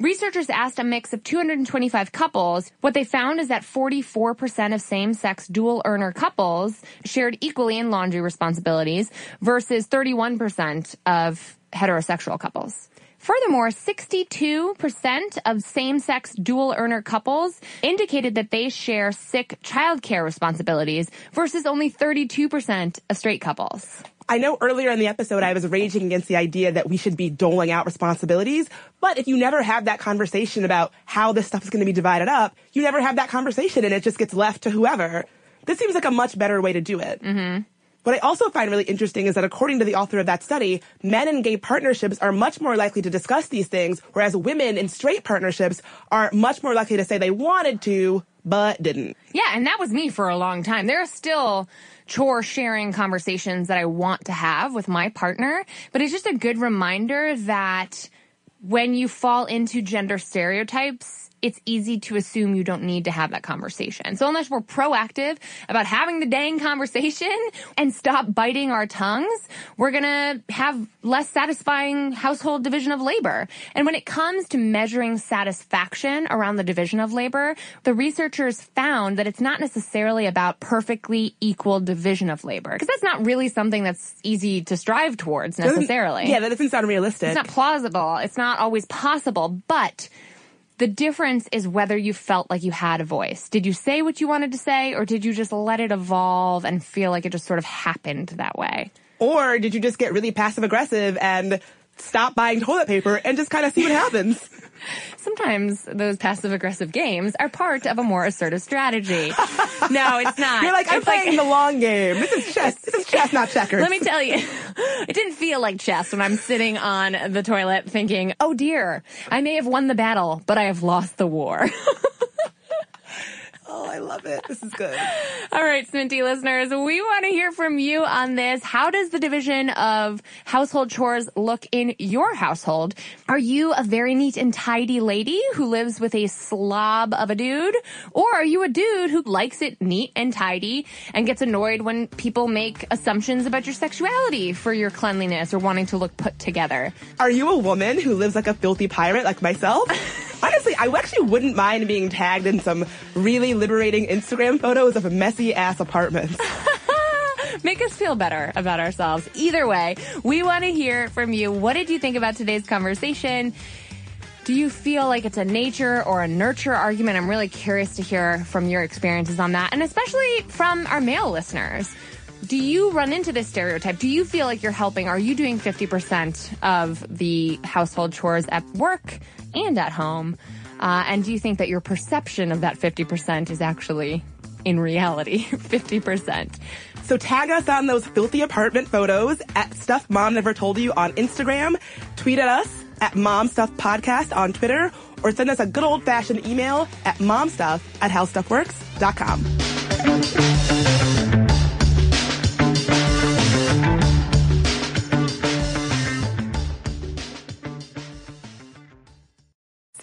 Researchers 0.00 0.50
asked 0.50 0.78
a 0.78 0.84
mix 0.84 1.12
of 1.12 1.22
225 1.22 2.10
couples. 2.10 2.72
What 2.80 2.94
they 2.94 3.04
found 3.04 3.38
is 3.38 3.48
that 3.48 3.62
44% 3.62 4.74
of 4.74 4.80
same-sex 4.80 5.46
dual 5.46 5.82
earner 5.84 6.12
couples 6.12 6.82
shared 7.04 7.38
equally 7.40 7.78
in 7.78 7.90
laundry 7.90 8.20
responsibilities 8.20 9.10
versus 9.40 9.86
31% 9.86 10.96
of 11.06 11.58
heterosexual 11.72 12.38
couples. 12.38 12.88
Furthermore, 13.24 13.68
62% 13.70 15.38
of 15.46 15.62
same-sex 15.62 16.34
dual 16.34 16.74
earner 16.76 17.00
couples 17.00 17.58
indicated 17.80 18.34
that 18.34 18.50
they 18.50 18.68
share 18.68 19.12
sick 19.12 19.58
childcare 19.64 20.22
responsibilities 20.22 21.10
versus 21.32 21.64
only 21.64 21.90
32% 21.90 22.98
of 23.08 23.16
straight 23.16 23.40
couples. 23.40 24.02
I 24.28 24.36
know 24.36 24.58
earlier 24.60 24.90
in 24.90 24.98
the 24.98 25.06
episode 25.06 25.42
I 25.42 25.54
was 25.54 25.66
raging 25.66 26.04
against 26.04 26.28
the 26.28 26.36
idea 26.36 26.72
that 26.72 26.86
we 26.86 26.98
should 26.98 27.16
be 27.16 27.30
doling 27.30 27.70
out 27.70 27.86
responsibilities, 27.86 28.68
but 29.00 29.16
if 29.16 29.26
you 29.26 29.38
never 29.38 29.62
have 29.62 29.86
that 29.86 30.00
conversation 30.00 30.66
about 30.66 30.92
how 31.06 31.32
this 31.32 31.46
stuff 31.46 31.64
is 31.64 31.70
going 31.70 31.80
to 31.80 31.86
be 31.86 31.94
divided 31.94 32.28
up, 32.28 32.54
you 32.74 32.82
never 32.82 33.00
have 33.00 33.16
that 33.16 33.30
conversation 33.30 33.86
and 33.86 33.94
it 33.94 34.02
just 34.02 34.18
gets 34.18 34.34
left 34.34 34.64
to 34.64 34.70
whoever. 34.70 35.24
This 35.64 35.78
seems 35.78 35.94
like 35.94 36.04
a 36.04 36.10
much 36.10 36.38
better 36.38 36.60
way 36.60 36.74
to 36.74 36.82
do 36.82 37.00
it. 37.00 37.22
Mm-hmm. 37.22 37.62
What 38.04 38.14
I 38.14 38.18
also 38.18 38.50
find 38.50 38.70
really 38.70 38.84
interesting 38.84 39.26
is 39.26 39.34
that 39.34 39.44
according 39.44 39.78
to 39.78 39.84
the 39.86 39.94
author 39.94 40.18
of 40.18 40.26
that 40.26 40.42
study, 40.42 40.82
men 41.02 41.26
in 41.26 41.40
gay 41.40 41.56
partnerships 41.56 42.18
are 42.18 42.32
much 42.32 42.60
more 42.60 42.76
likely 42.76 43.00
to 43.00 43.08
discuss 43.08 43.48
these 43.48 43.66
things, 43.66 44.00
whereas 44.12 44.36
women 44.36 44.76
in 44.76 44.88
straight 44.88 45.24
partnerships 45.24 45.80
are 46.12 46.28
much 46.32 46.62
more 46.62 46.74
likely 46.74 46.98
to 46.98 47.04
say 47.04 47.16
they 47.16 47.30
wanted 47.30 47.80
to, 47.82 48.22
but 48.44 48.82
didn't. 48.82 49.16
Yeah, 49.32 49.50
and 49.54 49.66
that 49.66 49.78
was 49.80 49.90
me 49.90 50.10
for 50.10 50.28
a 50.28 50.36
long 50.36 50.62
time. 50.62 50.86
There 50.86 51.00
are 51.00 51.06
still 51.06 51.66
chore 52.06 52.42
sharing 52.42 52.92
conversations 52.92 53.68
that 53.68 53.78
I 53.78 53.86
want 53.86 54.26
to 54.26 54.32
have 54.32 54.74
with 54.74 54.86
my 54.86 55.08
partner, 55.08 55.64
but 55.90 56.02
it's 56.02 56.12
just 56.12 56.26
a 56.26 56.34
good 56.34 56.58
reminder 56.58 57.34
that 57.34 58.10
when 58.60 58.92
you 58.92 59.08
fall 59.08 59.46
into 59.46 59.80
gender 59.80 60.18
stereotypes, 60.18 61.23
it's 61.44 61.60
easy 61.66 62.00
to 62.00 62.16
assume 62.16 62.54
you 62.54 62.64
don't 62.64 62.82
need 62.84 63.04
to 63.04 63.10
have 63.10 63.32
that 63.32 63.42
conversation. 63.42 64.16
So 64.16 64.26
unless 64.26 64.48
we're 64.48 64.62
proactive 64.62 65.36
about 65.68 65.84
having 65.84 66.20
the 66.20 66.26
dang 66.26 66.58
conversation 66.58 67.36
and 67.76 67.94
stop 67.94 68.32
biting 68.32 68.70
our 68.70 68.86
tongues, 68.86 69.46
we're 69.76 69.90
gonna 69.90 70.40
have 70.48 70.88
less 71.02 71.28
satisfying 71.28 72.12
household 72.12 72.64
division 72.64 72.92
of 72.92 73.02
labor. 73.02 73.46
And 73.74 73.84
when 73.84 73.94
it 73.94 74.06
comes 74.06 74.48
to 74.48 74.58
measuring 74.58 75.18
satisfaction 75.18 76.26
around 76.30 76.56
the 76.56 76.64
division 76.64 76.98
of 76.98 77.12
labor, 77.12 77.56
the 77.82 77.92
researchers 77.92 78.62
found 78.62 79.18
that 79.18 79.26
it's 79.26 79.40
not 79.40 79.60
necessarily 79.60 80.24
about 80.24 80.60
perfectly 80.60 81.36
equal 81.42 81.78
division 81.78 82.30
of 82.30 82.42
labor. 82.44 82.72
Because 82.72 82.88
that's 82.88 83.02
not 83.02 83.26
really 83.26 83.50
something 83.50 83.84
that's 83.84 84.14
easy 84.22 84.62
to 84.62 84.78
strive 84.78 85.18
towards 85.18 85.58
necessarily. 85.58 86.30
Yeah, 86.30 86.40
that 86.40 86.48
doesn't 86.48 86.70
sound 86.70 86.88
realistic. 86.88 87.28
It's 87.28 87.36
not 87.36 87.48
plausible. 87.48 88.16
It's 88.16 88.38
not 88.38 88.60
always 88.60 88.86
possible, 88.86 89.60
but 89.68 90.08
the 90.78 90.86
difference 90.86 91.48
is 91.52 91.68
whether 91.68 91.96
you 91.96 92.12
felt 92.12 92.50
like 92.50 92.62
you 92.62 92.72
had 92.72 93.00
a 93.00 93.04
voice. 93.04 93.48
Did 93.48 93.66
you 93.66 93.72
say 93.72 94.02
what 94.02 94.20
you 94.20 94.28
wanted 94.28 94.52
to 94.52 94.58
say 94.58 94.94
or 94.94 95.04
did 95.04 95.24
you 95.24 95.32
just 95.32 95.52
let 95.52 95.80
it 95.80 95.92
evolve 95.92 96.64
and 96.64 96.84
feel 96.84 97.10
like 97.10 97.24
it 97.26 97.30
just 97.32 97.46
sort 97.46 97.58
of 97.58 97.64
happened 97.64 98.28
that 98.30 98.58
way? 98.58 98.90
Or 99.18 99.58
did 99.58 99.74
you 99.74 99.80
just 99.80 99.98
get 99.98 100.12
really 100.12 100.32
passive 100.32 100.64
aggressive 100.64 101.16
and 101.20 101.60
stop 101.96 102.34
buying 102.34 102.60
toilet 102.60 102.86
paper 102.86 103.20
and 103.24 103.36
just 103.36 103.50
kind 103.50 103.66
of 103.66 103.72
see 103.72 103.82
what 103.82 103.92
happens? 103.92 104.48
Sometimes 105.16 105.82
those 105.84 106.18
passive 106.18 106.52
aggressive 106.52 106.92
games 106.92 107.34
are 107.40 107.48
part 107.48 107.86
of 107.86 107.98
a 107.98 108.02
more 108.02 108.26
assertive 108.26 108.60
strategy. 108.60 109.28
no, 109.90 110.18
it's 110.18 110.38
not. 110.38 110.62
You're 110.62 110.72
like, 110.72 110.90
I'm 110.90 110.98
it's 110.98 111.04
playing 111.04 111.28
like, 111.28 111.36
the 111.38 111.44
long 111.44 111.80
game. 111.80 112.16
This 112.16 112.32
is 112.32 112.54
chess. 112.54 112.74
This 112.80 112.94
is 112.94 113.06
chess, 113.06 113.32
not 113.32 113.48
checkers. 113.48 113.80
Let 113.80 113.90
me 113.90 114.00
tell 114.00 114.22
you, 114.22 114.34
it 114.76 115.14
didn't 115.14 115.34
feel 115.34 115.60
like 115.60 115.80
chess 115.80 116.12
when 116.12 116.20
I'm 116.20 116.36
sitting 116.36 116.76
on 116.76 117.32
the 117.32 117.42
toilet 117.42 117.88
thinking, 117.88 118.34
oh 118.40 118.52
dear, 118.52 119.02
I 119.28 119.40
may 119.40 119.54
have 119.54 119.66
won 119.66 119.86
the 119.86 119.94
battle, 119.94 120.42
but 120.46 120.58
I 120.58 120.64
have 120.64 120.82
lost 120.82 121.16
the 121.16 121.26
war. 121.26 121.66
Oh, 123.76 123.86
I 123.86 123.98
love 123.98 124.24
it. 124.24 124.44
This 124.46 124.62
is 124.62 124.72
good. 124.72 124.96
All 125.52 125.64
right, 125.64 125.84
Sminty 125.90 126.22
listeners, 126.22 126.70
we 126.70 127.00
want 127.00 127.24
to 127.24 127.30
hear 127.32 127.50
from 127.50 127.80
you 127.80 128.04
on 128.04 128.36
this. 128.36 128.62
How 128.62 128.88
does 128.88 129.10
the 129.10 129.18
division 129.18 129.70
of 129.70 130.22
household 130.44 130.90
chores 130.90 131.28
look 131.34 131.66
in 131.72 131.96
your 131.98 132.36
household? 132.36 132.94
Are 133.28 133.38
you 133.38 133.72
a 133.72 133.82
very 133.82 134.14
neat 134.14 134.36
and 134.36 134.54
tidy 134.54 135.00
lady 135.00 135.42
who 135.54 135.66
lives 135.66 135.98
with 135.98 136.14
a 136.14 136.28
slob 136.28 137.14
of 137.14 137.30
a 137.30 137.34
dude? 137.34 137.74
Or 138.12 138.32
are 138.32 138.44
you 138.44 138.62
a 138.62 138.68
dude 138.68 139.10
who 139.10 139.22
likes 139.22 139.60
it 139.60 139.82
neat 139.82 140.12
and 140.14 140.32
tidy 140.32 140.86
and 141.12 141.26
gets 141.26 141.42
annoyed 141.42 141.80
when 141.80 142.06
people 142.06 142.46
make 142.46 142.86
assumptions 142.92 143.44
about 143.44 143.66
your 143.66 143.74
sexuality 143.74 144.52
for 144.52 144.72
your 144.72 144.90
cleanliness 144.90 145.52
or 145.52 145.58
wanting 145.58 145.86
to 145.86 145.96
look 145.96 146.16
put 146.16 146.38
together? 146.38 146.94
Are 147.18 147.30
you 147.30 147.50
a 147.50 147.58
woman 147.58 148.00
who 148.00 148.14
lives 148.14 148.36
like 148.36 148.46
a 148.46 148.54
filthy 148.54 148.86
pirate 148.86 149.24
like 149.24 149.42
myself? 149.42 149.88
Honestly, 150.44 150.74
I 150.74 150.88
actually 150.88 151.26
wouldn't 151.26 151.56
mind 151.56 151.88
being 151.88 152.10
tagged 152.10 152.46
in 152.46 152.60
some 152.60 152.84
really 153.14 153.54
liberating 153.64 154.06
Instagram 154.08 154.60
photos 154.60 154.94
of 154.94 155.06
a 155.06 155.10
messy 155.10 155.54
ass 155.54 155.80
apartments. 155.80 156.36
Make 157.62 157.80
us 157.80 157.96
feel 157.96 158.14
better 158.14 158.52
about 158.56 158.78
ourselves. 158.78 159.26
Either 159.32 159.66
way, 159.66 159.96
we 160.22 160.42
want 160.42 160.64
to 160.64 160.70
hear 160.70 161.08
from 161.08 161.32
you. 161.32 161.50
What 161.50 161.72
did 161.72 161.88
you 161.88 161.98
think 161.98 162.14
about 162.14 162.36
today's 162.36 162.66
conversation? 162.66 163.54
Do 164.44 164.52
you 164.52 164.68
feel 164.68 165.06
like 165.06 165.24
it's 165.24 165.38
a 165.38 165.46
nature 165.46 166.02
or 166.02 166.22
a 166.22 166.28
nurture 166.28 166.74
argument? 166.74 167.16
I'm 167.16 167.26
really 167.26 167.48
curious 167.48 167.96
to 167.96 168.02
hear 168.02 168.44
from 168.44 168.68
your 168.68 168.82
experiences 168.82 169.40
on 169.40 169.52
that, 169.52 169.72
and 169.72 169.82
especially 169.82 170.42
from 170.48 170.86
our 170.88 171.00
male 171.00 171.30
listeners. 171.30 171.90
Do 172.44 172.58
you 172.58 172.90
run 172.90 173.14
into 173.14 173.32
this 173.32 173.48
stereotype? 173.48 173.98
Do 173.98 174.08
you 174.08 174.26
feel 174.26 174.44
like 174.44 174.62
you're 174.62 174.72
helping? 174.72 175.08
Are 175.08 175.18
you 175.18 175.34
doing 175.34 175.58
50% 175.58 176.62
of 176.62 177.02
the 177.08 177.58
household 177.64 178.12
chores 178.12 178.44
at 178.50 178.62
work 178.74 179.20
and 179.54 179.78
at 179.78 179.90
home? 179.90 180.36
Uh, 180.84 181.02
and 181.06 181.24
do 181.24 181.32
you 181.32 181.38
think 181.38 181.58
that 181.58 181.68
your 181.68 181.80
perception 181.80 182.52
of 182.52 182.60
that 182.60 182.78
50% 182.78 183.48
is 183.48 183.62
actually, 183.62 184.22
in 184.66 184.78
reality, 184.78 185.44
50%? 185.46 186.58
So 187.04 187.16
tag 187.16 187.48
us 187.48 187.70
on 187.70 187.86
those 187.86 188.06
filthy 188.06 188.42
apartment 188.42 188.88
photos 188.88 189.40
at 189.56 189.72
Stuff 189.72 190.10
Mom 190.10 190.34
Never 190.34 190.52
Told 190.52 190.76
You 190.76 190.92
on 190.92 191.14
Instagram. 191.14 191.76
Tweet 192.16 192.38
at 192.38 192.48
us 192.48 192.84
at 193.00 193.16
Mom 193.16 193.48
Stuff 193.48 193.70
Podcast 193.78 194.36
on 194.36 194.52
Twitter 194.52 194.92
or 195.22 195.32
send 195.32 195.48
us 195.48 195.58
a 195.58 195.66
good 195.66 195.84
old 195.84 196.02
fashioned 196.02 196.46
email 196.46 196.86
at 197.06 197.16
momstuff 197.16 197.80
at 198.02 198.10
howstuffworks.com. 198.10 200.63